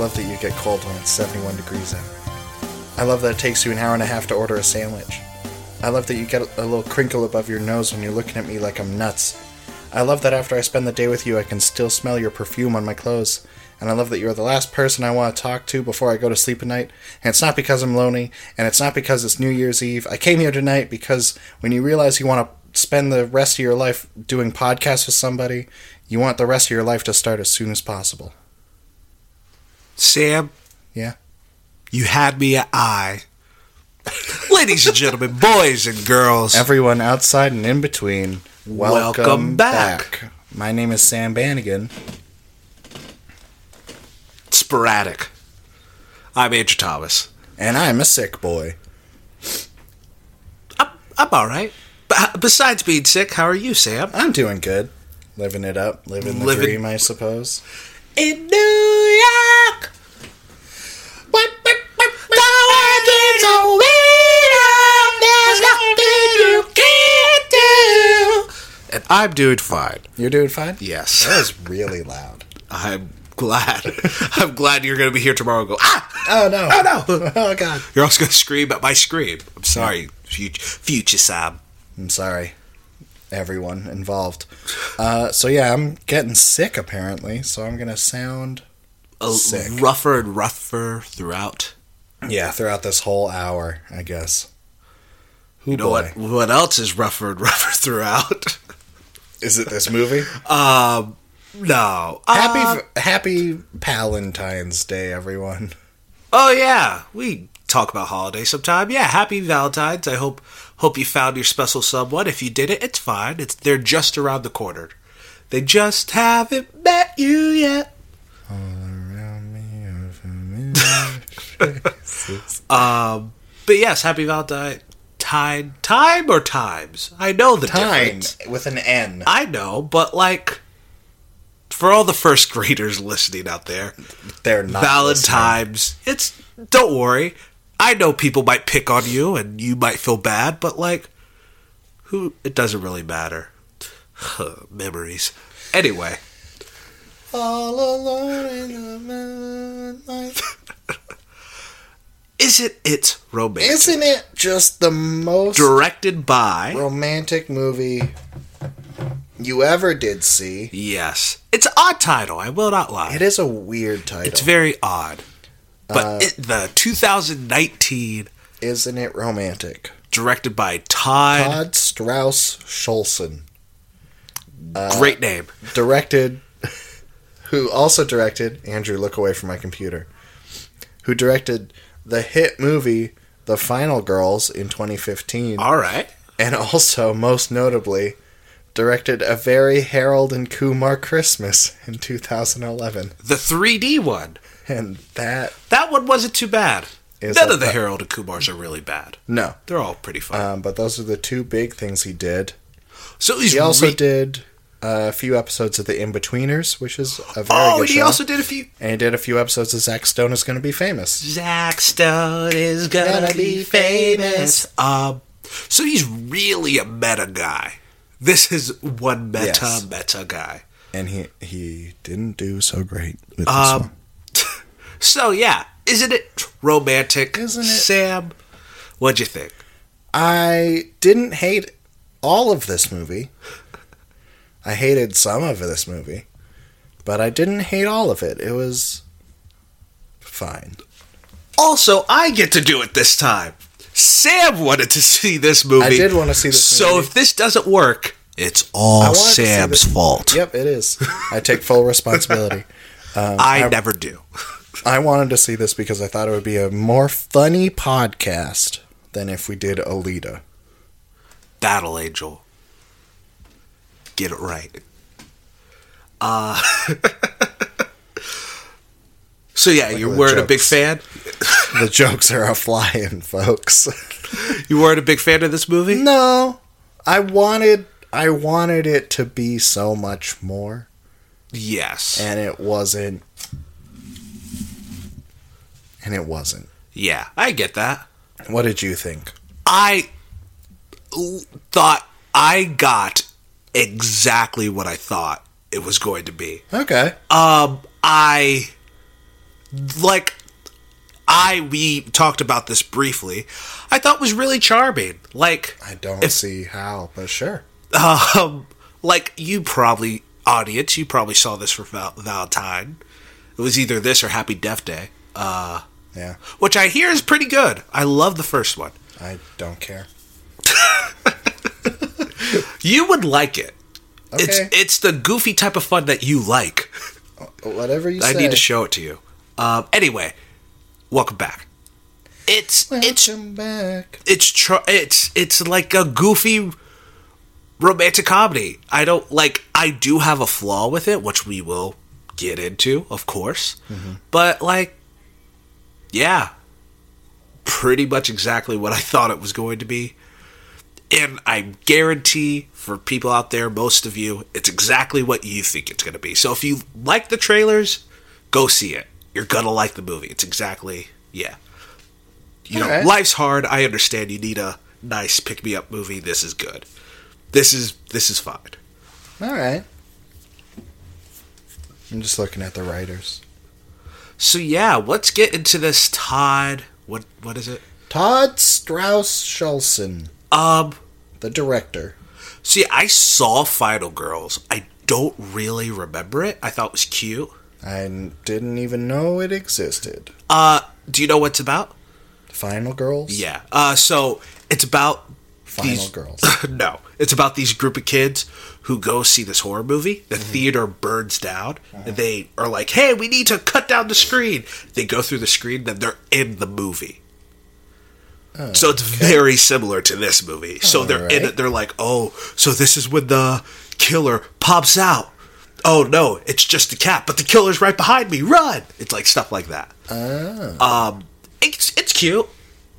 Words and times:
love 0.00 0.14
that 0.14 0.22
you 0.22 0.36
get 0.38 0.56
cold 0.56 0.82
when 0.84 0.96
it's 0.96 1.10
71 1.10 1.56
degrees 1.56 1.92
out. 1.92 2.02
I 2.96 3.02
love 3.02 3.20
that 3.20 3.34
it 3.34 3.38
takes 3.38 3.66
you 3.66 3.72
an 3.72 3.76
hour 3.76 3.92
and 3.92 4.02
a 4.02 4.06
half 4.06 4.26
to 4.28 4.34
order 4.34 4.54
a 4.54 4.62
sandwich. 4.62 5.20
I 5.82 5.90
love 5.90 6.06
that 6.06 6.16
you 6.16 6.24
get 6.24 6.40
a 6.56 6.64
little 6.64 6.82
crinkle 6.82 7.26
above 7.26 7.50
your 7.50 7.60
nose 7.60 7.92
when 7.92 8.02
you're 8.02 8.10
looking 8.10 8.38
at 8.38 8.46
me 8.46 8.58
like 8.58 8.80
I'm 8.80 8.96
nuts. 8.96 9.38
I 9.92 10.00
love 10.00 10.22
that 10.22 10.32
after 10.32 10.56
I 10.56 10.62
spend 10.62 10.86
the 10.86 10.92
day 10.92 11.06
with 11.06 11.26
you, 11.26 11.36
I 11.36 11.42
can 11.42 11.60
still 11.60 11.90
smell 11.90 12.18
your 12.18 12.30
perfume 12.30 12.76
on 12.76 12.84
my 12.84 12.94
clothes. 12.94 13.46
And 13.78 13.90
I 13.90 13.92
love 13.92 14.08
that 14.08 14.20
you're 14.20 14.32
the 14.32 14.40
last 14.40 14.72
person 14.72 15.04
I 15.04 15.10
want 15.10 15.36
to 15.36 15.42
talk 15.42 15.66
to 15.66 15.82
before 15.82 16.10
I 16.10 16.16
go 16.16 16.30
to 16.30 16.36
sleep 16.36 16.62
at 16.62 16.68
night. 16.68 16.90
And 17.22 17.28
it's 17.28 17.42
not 17.42 17.54
because 17.54 17.82
I'm 17.82 17.94
lonely, 17.94 18.32
and 18.56 18.66
it's 18.66 18.80
not 18.80 18.94
because 18.94 19.22
it's 19.22 19.38
New 19.38 19.50
Year's 19.50 19.82
Eve. 19.82 20.06
I 20.10 20.16
came 20.16 20.38
here 20.38 20.50
tonight 20.50 20.88
because 20.88 21.38
when 21.60 21.72
you 21.72 21.82
realize 21.82 22.18
you 22.18 22.26
want 22.26 22.48
to 22.48 22.80
spend 22.80 23.12
the 23.12 23.26
rest 23.26 23.58
of 23.58 23.62
your 23.62 23.74
life 23.74 24.08
doing 24.26 24.50
podcasts 24.50 25.04
with 25.04 25.14
somebody, 25.14 25.68
you 26.08 26.18
want 26.20 26.38
the 26.38 26.46
rest 26.46 26.68
of 26.68 26.70
your 26.70 26.84
life 26.84 27.04
to 27.04 27.12
start 27.12 27.38
as 27.38 27.50
soon 27.50 27.70
as 27.70 27.82
possible. 27.82 28.32
Sam, 30.04 30.48
Yeah? 30.94 31.14
you 31.90 32.04
had 32.04 32.40
me 32.40 32.56
at 32.56 32.68
I. 32.72 33.22
Ladies 34.50 34.86
and 34.86 34.96
gentlemen, 34.96 35.36
boys 35.38 35.86
and 35.86 36.06
girls, 36.06 36.54
Everyone 36.54 37.02
outside 37.02 37.52
and 37.52 37.66
in 37.66 37.82
between, 37.82 38.40
welcome, 38.66 39.24
Welcome 39.24 39.56
back. 39.56 40.20
back. 40.22 40.32
My 40.54 40.72
name 40.72 40.90
is 40.90 41.02
Sam 41.02 41.34
Bannigan. 41.34 41.90
sporadic. 44.50 45.28
I'm 46.34 46.54
Andrew 46.54 46.76
Thomas. 46.76 47.28
And 47.58 47.76
I'm 47.76 48.00
a 48.00 48.04
sick 48.06 48.40
boy. 48.40 48.76
I'm, 50.78 50.88
I'm 51.18 51.28
all 51.30 51.46
right. 51.46 51.72
Besides 52.40 52.82
being 52.82 53.04
sick, 53.04 53.34
how 53.34 53.44
are 53.44 53.54
you, 53.54 53.74
Sam? 53.74 54.10
I'm 54.14 54.32
doing 54.32 54.60
good. 54.60 54.88
Living 55.36 55.62
it 55.64 55.76
up, 55.76 56.06
living 56.06 56.38
the 56.38 56.44
Living- 56.46 56.64
dream, 56.64 56.86
I 56.86 56.96
suppose. 56.96 57.62
In 58.16 58.46
New 58.48 58.99
And 68.92 69.04
I'm 69.08 69.30
doing 69.32 69.58
fine. 69.58 69.98
You're 70.16 70.30
doing 70.30 70.48
fine? 70.48 70.76
Yes. 70.80 71.26
That 71.26 71.38
was 71.38 71.68
really 71.68 72.02
loud. 72.02 72.44
I'm 72.70 73.10
glad. 73.36 73.82
I'm 74.36 74.54
glad 74.54 74.84
you're 74.84 74.96
going 74.96 75.10
to 75.10 75.14
be 75.14 75.20
here 75.20 75.34
tomorrow 75.34 75.60
and 75.60 75.68
go, 75.68 75.76
ah! 75.80 76.08
Oh 76.28 76.48
no. 76.50 76.68
Oh, 76.72 76.82
no. 77.08 77.32
Oh 77.36 77.54
god. 77.54 77.82
You're 77.94 78.04
also 78.04 78.20
going 78.20 78.30
to 78.30 78.36
scream 78.36 78.70
at 78.72 78.82
my 78.82 78.92
scream. 78.92 79.38
I'm 79.56 79.64
sorry, 79.64 80.08
future, 80.24 80.60
future 80.62 81.18
Sam. 81.18 81.60
I'm 81.96 82.10
sorry. 82.10 82.52
Everyone 83.32 83.86
involved. 83.86 84.46
Uh, 84.98 85.30
so 85.30 85.46
yeah, 85.46 85.72
I'm 85.72 85.96
getting 86.06 86.34
sick 86.34 86.76
apparently, 86.76 87.42
so 87.42 87.62
I'm 87.64 87.76
gonna 87.76 87.96
sound 87.96 88.62
A 89.20 89.30
Sick. 89.30 89.80
rougher 89.80 90.18
and 90.18 90.34
rougher 90.34 91.02
throughout. 91.04 91.74
yeah 92.28 92.50
throughout 92.50 92.82
this 92.82 93.00
whole 93.00 93.28
hour, 93.30 93.82
I 93.88 94.02
guess. 94.02 94.50
Who 95.60 95.70
You 95.72 95.76
know 95.76 95.90
what? 95.90 96.16
What 96.16 96.50
else 96.50 96.80
is 96.80 96.98
rougher 96.98 97.30
and 97.30 97.40
rougher 97.48 97.70
throughout? 97.76 98.58
Is 99.42 99.58
it 99.58 99.68
this 99.68 99.90
movie? 99.90 100.22
Um, 100.50 101.16
no. 101.54 102.22
happy 102.28 102.80
Uh, 102.96 103.00
Happy 103.00 103.52
Valentine's 103.74 104.84
Day, 104.84 105.12
everyone. 105.12 105.72
oh 106.32 106.52
yeah, 106.52 107.02
we 107.12 107.48
talk 107.66 107.90
about 107.90 108.08
holidays 108.08 108.50
sometime. 108.50 108.90
Yeah, 108.90 109.04
happy 109.04 109.40
Valentine's. 109.40 110.06
I 110.06 110.14
hope 110.16 110.40
hope 110.78 110.96
you 110.98 111.04
found 111.04 111.36
your 111.36 111.44
special 111.44 111.82
someone. 111.82 112.26
If 112.26 112.42
you 112.42 112.50
did 112.50 112.70
it, 112.70 112.82
it's 112.82 112.98
fine. 112.98 113.40
It's 113.40 113.54
they're 113.54 113.78
just 113.78 114.16
around 114.16 114.42
the 114.42 114.50
corner. 114.50 114.90
They 115.50 115.60
just 115.60 116.12
haven't 116.12 116.84
met 116.84 117.14
you 117.18 117.48
yet. 117.50 117.96
All 118.48 118.56
around 118.56 119.52
me 119.52 119.86
are 119.86 120.12
familiar. 120.12 120.72
Um, 122.70 123.32
but 123.66 123.76
yes, 123.76 124.02
happy 124.02 124.24
Valentine. 124.24 124.80
Time, 125.30 125.74
time 125.80 126.28
or 126.28 126.40
times? 126.40 127.12
I 127.16 127.30
know 127.30 127.54
the 127.54 127.68
Time 127.68 128.18
difference. 128.18 128.36
with 128.48 128.66
an 128.66 128.78
N. 128.78 129.22
I 129.28 129.44
know, 129.44 129.80
but 129.80 130.12
like, 130.12 130.60
for 131.70 131.92
all 131.92 132.02
the 132.02 132.12
first 132.12 132.50
graders 132.50 132.98
listening 133.00 133.46
out 133.46 133.66
there, 133.66 133.94
They're 134.42 134.64
not 134.64 134.82
Valentine's. 134.82 135.94
It's 136.04 136.36
don't 136.70 136.98
worry. 136.98 137.36
I 137.78 137.94
know 137.94 138.12
people 138.12 138.42
might 138.42 138.66
pick 138.66 138.90
on 138.90 139.04
you 139.06 139.36
and 139.36 139.60
you 139.60 139.76
might 139.76 140.00
feel 140.00 140.16
bad, 140.16 140.58
but 140.58 140.80
like, 140.80 141.08
who? 142.06 142.34
It 142.42 142.56
doesn't 142.56 142.80
really 142.80 143.04
matter. 143.04 143.50
Memories. 144.68 145.32
Anyway. 145.72 146.16
All 147.32 147.74
alone 147.74 148.46
in 148.46 148.72
the 148.72 148.98
moonlight. 148.98 150.42
Isn't 152.40 152.72
it 152.84 153.18
romantic? 153.32 153.70
Isn't 153.72 154.02
it 154.02 154.24
just 154.34 154.80
the 154.80 154.90
most 154.90 155.56
Directed 155.56 156.24
by. 156.26 156.74
romantic 156.76 157.50
movie 157.50 158.14
you 159.38 159.62
ever 159.62 159.94
did 159.94 160.24
see? 160.24 160.70
Yes, 160.72 161.38
it's 161.52 161.66
an 161.66 161.72
odd 161.76 162.00
title. 162.00 162.38
I 162.38 162.48
will 162.50 162.70
not 162.70 162.92
lie. 162.92 163.14
It 163.14 163.22
is 163.22 163.38
a 163.38 163.46
weird 163.46 164.06
title. 164.06 164.26
It's 164.26 164.40
very 164.40 164.74
odd. 164.82 165.22
But 165.88 166.04
Uh, 166.06 166.18
it, 166.22 166.34
the 166.38 166.70
2019, 166.74 168.28
Isn't 168.60 168.98
it 168.98 169.14
romantic? 169.14 169.90
directed 170.10 170.56
by 170.56 170.78
Todd, 170.88 171.44
Todd 171.52 171.74
Strauss 171.76 172.56
Schulson. 172.64 173.42
great 174.98 175.20
name. 175.20 175.46
directed 175.74 176.40
who 177.50 177.70
also 177.70 178.04
directed 178.04 178.60
Andrew 178.66 178.96
look 178.98 179.16
away 179.16 179.32
from 179.34 179.48
my 179.48 179.56
computer 179.56 180.06
who 181.04 181.14
directed 181.14 181.72
the 182.10 182.22
hit 182.22 182.60
movie 182.60 183.12
The 183.46 183.56
Final 183.56 184.02
Girls 184.02 184.50
in 184.50 184.68
2015 184.68 185.58
All 185.58 185.76
right. 185.76 186.08
and 186.38 186.54
also 186.54 187.14
most 187.14 187.50
notably 187.50 188.14
directed 188.74 189.20
a 189.22 189.34
very 189.36 189.80
Harold 189.80 190.32
and 190.32 190.48
Kumar 190.50 190.96
Christmas 190.96 191.76
in 191.86 191.94
2011 191.94 193.12
The 193.24 193.34
3D 193.34 193.98
one. 194.00 194.36
and 194.68 194.96
that 195.14 195.54
That 195.70 195.90
one 195.90 196.06
wasn't 196.06 196.34
too 196.34 196.46
bad. 196.48 196.86
None 197.22 197.50
of 197.50 197.60
the 197.60 197.70
Harold 197.72 198.00
and 198.00 198.08
Kumars 198.10 198.48
are 198.48 198.54
really 198.54 198.80
bad. 198.80 199.18
no 199.28 199.54
They're 199.66 199.78
all 199.78 199.94
pretty 199.96 200.20
fun. 200.20 200.40
um, 200.40 200.62
but 200.62 200.76
those 200.76 200.98
are 200.98 201.02
the 201.04 201.16
two 201.16 201.44
big 201.44 201.74
things 201.74 202.02
he 202.04 202.12
did 202.12 202.52
so 203.18 203.38
he's 203.38 203.52
he 203.52 203.58
also 203.58 203.86
re- 203.88 203.94
did 203.94 204.44
a 204.82 205.12
few 205.12 205.36
episodes 205.38 205.78
of 205.78 205.86
The 205.86 205.94
Inbetweeners 205.94 206.80
which 206.80 206.98
is 206.98 207.20
a 207.36 207.42
very 207.42 207.60
Oh, 207.60 207.78
good 207.80 207.90
he 207.90 208.00
also 208.00 208.24
did 208.24 208.40
a 208.40 208.42
few. 208.42 208.66
and 208.80 208.90
he 208.92 208.96
did 208.96 209.12
a 209.14 209.18
few 209.18 209.38
episodes 209.38 209.74
of 209.74 209.80
Zach 209.80 210.06
Stone 210.06 210.32
is 210.32 210.42
going 210.42 210.56
to 210.56 210.62
be 210.62 210.72
famous 210.72 211.18
Zach 211.18 211.80
Stone 211.80 212.52
is 212.54 212.88
gonna, 212.88 213.32
be 213.34 213.62
famous. 213.62 214.66
Um, 214.78 215.20
so 215.68 215.84
he's 215.84 216.06
really 216.06 216.78
a 216.78 216.84
meta 216.84 217.28
guy. 217.32 217.74
This 218.20 218.50
is 218.52 218.80
one 218.82 219.30
meta 219.30 219.46
Yes. 219.62 219.86
meta 219.90 220.24
guy. 220.26 220.62
and 220.94 221.08
he 221.08 221.26
he 221.40 221.94
didn't 222.02 222.36
do 222.36 222.60
so 222.60 222.82
great 222.84 223.16
with 223.36 223.46
this 223.46 223.48
Um, 223.48 223.80
one. 223.82 223.90
So 225.02 225.30
yeah, 225.30 225.64
isn't 225.86 226.12
it 226.12 226.46
romantic? 226.62 227.38
Isn't 227.38 227.62
it? 227.62 227.66
Sam? 227.66 228.32
What'd 228.98 229.18
you 229.20 229.24
think? 229.26 229.52
I 230.12 230.90
didn't 231.00 231.34
hate 231.34 231.70
all 232.22 232.52
of 232.52 232.66
this 232.66 232.92
movie. 232.92 233.30
I 234.64 234.74
hated 234.74 235.16
some 235.16 235.42
of 235.42 235.58
this 235.58 235.86
movie, 235.86 236.26
but 237.04 237.20
I 237.20 237.30
didn't 237.30 237.60
hate 237.60 237.86
all 237.86 238.10
of 238.10 238.22
it. 238.22 238.40
It 238.40 238.52
was 238.52 239.02
fine. 240.20 240.76
Also, 241.58 242.04
I 242.08 242.30
get 242.30 242.52
to 242.52 242.60
do 242.60 242.82
it 242.82 242.94
this 242.94 243.16
time. 243.16 243.54
Sam 243.92 244.60
wanted 244.60 244.90
to 244.90 245.02
see 245.02 245.36
this 245.36 245.64
movie. 245.64 245.84
I 245.86 245.90
did 245.90 246.12
want 246.14 246.28
to 246.28 246.34
see 246.34 246.48
this 246.48 246.64
So 246.64 246.96
movie. 246.96 247.06
if 247.08 247.14
this 247.14 247.32
doesn't 247.32 247.66
work, 247.66 248.16
it's 248.36 248.70
all 248.72 249.00
wanted 249.02 249.14
to 249.16 249.20
see 249.20 249.44
Sam's 249.46 249.84
fault. 249.84 250.34
Yep, 250.34 250.54
it 250.54 250.66
is. 250.66 250.98
I 251.32 251.40
take 251.40 251.62
full 251.62 251.84
responsibility. 251.84 252.64
Um, 253.16 253.38
I 253.40 253.64
I- 253.64 253.68
never 253.68 253.92
do. 253.92 254.20
I 254.86 255.00
wanted 255.00 255.30
to 255.30 255.36
see 255.36 255.56
this 255.56 255.74
because 255.74 256.00
I 256.00 256.06
thought 256.06 256.28
it 256.28 256.30
would 256.30 256.44
be 256.44 256.56
a 256.56 256.70
more 256.70 257.08
funny 257.08 257.68
podcast 257.68 258.78
than 259.14 259.28
if 259.28 259.48
we 259.48 259.56
did 259.56 259.78
Alita. 259.78 260.42
Battle 261.58 261.98
Angel. 261.98 262.44
Get 264.20 264.32
it 264.32 264.38
right. 264.38 264.70
Uh 266.20 266.60
So 269.54 269.70
yeah, 269.70 269.88
you 269.88 270.10
weren't 270.10 270.38
a 270.38 270.44
big 270.44 270.60
fan? 270.60 271.00
The 271.80 271.88
jokes 271.90 272.30
are 272.30 272.44
a 272.44 272.54
flying, 272.54 273.22
folks. 273.22 273.88
You 274.68 274.78
weren't 274.78 274.98
a 274.98 275.02
big 275.02 275.20
fan 275.20 275.42
of 275.42 275.52
this 275.52 275.70
movie? 275.70 275.94
No, 275.94 276.60
I 277.06 277.20
wanted 277.20 277.86
I 278.12 278.28
wanted 278.28 278.86
it 278.86 279.08
to 279.12 279.24
be 279.24 279.56
so 279.56 279.96
much 279.96 280.42
more, 280.42 280.88
Yes. 281.50 282.20
and 282.20 282.38
it 282.38 282.60
wasn't. 282.60 283.22
And 286.04 286.14
it 286.14 286.26
wasn't. 286.26 286.68
Yeah, 286.92 287.28
I 287.38 287.52
get 287.52 287.72
that. 287.72 288.06
What 288.48 288.62
did 288.62 288.82
you 288.82 288.94
think? 288.94 289.32
I 289.64 290.10
thought 291.72 292.06
I 292.34 292.64
got 292.64 293.29
exactly 293.74 294.68
what 294.68 294.86
I 294.86 294.96
thought 294.96 295.46
it 295.72 295.84
was 295.84 295.98
going 295.98 296.24
to 296.24 296.32
be. 296.32 296.62
Okay. 296.72 297.14
Um, 297.30 297.80
I 298.02 298.68
like 300.02 300.34
I 301.28 301.60
we 301.60 302.00
talked 302.02 302.40
about 302.40 302.66
this 302.66 302.82
briefly. 302.82 303.46
I 303.90 303.98
thought 303.98 304.20
was 304.20 304.32
really 304.32 304.58
charming. 304.58 305.20
Like 305.32 305.76
I 305.84 305.94
don't 305.94 306.24
if- 306.24 306.32
see 306.32 306.64
how, 306.64 307.10
but 307.14 307.28
sure. 307.28 307.62
um, 308.36 308.66
like 309.02 309.32
you 309.36 309.62
probably 309.62 310.22
audience, 310.46 310.96
you 310.96 311.06
probably 311.06 311.34
saw 311.34 311.56
this 311.56 311.70
for 311.72 311.82
Val- 311.84 312.14
Valentine. 312.16 312.96
It 313.58 313.62
was 313.62 313.78
either 313.78 314.00
this 314.00 314.24
or 314.24 314.28
Happy 314.28 314.54
Death 314.54 314.84
Day, 314.84 315.10
uh, 315.36 315.82
Yeah, 316.16 316.36
which 316.58 316.76
I 316.76 316.88
hear 316.88 317.08
is 317.10 317.20
pretty 317.20 317.46
good. 317.46 317.82
I 317.92 318.04
love 318.04 318.36
the 318.36 318.42
first 318.42 318.78
one. 318.78 318.92
I 319.20 319.38
don't 319.58 319.78
care. 319.80 320.06
You 322.82 323.06
would 323.08 323.24
like 323.24 323.58
it. 323.58 323.74
It's 324.32 324.58
Okay. 324.58 324.68
it's 324.72 324.76
it's 324.80 324.98
the 324.98 325.12
goofy 325.12 325.54
type 325.54 325.76
of 325.76 325.82
fun 325.84 326.04
that 326.06 326.22
you 326.22 326.40
like. 326.40 326.88
Whatever 327.62 328.08
you 328.10 328.22
I 328.22 328.32
say. 328.32 328.38
need 328.38 328.50
to 328.50 328.56
show 328.56 328.84
it 328.84 328.92
to 328.92 329.00
you. 329.02 329.18
Um, 329.58 329.86
anyway, 329.92 330.34
welcome 331.10 331.36
back. 331.36 331.66
It's 332.46 332.90
it's 332.92 333.28
Welcome 333.28 333.54
back. 333.54 334.20
it's 334.26 334.46
tr- 334.48 334.84
it's 334.88 335.30
it's 335.34 335.66
like 335.66 335.94
a 335.94 336.04
goofy 336.04 336.70
romantic 337.80 338.26
comedy. 338.26 338.78
I 338.90 339.04
don't 339.04 339.30
like. 339.32 339.64
I 339.74 339.90
do 339.90 340.18
have 340.20 340.40
a 340.40 340.46
flaw 340.46 340.88
with 340.88 341.08
it, 341.08 341.22
which 341.22 341.46
we 341.46 341.60
will 341.60 341.94
get 342.36 342.58
into, 342.58 343.06
of 343.10 343.26
course. 343.26 343.76
But 344.30 344.62
like, 344.62 344.96
yeah, 346.12 346.50
pretty 347.64 348.06
much 348.06 348.30
exactly 348.30 348.76
what 348.76 348.92
I 348.92 348.98
thought 348.98 349.30
it 349.30 349.40
was 349.40 349.52
going 349.52 349.78
to 349.80 349.84
be. 349.84 350.14
And 351.12 351.40
I 351.44 351.74
guarantee 351.86 352.68
for 352.72 352.96
people 352.96 353.30
out 353.32 353.50
there, 353.50 353.68
most 353.68 354.06
of 354.06 354.16
you, 354.16 354.44
it's 354.54 354.68
exactly 354.68 355.22
what 355.22 355.44
you 355.44 355.62
think 355.62 355.90
it's 355.90 356.04
going 356.04 356.12
to 356.12 356.20
be. 356.20 356.34
So 356.34 356.52
if 356.52 356.62
you 356.62 356.80
like 356.94 357.28
the 357.28 357.36
trailers, 357.36 358.04
go 358.50 358.68
see 358.68 358.94
it. 358.94 359.06
You're 359.34 359.44
going 359.44 359.64
to 359.64 359.70
like 359.70 359.94
the 359.94 360.02
movie. 360.02 360.28
It's 360.28 360.44
exactly, 360.44 361.08
yeah. 361.32 361.56
You 362.66 362.78
know, 362.80 362.86
Alright. 362.86 363.06
life's 363.06 363.32
hard. 363.32 363.66
I 363.66 363.84
understand 363.84 364.30
you 364.30 364.38
need 364.38 364.58
a 364.58 364.78
nice 365.02 365.40
pick 365.40 365.64
me 365.64 365.74
up 365.74 365.90
movie. 365.90 366.20
This 366.20 366.44
is 366.44 366.54
good. 366.54 366.86
This 367.52 367.72
is 367.72 367.92
this 368.10 368.30
is 368.30 368.38
fine. 368.38 368.58
All 369.40 369.52
right. 369.52 369.82
I'm 372.12 372.20
just 372.20 372.38
looking 372.38 372.62
at 372.62 372.74
the 372.74 372.82
writers. 372.82 373.40
So 374.38 374.58
yeah, 374.58 374.96
let's 374.96 375.30
get 375.30 375.54
into 375.54 375.78
this 375.78 376.08
Todd 376.12 376.84
what 377.06 377.24
what 377.42 377.56
is 377.56 377.66
it? 377.66 377.80
Todd 378.08 378.60
Strauss 378.60 379.42
Schulson, 379.44 380.28
Um 380.52 380.94
the 381.40 381.50
director. 381.50 382.14
see 382.62 382.84
I 382.90 383.06
saw 383.06 383.64
Final 383.64 384.10
Girls. 384.10 384.64
I 384.70 384.86
don't 385.06 385.34
really 385.38 385.90
remember 385.90 386.44
it. 386.44 386.58
I 386.62 386.70
thought 386.70 386.86
it 386.86 386.92
was 386.92 387.04
cute. 387.04 387.50
I 387.84 388.30
didn't 388.44 388.78
even 388.78 389.08
know 389.08 389.40
it 389.40 389.52
existed. 389.52 390.30
Uh 390.48 390.80
do 391.10 391.22
you 391.22 391.28
know 391.28 391.38
what 391.38 391.52
it's 391.52 391.60
about? 391.60 391.94
Final 392.48 392.92
Girls? 392.92 393.32
Yeah. 393.38 393.62
Uh 393.72 393.94
so 393.94 394.40
it's 394.70 394.84
about 394.84 395.24
Final 395.64 395.90
these- 395.90 396.08
Girls. 396.10 396.40
no, 396.68 397.00
it's 397.18 397.32
about 397.32 397.54
these 397.54 397.72
group 397.72 397.96
of 397.96 398.04
kids 398.04 398.44
who 398.82 398.98
go 398.98 399.22
see 399.22 399.44
this 399.44 399.60
horror 399.60 399.84
movie. 399.84 400.24
The 400.28 400.34
Mm-hmm. 400.36 400.52
theater 400.52 400.86
burns 400.86 401.38
down, 401.38 401.78
Uh-huh. 401.94 402.02
and 402.06 402.16
they 402.16 402.48
are 402.58 402.66
like, 402.66 402.90
"Hey, 402.90 403.14
we 403.14 403.28
need 403.28 403.46
to 403.48 403.58
cut 403.58 403.86
down 403.86 404.08
the 404.08 404.14
screen." 404.16 404.64
They 404.94 405.04
go 405.04 405.22
through 405.22 405.38
the 405.38 405.46
screen, 405.46 405.84
then 405.84 406.00
they're 406.00 406.18
in 406.32 406.56
the 406.56 406.66
movie. 406.66 407.20
Oh, 408.58 408.72
so 408.72 408.90
it's 408.90 409.02
very 409.02 409.56
similar 409.56 410.02
to 410.02 410.16
this 410.16 410.46
movie. 410.46 410.80
So 410.80 411.04
they're 411.04 411.26
in 411.28 411.44
it. 411.44 411.56
They're 411.56 411.70
like, 411.70 411.94
"Oh, 411.98 412.32
so 412.56 412.70
this 412.72 412.96
is 412.96 413.08
when 413.08 413.28
the 413.28 413.62
killer 413.98 414.42
pops 414.58 414.98
out." 414.98 415.30
Oh 415.84 416.02
no, 416.02 416.40
it's 416.46 416.64
just 416.64 416.90
the 416.90 416.96
cat, 416.96 417.24
but 417.26 417.36
the 417.38 417.44
killer's 417.44 417.80
right 417.80 417.96
behind 417.96 418.30
me. 418.30 418.42
Run! 418.42 418.82
It's 418.98 419.12
like 419.12 419.26
stuff 419.26 419.50
like 419.52 419.66
that. 419.68 419.92
Oh, 420.10 420.76
Um, 420.84 421.24
it's 421.62 421.96
it's 421.96 422.12
cute. 422.12 422.46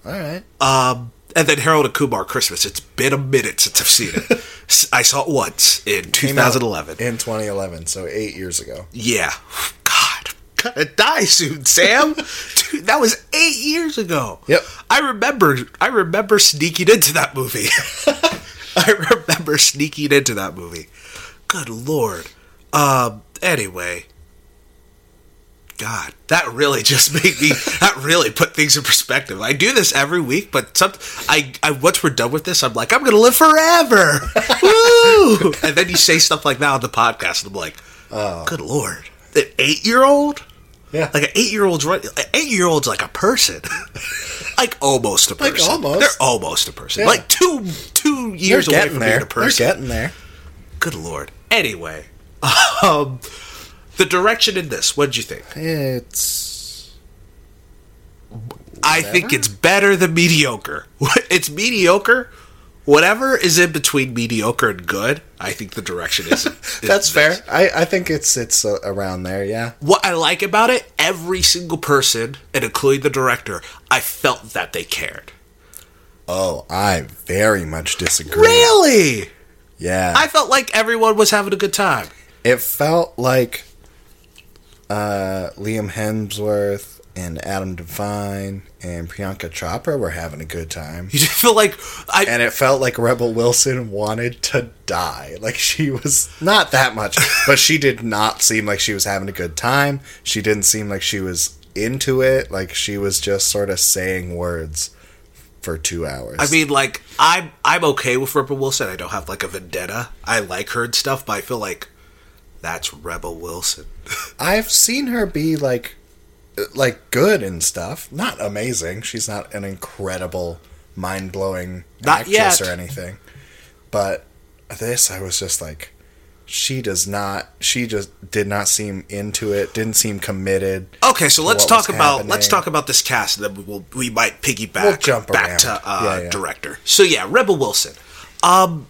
all 0.05 0.11
right. 0.11 0.43
Um, 0.59 1.11
and 1.35 1.47
then 1.47 1.59
Harold 1.59 1.85
and 1.85 1.93
Kumar 1.93 2.25
Christmas. 2.25 2.65
It's 2.65 2.79
been 2.79 3.13
a 3.13 3.17
minute 3.17 3.59
since 3.59 3.79
I've 3.81 3.87
seen 3.87 4.11
it. 4.13 4.43
I 4.93 5.01
saw 5.01 5.23
it 5.23 5.29
once 5.29 5.85
in 5.85 6.05
Came 6.11 6.29
2011. 6.35 6.97
In 7.05 7.17
2011, 7.17 7.85
so 7.87 8.07
eight 8.07 8.35
years 8.35 8.59
ago. 8.59 8.85
Yeah. 8.91 9.33
God, 9.83 10.29
Gonna 10.61 10.85
die 10.85 11.23
soon, 11.25 11.65
Sam. 11.65 12.13
Dude, 12.71 12.85
that 12.85 12.99
was 12.99 13.25
eight 13.33 13.57
years 13.57 13.97
ago. 13.97 14.39
Yep. 14.47 14.61
I 14.89 14.99
remember. 14.99 15.57
I 15.79 15.87
remember 15.87 16.39
sneaking 16.39 16.89
into 16.89 17.13
that 17.13 17.35
movie. 17.35 17.67
I 18.75 18.91
remember 18.91 19.57
sneaking 19.57 20.11
into 20.11 20.33
that 20.35 20.55
movie. 20.55 20.87
Good 21.47 21.69
lord. 21.69 22.27
Um. 22.73 23.23
Anyway. 23.41 24.05
God, 25.77 26.13
that 26.27 26.47
really 26.53 26.83
just 26.83 27.11
made 27.23 27.41
me. 27.41 27.49
that 27.79 27.95
really 27.97 28.29
put 28.29 28.53
things 28.53 28.77
in 28.77 28.83
perspective. 28.83 29.41
I 29.41 29.53
do 29.53 29.73
this 29.73 29.91
every 29.95 30.21
week, 30.21 30.51
but 30.51 30.77
some. 30.77 30.93
I, 31.27 31.53
I 31.63 31.71
once 31.71 32.03
we're 32.03 32.11
done 32.11 32.29
with 32.31 32.43
this, 32.43 32.61
I'm 32.63 32.73
like, 32.73 32.93
I'm 32.93 33.03
gonna 33.03 33.17
live 33.17 33.35
forever. 33.35 34.19
Woo! 34.61 35.53
And 35.63 35.75
then 35.75 35.89
you 35.89 35.95
say 35.97 36.19
stuff 36.19 36.45
like 36.45 36.59
that 36.59 36.69
on 36.71 36.81
the 36.81 36.89
podcast, 36.89 37.43
and 37.43 37.51
I'm 37.51 37.59
like, 37.59 37.77
Oh. 38.11 38.43
Good 38.45 38.61
lord, 38.61 39.09
an 39.35 39.43
eight 39.57 39.83
year 39.85 40.03
old, 40.03 40.43
Yeah. 40.91 41.09
like 41.13 41.23
an 41.23 41.29
eight 41.35 41.51
year 41.51 41.65
old's 41.65 41.85
right. 41.85 42.03
An 42.03 42.11
eight 42.33 42.49
year 42.51 42.65
old's 42.67 42.87
like 42.87 43.01
a 43.03 43.07
person, 43.07 43.61
like 44.57 44.77
almost 44.81 45.31
a 45.31 45.35
Like 45.35 45.53
person. 45.53 45.71
almost. 45.71 45.99
they're 45.99 46.09
almost 46.27 46.67
a 46.67 46.73
person. 46.73 47.01
Yeah. 47.03 47.07
Like 47.07 47.27
two 47.27 47.65
two 47.93 48.33
years 48.33 48.67
away 48.67 48.77
getting 48.77 48.91
from 48.93 48.99
there. 48.99 49.09
being 49.11 49.21
a 49.23 49.25
person. 49.25 49.63
They're 49.65 49.73
getting 49.75 49.89
there. 49.89 50.11
Good 50.79 50.95
lord. 50.95 51.31
Anyway, 51.49 52.05
um, 52.83 53.19
the 53.97 54.05
direction 54.05 54.57
in 54.57 54.69
this. 54.69 54.97
What 54.97 55.07
did 55.07 55.17
you 55.17 55.23
think? 55.23 55.45
It's. 55.55 56.95
I 58.83 59.01
think 59.03 59.31
it's 59.33 59.47
better 59.47 59.95
than 59.95 60.13
mediocre. 60.13 60.87
It's 61.29 61.49
mediocre. 61.49 62.29
Whatever 62.85 63.37
is 63.37 63.59
in 63.59 63.71
between 63.71 64.13
mediocre 64.13 64.69
and 64.69 64.87
good, 64.87 65.21
I 65.39 65.51
think 65.51 65.73
the 65.75 65.81
direction 65.83 66.25
is. 66.31 66.45
is 66.81 66.81
That's 66.81 67.09
fair. 67.09 67.37
I, 67.49 67.69
I 67.75 67.85
think 67.85 68.09
it's 68.09 68.35
it's 68.37 68.65
uh, 68.65 68.79
around 68.83 69.23
there. 69.23 69.45
Yeah. 69.45 69.73
What 69.79 70.03
I 70.03 70.13
like 70.13 70.41
about 70.41 70.69
it, 70.71 70.91
every 70.97 71.41
single 71.43 71.77
person, 71.77 72.37
and 72.53 72.63
including 72.63 73.01
the 73.03 73.09
director, 73.09 73.61
I 73.91 73.99
felt 73.99 74.53
that 74.53 74.73
they 74.73 74.83
cared. 74.83 75.31
Oh, 76.27 76.65
I 76.69 77.01
very 77.25 77.65
much 77.65 77.97
disagree. 77.97 78.41
Really? 78.41 79.29
Yeah. 79.77 80.13
I 80.15 80.27
felt 80.27 80.49
like 80.49 80.73
everyone 80.75 81.17
was 81.17 81.31
having 81.31 81.53
a 81.53 81.57
good 81.57 81.73
time. 81.73 82.07
it 82.43 82.61
felt 82.61 83.17
like 83.17 83.63
uh, 84.89 85.49
Liam 85.57 85.91
Hemsworth 85.91 87.00
and 87.15 87.43
Adam 87.45 87.75
Devine 87.75 88.63
and 88.81 89.09
Priyanka 89.09 89.49
Chopra 89.49 89.99
were 89.99 90.11
having 90.11 90.41
a 90.41 90.45
good 90.45 90.69
time. 90.69 91.09
You 91.11 91.19
just 91.19 91.33
feel 91.33 91.55
like 91.55 91.77
I. 92.09 92.25
And 92.27 92.41
it 92.41 92.53
felt 92.53 92.81
like 92.81 92.97
Rebel 92.97 93.33
Wilson 93.33 93.91
wanted 93.91 94.41
to 94.43 94.69
die. 94.85 95.37
Like 95.41 95.55
she 95.55 95.89
was 95.89 96.29
not 96.41 96.71
that 96.71 96.95
much, 96.95 97.17
but 97.47 97.59
she 97.59 97.77
did 97.77 98.03
not 98.03 98.41
seem 98.41 98.65
like 98.65 98.79
she 98.79 98.93
was 98.93 99.05
having 99.05 99.29
a 99.29 99.33
good 99.33 99.57
time. 99.57 99.99
She 100.23 100.41
didn't 100.41 100.63
seem 100.63 100.89
like 100.89 101.01
she 101.01 101.19
was 101.19 101.57
into 101.75 102.21
it. 102.21 102.51
Like 102.51 102.73
she 102.73 102.97
was 102.97 103.19
just 103.19 103.47
sort 103.47 103.69
of 103.69 103.79
saying 103.79 104.35
words 104.35 104.95
for 105.61 105.77
two 105.77 106.05
hours. 106.05 106.37
I 106.39 106.49
mean, 106.49 106.69
like 106.69 107.01
I'm 107.19 107.51
I'm 107.63 107.83
okay 107.83 108.17
with 108.17 108.33
Rebel 108.33 108.57
Wilson. 108.57 108.87
I 108.87 108.95
don't 108.95 109.11
have 109.11 109.29
like 109.29 109.43
a 109.43 109.47
vendetta. 109.47 110.09
I 110.23 110.39
like 110.39 110.69
her 110.69 110.85
and 110.85 110.95
stuff, 110.95 111.25
but 111.25 111.33
I 111.33 111.41
feel 111.41 111.59
like 111.59 111.89
that's 112.61 112.93
Rebel 112.93 113.35
Wilson. 113.35 113.85
I've 114.39 114.71
seen 114.71 115.07
her 115.07 115.25
be 115.25 115.55
like 115.55 115.95
like 116.75 117.11
good 117.11 117.43
and 117.43 117.63
stuff. 117.63 118.11
Not 118.11 118.39
amazing. 118.41 119.01
She's 119.03 119.27
not 119.27 119.53
an 119.53 119.63
incredible, 119.63 120.59
mind 120.95 121.31
blowing 121.31 121.83
actress 122.05 122.29
yet. 122.59 122.61
or 122.61 122.71
anything. 122.71 123.17
But 123.91 124.25
this 124.79 125.11
I 125.11 125.21
was 125.21 125.37
just 125.39 125.61
like 125.61 125.93
she 126.45 126.81
does 126.81 127.07
not 127.07 127.47
she 127.59 127.87
just 127.87 128.31
did 128.31 128.47
not 128.47 128.67
seem 128.67 129.05
into 129.09 129.53
it, 129.53 129.73
didn't 129.73 129.95
seem 129.95 130.19
committed. 130.19 130.87
Okay, 131.03 131.29
so 131.29 131.43
let's 131.43 131.65
talk 131.65 131.89
about 131.89 132.25
let's 132.27 132.47
talk 132.47 132.67
about 132.67 132.87
this 132.87 133.01
cast, 133.01 133.37
and 133.37 133.45
then 133.55 133.65
we'll 133.65 133.85
we 133.95 134.09
might 134.09 134.41
piggyback 134.41 134.83
We'll 134.83 134.97
jump 134.97 135.27
back 135.27 135.49
around. 135.49 135.59
to 135.59 135.81
uh, 135.83 136.01
Yeah, 136.03 136.21
yeah. 136.23 136.29
director. 136.29 136.79
So 136.83 137.03
yeah, 137.03 137.25
Rebel 137.29 137.57
Wilson. 137.57 137.93
Um, 138.43 138.87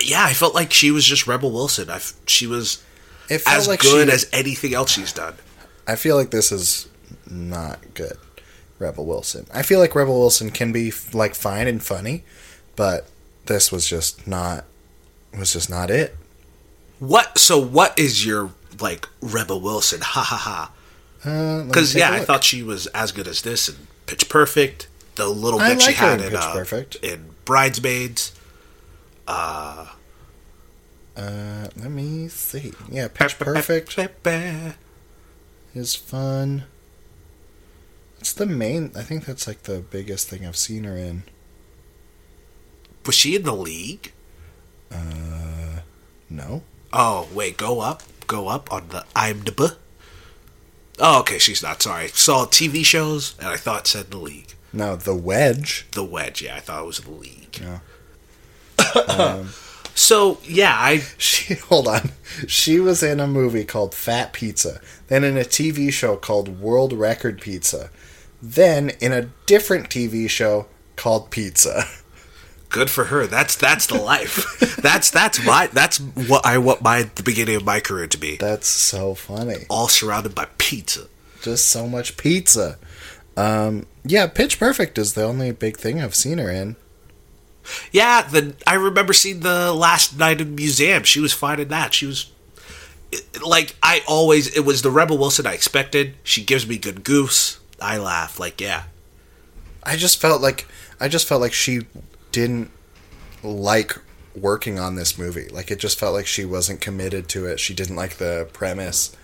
yeah, 0.00 0.24
I 0.24 0.32
felt 0.32 0.54
like 0.54 0.72
she 0.72 0.90
was 0.90 1.04
just 1.04 1.26
Rebel 1.26 1.50
Wilson. 1.50 1.90
I 1.90 2.00
she 2.26 2.46
was 2.46 2.82
as 3.30 3.66
like 3.68 3.80
good 3.80 4.08
as 4.08 4.28
anything 4.32 4.74
else 4.74 4.90
she's 4.92 5.12
done. 5.12 5.34
I 5.86 5.96
feel 5.96 6.16
like 6.16 6.30
this 6.30 6.52
is 6.52 6.88
not 7.28 7.80
good. 7.94 8.16
Rebel 8.78 9.06
Wilson. 9.06 9.46
I 9.54 9.62
feel 9.62 9.78
like 9.78 9.94
Rebel 9.94 10.18
Wilson 10.18 10.50
can 10.50 10.72
be 10.72 10.92
like 11.12 11.34
fine 11.34 11.68
and 11.68 11.82
funny, 11.82 12.24
but 12.74 13.06
this 13.46 13.70
was 13.70 13.86
just 13.86 14.26
not 14.26 14.64
was 15.38 15.52
just 15.52 15.70
not 15.70 15.90
it. 15.90 16.16
What? 16.98 17.38
So 17.38 17.58
what 17.58 17.96
is 17.98 18.26
your 18.26 18.50
like 18.80 19.06
Rebel 19.20 19.60
Wilson? 19.60 20.00
Ha 20.02 20.20
ha 20.22 20.36
ha. 20.36 20.72
Uh, 21.24 21.64
Because 21.64 21.92
take 21.92 22.00
yeah, 22.00 22.10
I 22.12 22.20
thought 22.24 22.42
she 22.42 22.62
was 22.64 22.86
as 22.88 23.12
good 23.12 23.28
as 23.28 23.42
this 23.42 23.68
in 23.68 23.76
Pitch 24.06 24.28
Perfect. 24.28 24.88
The 25.14 25.28
little 25.28 25.60
bit 25.60 25.80
she 25.80 25.88
like 25.88 25.96
her 25.96 26.06
had 26.10 26.20
in 26.20 26.26
in, 26.26 26.32
Pitch 26.32 26.40
uh, 26.40 26.52
Perfect. 26.52 26.94
in 26.96 27.26
Bridesmaids. 27.44 28.32
Uh, 29.28 29.86
Uh, 31.16 31.68
let 31.76 31.90
me 31.90 32.26
see. 32.28 32.72
Yeah, 32.90 33.06
Pitch 33.08 33.38
Perfect 33.38 33.96
is 35.74 35.94
fun. 35.94 36.64
It's 38.20 38.32
the 38.32 38.46
main. 38.46 38.92
I 38.96 39.02
think 39.02 39.24
that's 39.24 39.46
like 39.46 39.62
the 39.64 39.80
biggest 39.80 40.28
thing 40.28 40.46
I've 40.46 40.56
seen 40.56 40.84
her 40.84 40.96
in. 40.96 41.24
Was 43.04 43.14
she 43.16 43.34
in 43.34 43.42
the 43.42 43.54
league? 43.54 44.12
Uh, 44.90 45.80
no. 46.30 46.62
Oh 46.92 47.28
wait, 47.34 47.56
go 47.56 47.80
up, 47.80 48.02
go 48.26 48.48
up 48.48 48.72
on 48.72 48.88
the 48.88 49.04
IMDb. 49.16 49.76
Oh, 50.98 51.20
okay, 51.20 51.38
she's 51.38 51.62
not. 51.62 51.82
Sorry, 51.82 52.08
saw 52.08 52.44
TV 52.46 52.84
shows 52.84 53.34
and 53.38 53.48
I 53.48 53.56
thought 53.56 53.82
it 53.82 53.86
said 53.88 54.10
the 54.10 54.18
league. 54.18 54.54
No, 54.72 54.96
The 54.96 55.14
Wedge. 55.14 55.86
The 55.92 56.04
Wedge, 56.04 56.42
yeah, 56.42 56.56
I 56.56 56.60
thought 56.60 56.82
it 56.82 56.86
was 56.86 57.00
the 57.00 57.10
league. 57.10 57.60
Yeah. 57.60 57.80
um, 59.08 59.50
So 59.94 60.38
yeah, 60.44 60.74
I 60.76 60.98
she 61.18 61.54
hold 61.54 61.88
on. 61.88 62.10
She 62.46 62.80
was 62.80 63.02
in 63.02 63.20
a 63.20 63.26
movie 63.26 63.64
called 63.64 63.94
Fat 63.94 64.32
Pizza, 64.32 64.80
then 65.08 65.24
in 65.24 65.36
a 65.36 65.40
TV 65.40 65.92
show 65.92 66.16
called 66.16 66.60
World 66.60 66.92
Record 66.92 67.40
Pizza, 67.40 67.90
then 68.40 68.90
in 69.00 69.12
a 69.12 69.30
different 69.46 69.90
TV 69.90 70.28
show 70.28 70.66
called 70.96 71.30
Pizza. 71.30 71.84
good 72.72 72.90
for 72.90 73.04
her. 73.04 73.26
That's 73.26 73.54
that's 73.54 73.86
the 73.86 73.98
life. 73.98 74.58
that's 74.82 75.10
that's 75.10 75.44
my 75.44 75.68
that's 75.68 75.98
what 75.98 76.44
I 76.44 76.58
want 76.58 76.82
my 76.82 77.04
the 77.14 77.22
beginning 77.22 77.54
of 77.54 77.64
my 77.64 77.78
career 77.78 78.08
to 78.08 78.18
be. 78.18 78.36
That's 78.36 78.66
so 78.66 79.14
funny. 79.14 79.66
All 79.70 79.88
surrounded 79.88 80.34
by 80.34 80.48
pizza. 80.58 81.06
Just 81.42 81.68
so 81.68 81.86
much 81.86 82.16
pizza. 82.16 82.78
Um, 83.36 83.86
yeah, 84.04 84.26
Pitch 84.26 84.58
Perfect 84.58 84.98
is 84.98 85.14
the 85.14 85.24
only 85.24 85.52
big 85.52 85.76
thing 85.76 86.00
I've 86.00 86.14
seen 86.14 86.38
her 86.38 86.50
in. 86.50 86.76
Yeah, 87.90 88.22
the 88.22 88.54
I 88.66 88.74
remember 88.74 89.12
seeing 89.12 89.40
the 89.40 89.72
last 89.72 90.18
night 90.18 90.40
in 90.40 90.54
the 90.54 90.62
museum. 90.62 91.04
She 91.04 91.20
was 91.20 91.32
fine 91.32 91.60
in 91.60 91.68
that. 91.68 91.94
She 91.94 92.06
was 92.06 92.30
like 93.44 93.76
I 93.82 94.02
always. 94.08 94.54
It 94.56 94.64
was 94.64 94.82
the 94.82 94.90
Rebel 94.90 95.18
Wilson 95.18 95.46
I 95.46 95.54
expected. 95.54 96.14
She 96.22 96.42
gives 96.44 96.66
me 96.66 96.78
good 96.78 97.04
goose. 97.04 97.60
I 97.80 97.98
laugh. 97.98 98.38
Like 98.40 98.60
yeah. 98.60 98.84
I 99.82 99.96
just 99.96 100.20
felt 100.20 100.40
like 100.42 100.66
I 101.00 101.08
just 101.08 101.26
felt 101.28 101.40
like 101.40 101.52
she 101.52 101.86
didn't 102.30 102.70
like 103.42 103.98
working 104.34 104.78
on 104.78 104.94
this 104.94 105.18
movie. 105.18 105.48
Like 105.48 105.70
it 105.70 105.78
just 105.78 105.98
felt 105.98 106.14
like 106.14 106.26
she 106.26 106.44
wasn't 106.44 106.80
committed 106.80 107.28
to 107.30 107.46
it. 107.46 107.60
She 107.60 107.74
didn't 107.74 107.96
like 107.96 108.16
the 108.16 108.48
premise. 108.52 109.14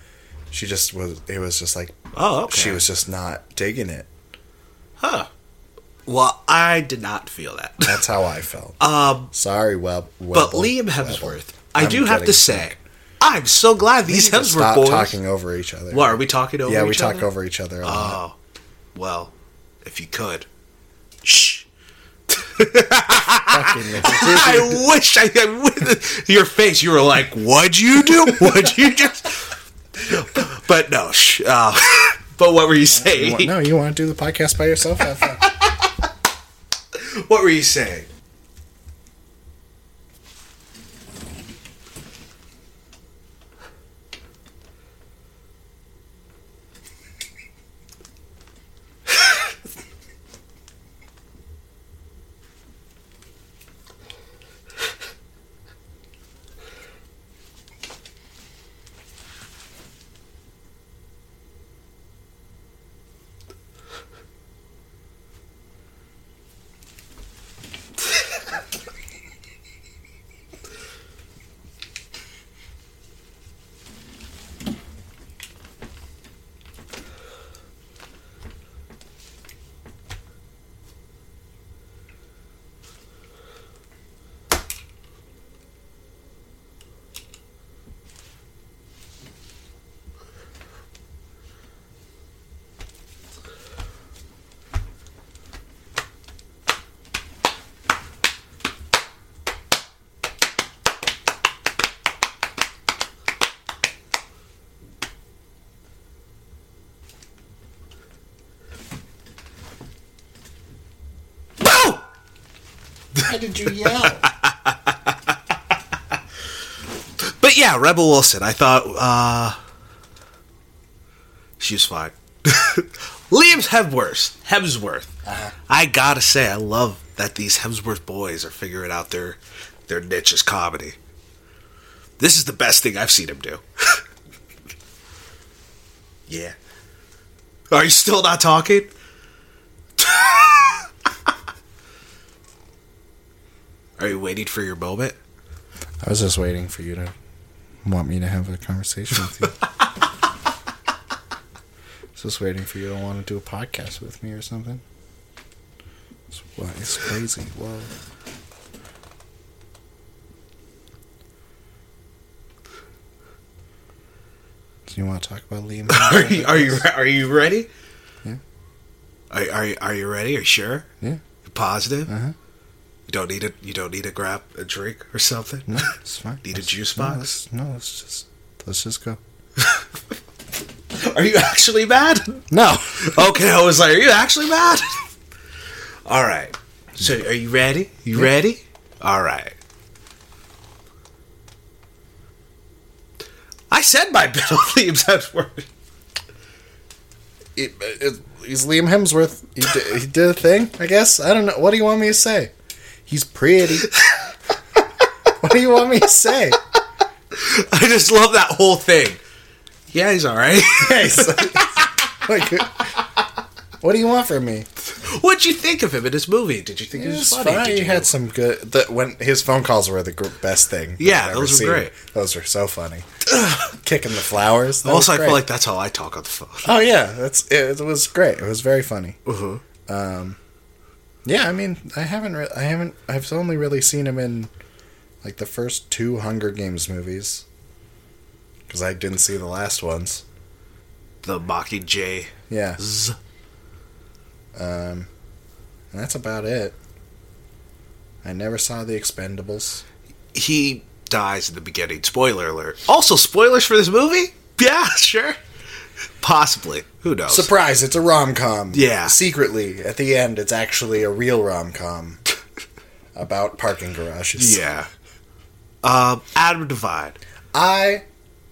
She 0.51 0.65
just 0.65 0.93
was. 0.93 1.21
It 1.27 1.39
was 1.39 1.59
just 1.59 1.75
like 1.75 1.91
Oh, 2.15 2.43
okay. 2.43 2.57
she 2.57 2.69
was 2.71 2.87
just 2.87 3.07
not 3.09 3.55
digging 3.55 3.89
it. 3.89 4.05
Huh. 4.95 5.27
Well, 6.05 6.41
I 6.47 6.81
did 6.81 7.01
not 7.01 7.29
feel 7.29 7.55
that. 7.57 7.73
That's 7.79 8.07
how 8.07 8.23
I 8.23 8.41
felt. 8.41 8.75
Um, 8.81 9.29
Sorry, 9.31 9.75
Web. 9.75 10.07
but 10.19 10.51
Liam 10.51 10.87
Webble. 10.87 10.91
Hemsworth, 10.91 11.53
I 11.75 11.83
I'm 11.83 11.89
do 11.89 12.05
have 12.05 12.25
to 12.25 12.33
say. 12.33 12.73
I'm 13.21 13.45
so 13.45 13.75
glad 13.75 14.05
these 14.05 14.29
Hemsworth 14.31 14.45
stop 14.45 14.75
boys. 14.75 14.89
talking 14.89 15.25
over 15.27 15.55
each 15.55 15.73
other. 15.73 15.91
What 15.93 16.09
are 16.09 16.17
we 16.17 16.25
talking 16.25 16.61
over? 16.61 16.71
Each 16.71 16.75
other? 16.77 16.85
Yeah, 16.85 16.89
we 16.89 16.95
talk 16.95 17.15
other? 17.17 17.27
over 17.27 17.43
each 17.43 17.59
other 17.59 17.81
a 17.81 17.85
lot. 17.85 18.31
Oh, 18.31 18.59
well, 18.97 19.33
if 19.85 19.99
you 19.99 20.07
could, 20.07 20.45
shh. 21.23 21.65
I 22.59 24.85
wish 24.93 25.17
I, 25.17 25.29
I 25.35 25.61
wish- 25.63 26.29
your 26.29 26.45
face. 26.45 26.81
You 26.83 26.91
were 26.91 27.01
like, 27.01 27.27
"What'd 27.33 27.77
you 27.79 28.03
do? 28.03 28.25
What'd 28.39 28.77
you 28.77 28.93
just?" 28.95 29.25
But 30.67 30.89
no, 30.89 31.11
shh. 31.11 31.41
Uh, 31.45 31.77
but 32.37 32.53
what 32.53 32.67
were 32.67 32.73
you 32.73 32.81
You 32.81 32.85
saying? 32.85 33.47
no, 33.47 33.59
you 33.59 33.75
want 33.75 33.95
to 33.95 34.03
do 34.05 34.11
the 34.11 34.19
podcast 34.21 34.57
by 34.57 34.65
yourself? 34.67 34.99
What 37.27 37.43
were 37.43 37.49
you 37.49 37.61
saying? 37.63 38.05
No! 111.61 112.01
Why 113.31 113.37
did 113.37 113.59
you 113.59 113.69
yell? 113.69 114.19
But 117.41 117.57
yeah, 117.57 117.77
Rebel 117.79 118.09
Wilson. 118.09 118.43
I 118.43 118.51
thought 118.51 118.83
uh, 118.95 119.55
she 121.57 121.73
was 121.73 121.85
fine. 121.85 122.11
Liam 122.43 123.67
Hemsworth. 123.67 124.39
Hemsworth. 124.43 125.07
I 125.67 125.87
gotta 125.87 126.21
say, 126.21 126.47
I 126.47 126.55
love 126.57 127.03
that 127.15 127.35
these 127.35 127.59
Hemsworth 127.59 128.05
boys 128.05 128.45
are 128.45 128.51
figuring 128.51 128.91
out 128.91 129.09
their 129.09 129.37
their 129.87 129.99
niche 129.99 130.31
as 130.31 130.43
comedy. 130.43 130.93
This 132.19 132.37
is 132.37 132.45
the 132.45 132.53
best 132.53 132.83
thing 132.83 132.97
I've 132.97 133.09
seen 133.09 133.29
him 133.29 133.39
do. 133.39 133.59
yeah. 136.27 136.53
Are 137.71 137.83
you 137.83 137.89
still 137.89 138.21
not 138.21 138.41
talking? 138.41 138.89
Are 143.99 144.07
you 144.07 144.19
waiting 144.19 144.45
for 144.45 144.61
your 144.61 144.77
moment? 144.77 145.13
I 146.05 146.09
was 146.09 146.21
just 146.21 146.37
waiting 146.37 146.69
for 146.69 146.83
you 146.83 146.95
to 146.95 147.11
want 147.85 148.07
me 148.07 148.19
to 148.19 148.27
have 148.27 148.51
a 148.51 148.57
conversation 148.57 149.23
with 149.25 149.41
you. 149.41 149.47
just 152.15 152.39
waiting 152.39 152.63
for 152.63 152.77
you 152.77 152.89
to 152.89 152.95
want 152.95 153.25
to 153.25 153.33
do 153.33 153.37
a 153.37 153.41
podcast 153.41 153.99
with 153.99 154.23
me 154.23 154.31
or 154.31 154.41
something. 154.41 154.79
It's, 156.29 156.41
it's 156.57 156.97
crazy. 156.97 157.41
Whoa. 157.57 157.79
Do 164.85 165.01
you 165.01 165.05
want 165.05 165.23
to 165.23 165.29
talk 165.29 165.43
about 165.49 165.63
Liam? 165.65 165.91
Are 166.11 166.33
you 166.33 166.45
are 166.45 166.57
you 166.57 166.77
are 166.95 167.05
you 167.05 167.31
ready? 167.31 167.67
Yeah. 168.25 168.37
Are 169.29 169.51
are 169.51 169.65
you, 169.65 169.75
are 169.81 169.93
you 169.93 170.07
ready? 170.07 170.35
Are 170.35 170.39
you 170.39 170.45
sure? 170.45 170.85
Yeah. 171.01 171.17
You 171.43 171.51
positive? 171.53 172.09
Uh-huh. 172.09 172.31
You 173.09 173.11
don't 173.11 173.31
need 173.31 173.43
a 173.43 173.51
you 173.63 173.73
don't 173.73 173.89
need 173.91 174.03
to 174.03 174.11
grab 174.11 174.43
a 174.55 174.63
drink 174.63 175.03
or 175.15 175.17
something. 175.17 175.63
No, 175.65 175.79
it's 175.99 176.19
fine. 176.19 176.37
Need 176.45 176.59
a 176.59 176.61
juice 176.61 176.95
no, 176.95 177.05
box? 177.05 177.17
let's- 177.17 177.51
No, 177.51 177.71
let's 177.71 178.01
just 178.01 178.27
let's 178.67 178.83
just 178.83 179.03
go. 179.03 179.17
Are 181.15 181.23
you 181.25 181.35
actually 181.37 181.85
mad? 181.87 182.19
No. 182.51 182.75
Okay, 183.17 183.49
I 183.49 183.63
was 183.65 183.79
like, 183.79 183.95
are 183.95 183.97
you 183.97 184.11
actually 184.11 184.47
mad? 184.47 184.77
All 186.05 186.21
right. 186.23 186.55
So 186.93 187.15
are 187.15 187.33
you 187.33 187.49
ready? 187.49 187.89
You 188.03 188.19
Yeah. 188.19 188.23
ready? 188.25 188.59
All 189.01 189.23
right. 189.23 189.53
I 193.71 193.81
said 193.81 194.11
my 194.11 194.27
bit 194.27 194.51
of 194.51 194.57
Liam's 194.75 195.03
Hemsworth. 195.05 195.65
It, 197.55 197.73
it, 197.81 198.19
he's 198.45 198.67
Liam 198.67 198.87
Hemsworth. 198.87 199.43
He 199.55 199.61
did, 199.61 200.01
he 200.01 200.07
did 200.07 200.29
a 200.29 200.33
thing, 200.35 200.69
I 200.79 200.85
guess. 200.85 201.19
I 201.19 201.33
don't 201.33 201.47
know. 201.47 201.57
What 201.57 201.71
do 201.71 201.77
you 201.77 201.83
want 201.85 202.01
me 202.01 202.07
to 202.07 202.13
say? 202.13 202.51
He's 203.09 203.23
pretty. 203.23 203.75
what 205.39 205.51
do 205.51 205.59
you 205.59 205.71
want 205.71 205.89
me 205.89 205.99
to 205.99 206.07
say? 206.07 206.51
I 207.71 207.79
just 207.87 208.11
love 208.11 208.33
that 208.33 208.47
whole 208.51 208.75
thing. 208.75 209.07
Yeah, 209.91 210.11
he's 210.11 210.25
all 210.25 210.37
right. 210.37 210.61
Hey, 210.89 211.07
so- 211.09 211.33
like, 212.29 212.51
what 213.81 213.93
do 213.93 213.99
you 213.99 214.07
want 214.07 214.27
from 214.27 214.45
me? 214.45 214.65
What'd 215.21 215.43
you 215.45 215.53
think 215.53 215.81
of 215.81 215.91
him 215.95 216.05
in 216.05 216.11
this 216.11 216.27
movie? 216.27 216.61
Did 216.61 216.79
you 216.79 216.85
think 216.85 217.03
he 217.03 217.09
It 217.09 217.13
was 217.13 217.29
funny? 217.31 217.65
Did 217.65 217.67
He 217.73 217.79
you 217.79 217.85
had 217.85 218.05
some 218.05 218.27
good. 218.27 218.59
The, 218.71 218.85
when 218.89 219.15
his 219.19 219.41
phone 219.41 219.63
calls 219.63 219.89
were 219.89 220.03
the 220.03 220.31
best 220.43 220.69
thing. 220.69 220.95
Yeah, 220.99 221.33
those 221.33 221.39
were 221.41 221.47
seen. 221.57 221.67
great. 221.67 221.91
Those 222.13 222.35
were 222.35 222.43
so 222.43 222.67
funny. 222.67 223.01
Kicking 223.85 224.11
the 224.11 224.17
flowers. 224.17 224.85
also, 224.85 225.13
I 225.13 225.17
feel 225.17 225.31
like 225.31 225.47
that's 225.47 225.65
how 225.65 225.79
I 225.79 225.89
talk 225.89 226.15
on 226.15 226.23
the 226.23 226.29
phone. 226.29 226.49
Oh 226.67 226.79
yeah, 226.79 227.11
that's 227.13 227.47
it, 227.47 227.79
it. 227.81 227.83
was 227.83 228.05
great. 228.05 228.37
It 228.37 228.43
was 228.47 228.61
very 228.61 228.83
funny. 228.83 229.15
Uh-huh. 229.25 229.57
Um, 229.87 230.35
yeah, 231.25 231.47
I 231.47 231.51
mean, 231.51 231.77
I 231.95 232.01
haven't. 232.01 232.35
Re- 232.35 232.47
I 232.55 232.61
haven't. 232.63 232.95
I've 233.07 233.31
only 233.33 233.57
really 233.57 233.81
seen 233.81 234.07
him 234.07 234.17
in 234.19 234.49
like 235.23 235.37
the 235.37 235.45
first 235.45 235.91
two 235.91 236.17
Hunger 236.19 236.49
Games 236.51 236.87
movies 236.89 237.45
because 238.67 238.81
I 238.81 238.93
didn't 238.93 239.17
see 239.19 239.37
the 239.37 239.45
last 239.47 239.81
ones. 239.83 240.25
The 241.23 241.39
Mockingjay. 241.39 242.27
Yeah, 242.49 242.77
Z. 242.79 243.13
um, 244.59 245.07
and 245.91 246.01
that's 246.01 246.15
about 246.15 246.45
it. 246.45 246.73
I 248.25 248.33
never 248.33 248.57
saw 248.57 248.83
the 248.83 248.93
Expendables. 248.99 249.83
He 250.33 250.83
dies 251.05 251.49
in 251.49 251.55
the 251.55 251.61
beginning. 251.61 252.03
Spoiler 252.03 252.47
alert. 252.49 252.83
Also, 252.87 253.15
spoilers 253.15 253.65
for 253.65 253.75
this 253.77 253.89
movie? 253.89 254.33
Yeah, 254.61 254.83
sure. 254.97 255.35
Possibly. 256.21 256.83
Who 257.01 257.15
knows? 257.15 257.35
Surprise! 257.35 257.81
It's 257.83 257.95
a 257.95 258.01
rom 258.01 258.33
com. 258.35 258.71
Yeah. 258.75 259.07
Secretly, 259.07 259.81
at 259.81 259.97
the 259.97 260.15
end, 260.15 260.37
it's 260.39 260.51
actually 260.51 261.03
a 261.03 261.09
real 261.09 261.41
rom 261.43 261.71
com 261.71 262.19
about 263.15 263.57
parking 263.57 263.93
garages. 263.93 264.57
yeah. 264.57 264.87
Um, 265.83 266.21
Adam 266.35 266.67
Devine. 266.67 267.13
I 267.53 268.03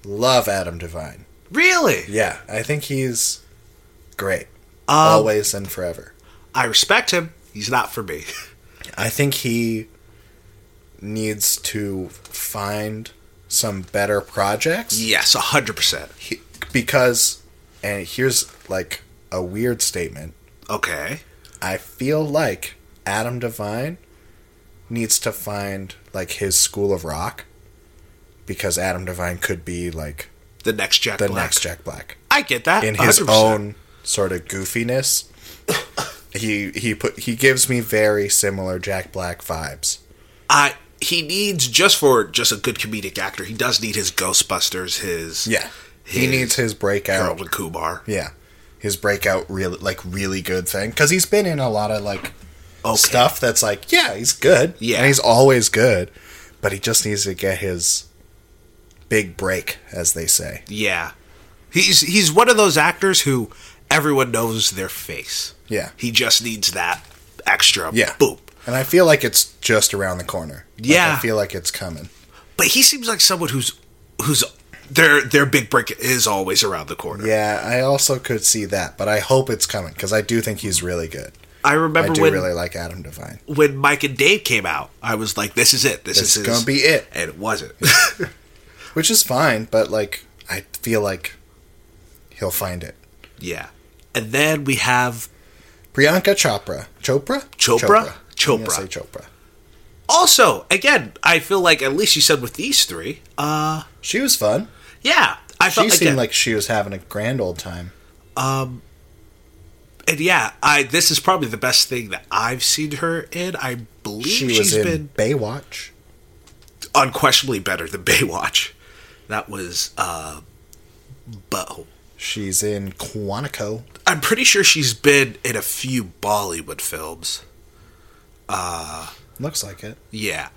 love 0.06 0.48
Adam 0.48 0.78
Devine. 0.78 1.26
Really? 1.52 2.04
Yeah, 2.08 2.38
I 2.50 2.64
think 2.64 2.84
he's 2.84 3.42
great. 4.16 4.48
Um, 4.88 4.96
Always 4.98 5.54
and 5.54 5.70
forever. 5.70 6.14
I 6.56 6.66
respect 6.66 7.12
him. 7.12 7.34
He's 7.54 7.70
not 7.70 7.92
for 7.92 8.02
me. 8.04 8.24
I 8.98 9.10
think 9.10 9.34
he 9.36 9.88
needs 11.02 11.58
to 11.58 12.08
find 12.10 13.12
some 13.50 13.82
better 13.82 14.20
projects. 14.22 15.00
yes, 15.02 15.36
100%. 15.36 16.18
He, 16.18 16.40
because, 16.74 17.37
and 17.84 18.06
here's 18.08 18.52
like 18.70 19.02
a 19.32 19.42
weird 19.44 19.82
statement 19.82 20.34
Okay. 20.70 21.22
I 21.62 21.78
feel 21.78 22.24
like 22.26 22.76
Adam 23.06 23.40
Devine 23.40 23.98
needs 24.90 25.18
to 25.20 25.32
find 25.32 25.96
like 26.14 26.32
his 26.32 26.60
school 26.60 26.94
of 26.94 27.04
rock 27.06 27.46
because 28.46 28.78
Adam 28.78 29.06
Devine 29.06 29.38
could 29.38 29.64
be 29.66 29.90
like 29.92 30.30
The 30.64 30.74
next 30.74 31.00
Jack 31.00 31.20
the 31.20 31.28
Black. 31.28 31.44
next 31.46 31.62
Jack 31.62 31.84
Black. 31.84 32.18
I 32.30 32.42
get 32.42 32.64
that. 32.66 32.84
in 32.84 32.96
his 32.96 33.20
100%. 33.20 33.30
own 33.30 33.76
sort 34.04 34.32
of 34.32 34.46
goofiness. 34.46 35.26
he 36.34 36.72
he 36.72 36.94
put 36.94 37.20
he 37.20 37.36
gives 37.36 37.70
me 37.70 37.80
very 37.80 38.30
similar 38.30 38.78
Jack 38.80 39.12
Black 39.12 39.42
vibes. 39.42 40.00
I 40.50 40.76
he 41.02 41.22
needs 41.22 41.68
just 41.68 41.98
for 41.98 42.24
just 42.26 42.52
a 42.52 42.56
good 42.58 42.76
comedic 42.76 43.18
actor. 43.18 43.44
He 43.44 43.54
does 43.54 43.82
need 43.82 43.96
his 43.96 44.12
Ghostbusters, 44.12 45.00
his 45.02 45.48
Yeah, 45.48 45.70
he 46.08 46.28
needs 46.28 46.56
his 46.56 46.74
breakout. 46.74 47.22
Harold 47.22 47.42
and 47.42 47.52
Kumar. 47.52 48.02
Yeah, 48.08 48.30
his 48.80 48.96
breakout 48.96 49.46
really 49.50 49.78
like 49.78 50.00
really 50.06 50.42
good 50.42 50.68
thing 50.68 50.90
because 50.92 51.10
he's 51.10 51.26
been 51.26 51.46
in 51.46 51.60
a 51.60 51.70
lot 51.70 51.92
of 51.92 52.02
like 52.04 52.32
Okay. 52.86 52.96
stuff 52.96 53.40
that's 53.40 53.62
like 53.62 53.92
yeah 53.92 54.16
he's 54.16 54.32
good 54.32 54.76
Yeah. 54.80 54.98
and 54.98 55.08
he's 55.08 55.20
always 55.20 55.68
good, 55.70 56.10
but 56.62 56.72
he 56.72 56.80
just 56.80 57.06
needs 57.06 57.24
to 57.26 57.34
get 57.34 57.58
his 57.60 58.06
big 59.10 59.38
break 59.38 59.78
as 59.92 60.14
they 60.14 60.28
say. 60.28 60.64
Yeah. 60.68 61.12
He's 61.72 62.02
he's 62.02 62.32
one 62.32 62.50
of 62.50 62.58
those 62.58 62.78
actors 62.78 63.22
who 63.22 63.50
everyone 63.92 64.32
knows 64.32 64.72
their 64.72 64.90
face. 64.90 65.54
Yeah, 65.68 65.90
He 65.98 66.12
just 66.12 66.42
needs 66.44 66.72
that 66.72 67.04
extra 67.46 67.92
yeah. 67.94 68.16
boom. 68.18 68.38
and 68.66 68.76
I 68.76 68.84
feel 68.84 69.06
like 69.06 69.24
it's 69.26 69.54
just 69.60 69.94
around 69.94 70.18
the 70.18 70.24
corner. 70.24 70.66
Like, 70.78 70.88
Yeah. 70.88 71.16
I 71.18 71.20
feel 71.20 71.36
like 71.36 71.54
it's 71.54 71.72
coming. 71.72 72.10
But 72.56 72.68
he 72.68 72.82
seems 72.84 73.08
like 73.08 73.20
someone 73.22 73.50
who's 73.50 73.74
who's 74.24 74.44
their 74.90 75.22
their 75.22 75.46
big 75.46 75.70
break 75.70 75.92
is 76.00 76.28
always 76.28 76.64
around 76.64 76.88
the 76.88 76.96
corner. 76.96 77.26
Yeah, 77.28 77.62
I 77.64 77.82
also 77.82 78.20
could 78.20 78.44
see 78.44 78.66
that, 78.66 78.98
but 78.98 79.08
I 79.08 79.20
hope 79.20 79.50
it's 79.50 79.66
coming 79.66 79.94
because 79.94 80.14
I 80.14 80.22
do 80.22 80.42
think 80.42 80.60
he's 80.60 80.82
really 80.84 81.08
good. 81.08 81.32
I 81.64 81.72
I 81.72 81.74
remember 81.74 82.14
do 82.14 82.22
when 82.22 82.34
really 82.34 82.54
like 82.54 82.76
Adam 82.76 83.02
Devine. 83.02 83.40
when 83.46 83.76
Mike 83.76 84.04
and 84.04 84.16
Dave 84.18 84.44
came 84.44 84.66
out, 84.66 84.90
I 85.02 85.16
was 85.16 85.38
like, 85.38 85.54
"This 85.56 85.74
is 85.74 85.84
it. 85.86 86.06
This, 86.06 86.20
This 86.20 86.38
is 86.38 86.46
gonna 86.46 86.66
be 86.66 86.78
it, 86.78 87.08
and 87.14 87.30
it 87.30 87.38
wasn't. 87.38 87.74
which 88.94 89.12
is 89.12 89.22
fine. 89.24 89.68
But 89.70 89.90
like, 89.92 90.26
I 90.50 90.62
feel 90.82 91.02
like 91.02 91.36
he'll 92.32 92.52
find 92.52 92.84
it. 92.84 92.96
yeah. 93.40 93.68
And 94.16 94.32
then 94.32 94.64
we 94.64 94.76
have 94.76 95.30
Priyanka 95.94 96.34
Chopra, 96.34 96.88
Chopra, 97.04 97.44
Chopra? 97.58 98.08
I'm 98.08 98.14
Chopra. 98.36 98.72
say 98.72 98.84
Chopra. 98.88 99.26
also 100.10 100.66
again. 100.72 101.14
I 101.22 101.38
feel 101.40 101.62
like 101.62 101.84
at 101.84 101.94
least 101.94 102.16
you 102.16 102.22
said 102.24 102.42
with 102.42 102.54
these 102.56 102.86
three, 102.86 103.22
uh, 103.38 103.84
She 104.02 104.20
was 104.20 104.36
fun. 104.36 104.70
Yeah. 105.02 105.38
I 105.60 105.70
She 105.70 105.76
felt 105.76 105.92
seemed 105.92 106.02
again, 106.04 106.16
like 106.18 106.34
she 106.34 106.54
was 106.54 106.68
having 106.68 106.94
a 106.94 106.98
grand 107.00 107.42
old 107.42 107.58
time. 107.58 107.92
Um, 108.36 108.82
and 110.08 110.20
yeah, 110.20 110.52
I 110.62 110.84
this 110.84 111.10
is 111.12 111.20
probably 111.20 111.48
the 111.48 111.58
best 111.58 111.88
thing 111.90 112.10
that 112.10 112.26
I've 112.32 112.64
seen 112.64 112.92
her 112.98 113.22
in. 113.32 113.56
I 113.56 113.80
believe 114.04 114.28
She 114.28 114.50
she's 114.50 114.60
was 114.60 114.76
in 114.76 114.84
been 114.84 115.10
Baywatch. 115.18 115.90
unquestionably 116.94 117.60
better 117.60 117.88
than 117.88 118.04
Baywatch. 118.04 118.74
That 119.28 119.50
was 119.50 119.92
uh, 119.98 120.42
but 121.50 121.86
She's 122.20 122.64
in 122.64 122.94
Quantico. 122.94 123.84
I'm 124.08 124.22
pretty 124.22 124.44
sure 124.44 124.64
she's 124.64 124.94
been 124.94 125.38
in 125.44 125.56
a 125.56 125.62
few 125.62 126.06
Bollywood 126.22 126.82
films. 126.82 127.44
Uh, 128.50 129.12
Looks 129.40 129.64
like 129.64 129.84
it. 129.84 129.98
yeah. 130.12 130.50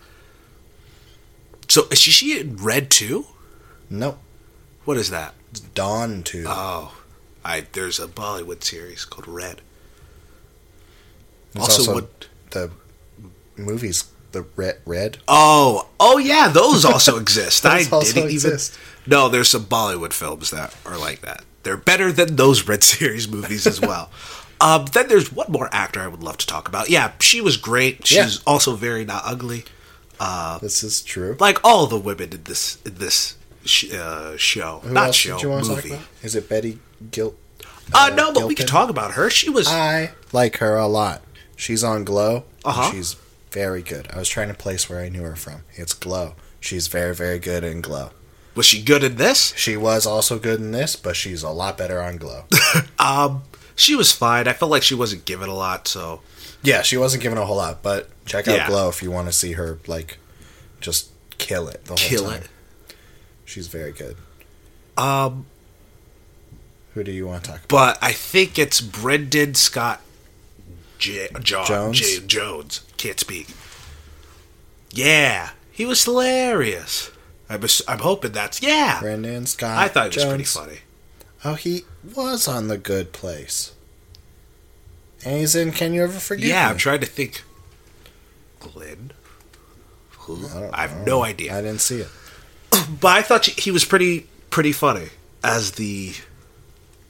So 1.69 1.87
is 1.91 1.99
she, 1.99 2.11
she 2.11 2.41
in 2.41 2.57
Red 2.57 2.91
too? 2.91 3.27
Nope. 3.91 4.19
What 4.85 4.97
is 4.97 5.11
that? 5.11 5.35
Don 5.75 6.23
too. 6.23 6.45
Oh, 6.47 6.97
I 7.45 7.67
there's 7.73 7.99
a 7.99 8.07
Bollywood 8.07 8.63
series 8.65 9.05
called 9.05 9.27
Red. 9.29 9.61
It's 11.55 11.61
also 11.61 11.81
also, 11.83 11.95
what- 11.95 12.27
the 12.51 12.71
movies. 13.57 14.05
The 14.33 14.43
red, 14.55 14.79
red. 14.87 15.19
Oh, 15.27 15.89
oh 15.99 16.19
yeah, 16.19 16.47
those 16.49 16.85
also 16.85 17.17
exist. 17.21 17.67
I 17.67 17.83
also 17.91 18.13
didn't 18.15 18.31
exist. 18.31 18.79
even. 19.03 19.11
No, 19.11 19.29
there's 19.29 19.49
some 19.49 19.65
Bollywood 19.65 20.13
films 20.13 20.51
that 20.51 20.73
are 20.87 20.97
like 20.97 21.23
that. 21.23 21.43
They're 21.65 21.77
better 21.77 22.13
than 22.13 22.37
those 22.37 22.69
Red 22.69 22.85
Series 22.95 23.29
movies 23.29 23.67
as 23.67 23.81
well. 23.81 24.09
um, 24.61 24.87
then 24.93 25.09
there's 25.09 25.33
one 25.33 25.51
more 25.51 25.69
actor 25.73 25.99
I 26.01 26.07
would 26.07 26.23
love 26.23 26.37
to 26.39 26.47
talk 26.47 26.69
about. 26.69 26.89
Yeah, 26.91 27.11
she 27.19 27.41
was 27.41 27.57
great. 27.57 28.07
She's 28.07 28.17
Yeah. 28.37 28.43
also 28.47 28.77
very 28.77 29.05
not 29.05 29.23
ugly. 29.25 29.65
This 30.61 30.85
is 30.85 31.03
true. 31.03 31.37
Like 31.41 31.59
all 31.65 31.89
the 31.89 31.99
women 31.99 32.33
in 32.33 32.45
this 32.45 32.79
in 32.87 32.95
this 32.97 33.37
sh- 33.65 33.93
uh, 33.93 34.37
show, 34.37 34.81
Who 34.81 34.93
not 34.93 35.15
show 35.15 35.37
did 35.37 35.43
you 35.43 35.51
want 35.51 35.65
to 35.67 35.75
talk 35.75 35.85
movie. 35.85 35.99
Is 36.23 36.35
it 36.35 36.49
Betty 36.49 36.79
Gil? 37.11 37.35
Uh, 37.93 38.11
no, 38.15 38.33
but 38.33 38.47
we 38.47 38.55
can 38.55 38.67
talk 38.67 38.89
about 38.91 39.13
her. 39.13 39.29
She 39.31 39.51
was. 39.51 39.67
I 39.69 40.13
like 40.33 40.59
her 40.59 40.77
a 40.77 40.87
lot. 40.87 41.23
She's 41.57 41.83
on 41.85 42.05
Glow. 42.05 42.45
Uh-huh. 42.65 42.91
She's 42.93 43.17
very 43.51 43.83
good. 43.83 44.09
I 44.13 44.19
was 44.19 44.29
trying 44.29 44.49
to 44.49 44.55
place 44.55 44.89
where 44.89 45.01
I 45.01 45.09
knew 45.09 45.23
her 45.23 45.37
from. 45.37 45.63
It's 45.75 45.93
Glow. 45.93 46.35
She's 46.61 46.87
very, 46.89 47.15
very 47.15 47.39
good 47.39 47.65
in 47.65 47.81
Glow. 47.81 48.11
was 48.55 48.67
she 48.67 48.83
good 48.83 49.03
in 49.03 49.17
this? 49.17 49.53
She 49.57 49.77
was 49.77 50.07
also 50.07 50.39
good 50.39 50.61
in 50.61 50.71
this, 50.73 50.95
but 50.97 51.17
she's 51.17 51.43
a 51.43 51.51
lot 51.51 51.77
better 51.79 52.01
on 52.01 52.17
Glow. 52.17 52.45
Um, 52.99 53.43
she 53.75 53.97
was 53.97 54.13
fine. 54.13 54.47
I 54.47 54.53
felt 54.53 54.71
like 54.71 54.83
she 54.83 54.95
wasn't 54.95 55.25
given 55.25 55.49
a 55.49 55.55
lot, 55.55 55.89
so 55.89 56.21
yeah, 56.63 56.83
she 56.83 56.97
wasn't 56.99 57.23
given 57.23 57.39
a 57.39 57.47
whole 57.47 57.57
lot, 57.57 57.83
but 57.83 58.11
check 58.27 58.47
out 58.47 58.55
Yeah. 58.57 58.67
Glow 58.69 58.89
if 58.91 59.03
you 59.03 59.11
want 59.11 59.27
to 59.29 59.33
see 59.33 59.53
her 59.53 59.79
like 59.87 60.19
just 60.81 61.11
kill 61.39 61.67
it 61.69 61.85
the 61.87 61.91
whole 61.91 61.97
kill 61.97 62.25
time. 62.27 62.43
it. 62.43 62.49
She's 63.51 63.67
very 63.67 63.91
good. 63.91 64.17
Um, 64.97 65.47
Who 66.95 67.03
do 67.03 67.11
you 67.11 67.27
want 67.27 67.43
to 67.45 67.51
talk 67.51 67.59
about? 67.65 67.69
but 67.69 67.99
I 68.01 68.13
think 68.13 68.59
it's 68.61 68.81
Brandon 68.81 69.55
Scott 69.57 70.01
J- 70.99 71.29
Jo- 71.43 71.65
Jones? 71.65 71.99
J- 71.99 72.27
Jones. 72.27 72.83
Can't 72.97 73.19
speak. 73.19 73.49
Yeah, 74.93 75.51
he 75.73 75.85
was 75.85 76.05
hilarious. 76.05 77.11
I 77.49 77.57
was, 77.57 77.83
I'm 77.89 77.99
hoping 77.99 78.31
that's 78.31 78.63
yeah. 78.63 79.01
Brandon 79.01 79.47
Scott. 79.47 79.79
I 79.79 79.89
thought 79.89 80.07
it 80.09 80.15
was 80.17 80.25
pretty 80.25 80.45
Jones. 80.45 80.53
funny. 80.53 80.79
Oh, 81.45 81.55
he 81.55 81.83
was 82.15 82.47
on 82.47 82.69
the 82.69 82.79
Good 82.79 83.13
Place. 83.13 83.73
And 85.25 85.39
he's 85.39 85.57
in 85.57 85.73
Can 85.73 85.93
You 85.93 86.05
Ever 86.05 86.21
Forgive 86.21 86.47
yeah, 86.47 86.67
Me? 86.67 86.71
I'm 86.71 86.77
trying 86.77 87.01
to 87.01 87.07
think. 87.07 87.43
Glenn. 88.61 89.11
Who? 90.21 90.47
I, 90.73 90.83
have 90.83 91.05
no 91.07 91.25
idea. 91.25 91.57
I 91.59 91.63
didn't 91.63 91.81
see 91.81 91.97
it. 92.01 92.09
But 92.71 93.09
I 93.19 93.23
thought 93.23 93.45
she- 93.47 93.61
he 93.61 93.71
was 93.71 93.85
pretty 93.85 94.27
pretty 94.51 94.73
funny 94.73 95.09
as 95.43 95.73
the 95.73 96.15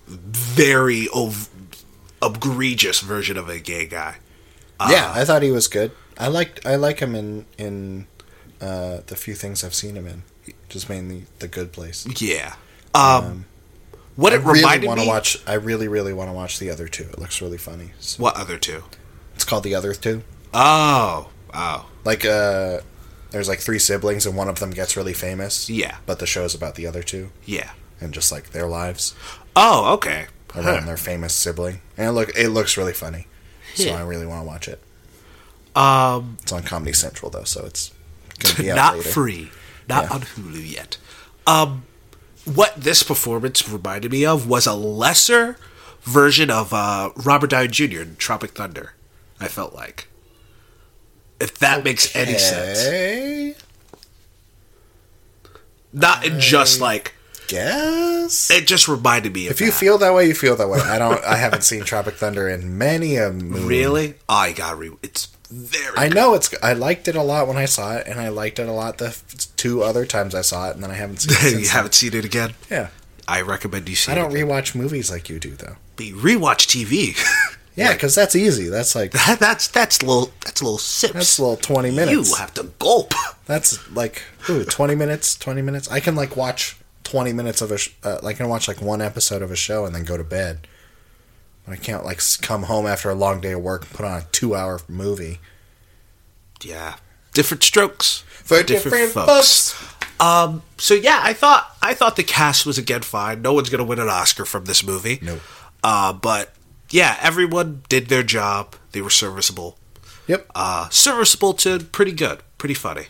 very 0.06 1.08
ov- 1.14 1.48
egregious 2.22 3.00
version 3.00 3.36
of 3.36 3.48
a 3.48 3.58
gay 3.58 3.86
guy. 3.86 4.16
yeah, 4.88 5.12
I 5.14 5.24
thought 5.24 5.42
he 5.42 5.50
was 5.50 5.68
good. 5.68 5.92
I 6.18 6.28
liked 6.28 6.64
I 6.66 6.76
like 6.76 6.98
him 7.00 7.14
in 7.14 7.46
in 7.58 8.06
uh, 8.60 8.98
the 9.06 9.16
few 9.16 9.34
things 9.34 9.64
I've 9.64 9.74
seen 9.74 9.96
him 9.96 10.06
in. 10.06 10.22
Just 10.68 10.88
mainly 10.88 11.26
the 11.38 11.48
Good 11.48 11.72
Place. 11.72 12.06
Yeah. 12.20 12.54
Um, 12.94 13.46
What 14.16 14.32
I 14.32 14.36
it 14.36 14.42
really 14.42 14.58
reminded 14.60 14.90
me. 14.96 15.06
watch. 15.06 15.38
I 15.46 15.54
really, 15.54 15.88
really 15.88 16.12
want 16.12 16.28
to 16.28 16.32
watch 16.34 16.58
the 16.58 16.70
other 16.70 16.88
two. 16.88 17.04
It 17.04 17.18
looks 17.18 17.40
really 17.40 17.58
funny. 17.58 17.92
So 18.00 18.22
What 18.22 18.36
other 18.36 18.58
two? 18.58 18.84
it's 19.34 19.44
called 19.44 19.64
the 19.64 19.74
other 19.74 19.94
two. 19.94 20.22
Oh, 20.52 21.28
oh, 21.54 21.86
Like, 22.04 22.24
uh, 22.24 22.80
there's 23.30 23.48
like 23.48 23.60
three 23.60 23.78
siblings, 23.78 24.26
and 24.26 24.36
one 24.36 24.48
of 24.48 24.58
them 24.58 24.70
gets 24.70 24.96
really 24.96 25.12
famous. 25.14 25.68
yeah, 25.70 25.98
But 26.06 26.18
the 26.18 26.26
show's 26.26 26.54
about 26.54 26.74
the 26.74 26.86
other 26.86 27.02
two 27.02 27.30
yeah. 27.44 27.70
and 28.00 28.12
just 28.12 28.30
like 28.32 28.50
their 28.50 28.66
lives 28.66 29.14
Oh, 29.56 29.94
okay. 29.94 30.26
around 30.54 30.80
Huh. 30.80 30.86
their 30.86 30.96
famous 30.96 31.32
sibling. 31.34 31.80
And 31.96 32.08
it 32.08 32.12
look, 32.12 32.30
it 32.36 32.48
looks 32.50 32.76
really 32.76 32.92
funny. 32.92 33.26
So 33.74 33.90
I 33.92 34.02
really 34.02 34.26
want 34.26 34.42
to 34.42 34.46
watch 34.46 34.66
it. 34.68 34.80
Um, 35.76 36.38
It's 36.42 36.52
on 36.52 36.62
Comedy 36.64 36.92
Central 36.92 37.30
though, 37.30 37.44
so 37.44 37.64
it's 37.64 37.92
gonna 38.40 38.54
be 38.56 38.70
out 38.70 38.76
not 38.84 38.96
later. 38.98 39.08
free, 39.08 39.50
not 39.88 40.04
Yeah. 40.04 40.10
on 40.14 40.20
Hulu 40.22 40.68
yet. 40.70 40.96
Um, 41.46 41.84
what 42.44 42.74
this 42.76 43.02
performance 43.02 43.68
reminded 43.68 44.10
me 44.10 44.24
of 44.26 44.48
was 44.48 44.66
a 44.66 44.74
lesser 44.74 45.56
version 46.02 46.50
of 46.50 46.72
uh, 46.72 47.10
Robert 47.16 47.50
Downey 47.50 47.68
Jr. 47.68 48.00
in 48.00 48.16
Tropic 48.16 48.52
Thunder. 48.52 48.94
I 49.38 49.46
felt 49.48 49.74
like, 49.74 50.08
if 51.40 51.58
that 51.58 51.82
makes 51.84 52.14
any 52.14 52.38
sense, 52.38 53.56
not 55.92 56.24
in 56.24 56.38
just 56.40 56.80
like 56.80 57.14
Guess. 57.48 58.50
it 58.50 58.66
just 58.66 58.86
reminded 58.86 59.34
me 59.34 59.46
of. 59.46 59.52
If 59.52 59.60
you 59.60 59.68
that. 59.68 59.76
feel 59.76 59.98
that 59.98 60.14
way, 60.14 60.26
you 60.28 60.34
feel 60.34 60.54
that 60.56 60.68
way. 60.68 60.80
I 60.80 60.98
don't. 60.98 61.22
I 61.24 61.36
haven't 61.36 61.62
seen 61.64 61.82
Tropic 61.82 62.14
Thunder 62.14 62.48
in 62.48 62.78
many 62.78 63.16
a 63.16 63.32
movie. 63.32 63.66
really, 63.66 64.14
oh, 64.28 64.34
I 64.34 64.52
got 64.52 64.78
re. 64.78 64.90
It's 65.02 65.26
very. 65.50 65.96
I 65.98 66.08
know 66.08 66.34
it's. 66.34 66.54
I 66.62 66.74
liked 66.74 67.08
it 67.08 67.16
a 67.16 67.22
lot 67.22 67.48
when 67.48 67.56
I 67.56 67.64
saw 67.64 67.96
it, 67.96 68.06
and 68.06 68.20
I 68.20 68.28
liked 68.28 68.58
it 68.60 68.68
a 68.68 68.72
lot 68.72 68.98
the 68.98 69.20
two 69.56 69.82
other 69.82 70.06
times 70.06 70.34
I 70.34 70.42
saw 70.42 70.68
it, 70.70 70.74
and 70.74 70.82
then 70.84 70.90
I 70.92 70.94
haven't 70.94 71.22
seen 71.22 71.54
it 71.54 71.60
you 71.62 71.68
haven't 71.68 71.94
seen 71.94 72.14
it 72.14 72.24
again. 72.24 72.54
yeah, 72.70 72.90
I 73.26 73.40
recommend 73.40 73.88
you 73.88 73.96
see. 73.96 74.12
I 74.12 74.14
don't 74.14 74.32
rewatch 74.32 74.76
movies 74.76 75.10
like 75.10 75.28
you 75.28 75.40
do, 75.40 75.50
though. 75.56 75.76
Be 75.96 76.12
rewatch 76.12 76.68
TV. 76.68 77.16
Yeah, 77.80 77.92
because 77.94 78.14
that's 78.14 78.36
easy. 78.36 78.68
That's 78.68 78.94
like 78.94 79.12
That- 79.12 79.38
that's 79.40 79.68
that's 79.68 80.02
little 80.02 80.30
that's 80.44 80.60
a 80.60 80.64
little 80.64 80.78
sips. 80.78 81.12
that's 81.14 81.38
a 81.38 81.42
little 81.42 81.56
twenty 81.56 81.90
minutes. 81.90 82.30
You 82.30 82.36
have 82.36 82.52
to 82.54 82.64
gulp. 82.78 83.12
That's 83.46 83.90
like 83.92 84.22
ooh, 84.48 84.64
twenty 84.64 84.94
minutes. 84.94 85.36
Twenty 85.36 85.62
minutes. 85.62 85.90
I 85.90 86.00
can 86.00 86.14
like 86.14 86.36
watch 86.36 86.76
twenty 87.04 87.32
minutes 87.32 87.60
of 87.62 87.70
a. 87.72 87.78
Sh- 87.78 87.90
uh, 88.04 88.18
I 88.24 88.32
can 88.34 88.48
watch 88.48 88.68
like 88.68 88.80
one 88.80 89.00
episode 89.00 89.42
of 89.42 89.50
a 89.50 89.56
show 89.56 89.84
and 89.84 89.94
then 89.94 90.04
go 90.04 90.16
to 90.16 90.24
bed. 90.24 90.66
But 91.66 91.72
I 91.74 91.76
can't 91.76 92.04
like 92.04 92.20
come 92.42 92.64
home 92.64 92.86
after 92.86 93.10
a 93.10 93.14
long 93.14 93.40
day 93.40 93.52
of 93.52 93.60
work 93.62 93.82
and 93.82 93.92
put 93.92 94.06
on 94.06 94.20
a 94.20 94.24
two-hour 94.32 94.80
movie. 94.88 95.38
Yeah, 96.62 96.96
different 97.32 97.62
strokes 97.62 98.18
For 98.44 98.62
different 98.62 99.12
folks. 99.12 99.74
Um. 100.20 100.62
So 100.76 100.94
yeah, 100.94 101.20
I 101.22 101.32
thought 101.32 101.74
I 101.80 101.94
thought 101.94 102.16
the 102.16 102.22
cast 102.22 102.66
was 102.66 102.76
again 102.78 103.02
fine. 103.02 103.40
No 103.42 103.52
one's 103.54 103.70
gonna 103.70 103.84
win 103.84 103.98
an 103.98 104.08
Oscar 104.08 104.44
from 104.44 104.66
this 104.66 104.84
movie. 104.84 105.18
Nope. 105.22 105.40
Uh, 105.82 106.12
but 106.12 106.52
yeah, 106.90 107.16
everyone 107.20 107.82
did 107.88 108.08
their 108.08 108.22
job. 108.22 108.74
They 108.92 109.00
were 109.00 109.10
serviceable. 109.10 109.78
Yep. 110.26 110.50
Uh, 110.54 110.88
serviceable 110.90 111.54
to 111.54 111.78
pretty 111.80 112.12
good, 112.12 112.40
pretty 112.58 112.74
funny. 112.74 113.06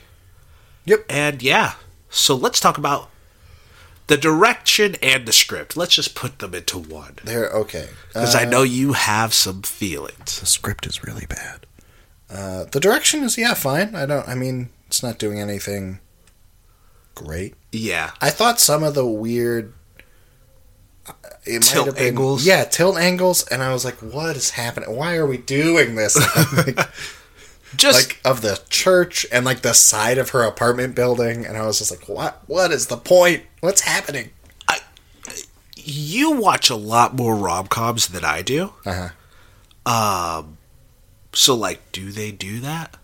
Yep. 0.86 1.04
And 1.08 1.42
yeah, 1.42 1.74
so 2.08 2.34
let's 2.34 2.60
talk 2.60 2.78
about 2.78 3.10
the 4.06 4.16
direction 4.16 4.96
and 5.02 5.26
the 5.26 5.32
script. 5.32 5.76
Let's 5.76 5.94
just 5.94 6.14
put 6.14 6.38
them 6.40 6.54
into 6.54 6.78
one 6.78 7.16
They're 7.22 7.50
okay. 7.50 7.90
because 8.08 8.34
I 8.34 8.44
Uh, 8.44 8.48
know 8.50 8.62
you 8.62 8.94
have 8.94 9.32
some 9.34 9.62
feelings. 9.62 10.40
the 10.40 10.46
script 10.46 10.86
is 10.86 11.04
really 11.04 11.26
bad. 11.26 11.66
Uh, 12.28 12.64
the 12.64 12.80
direction 12.80 13.22
is 13.22 13.36
yeah 13.36 13.54
fine. 13.54 13.94
I 13.94 14.06
don't. 14.06 14.26
I 14.28 14.34
mean, 14.34 14.70
it's 14.86 15.02
not 15.02 15.18
doing 15.18 15.40
anything 15.40 15.98
great. 17.14 17.54
Yeah, 17.72 18.12
I 18.20 18.30
thought 18.30 18.60
some 18.60 18.82
of 18.82 18.94
the 18.94 19.06
weird. 19.06 19.72
It 21.44 21.62
Tilt 21.62 21.86
might 21.86 21.86
have 21.86 21.94
been, 21.96 22.06
angles? 22.08 22.46
yeah, 22.46 22.64
tilt 22.64 22.98
angles, 22.98 23.46
and 23.48 23.62
I 23.62 23.72
was 23.72 23.84
like, 23.84 23.96
"What 23.96 24.36
is 24.36 24.50
happening? 24.50 24.94
Why 24.94 25.16
are 25.16 25.26
we 25.26 25.38
doing 25.38 25.94
this?" 25.94 26.16
like, 26.56 26.78
just 27.76 28.08
like 28.08 28.20
of 28.24 28.42
the 28.42 28.60
church 28.68 29.26
and 29.32 29.44
like 29.44 29.62
the 29.62 29.72
side 29.72 30.18
of 30.18 30.30
her 30.30 30.42
apartment 30.42 30.94
building, 30.94 31.46
and 31.46 31.56
I 31.56 31.66
was 31.66 31.78
just 31.78 31.90
like, 31.90 32.08
"What? 32.08 32.42
What 32.46 32.70
is 32.70 32.86
the 32.88 32.98
point? 32.98 33.44
What's 33.60 33.80
happening?" 33.80 34.30
you 35.84 36.32
watch 36.32 36.70
a 36.70 36.76
lot 36.76 37.14
more 37.14 37.34
rom 37.34 37.66
coms 37.66 38.08
than 38.08 38.24
I 38.24 38.42
do. 38.42 38.72
Uh 38.84 39.08
huh. 39.86 40.40
Um, 40.40 40.58
so 41.32 41.54
like, 41.54 41.92
do 41.92 42.12
they 42.12 42.30
do 42.30 42.60
that? 42.60 42.96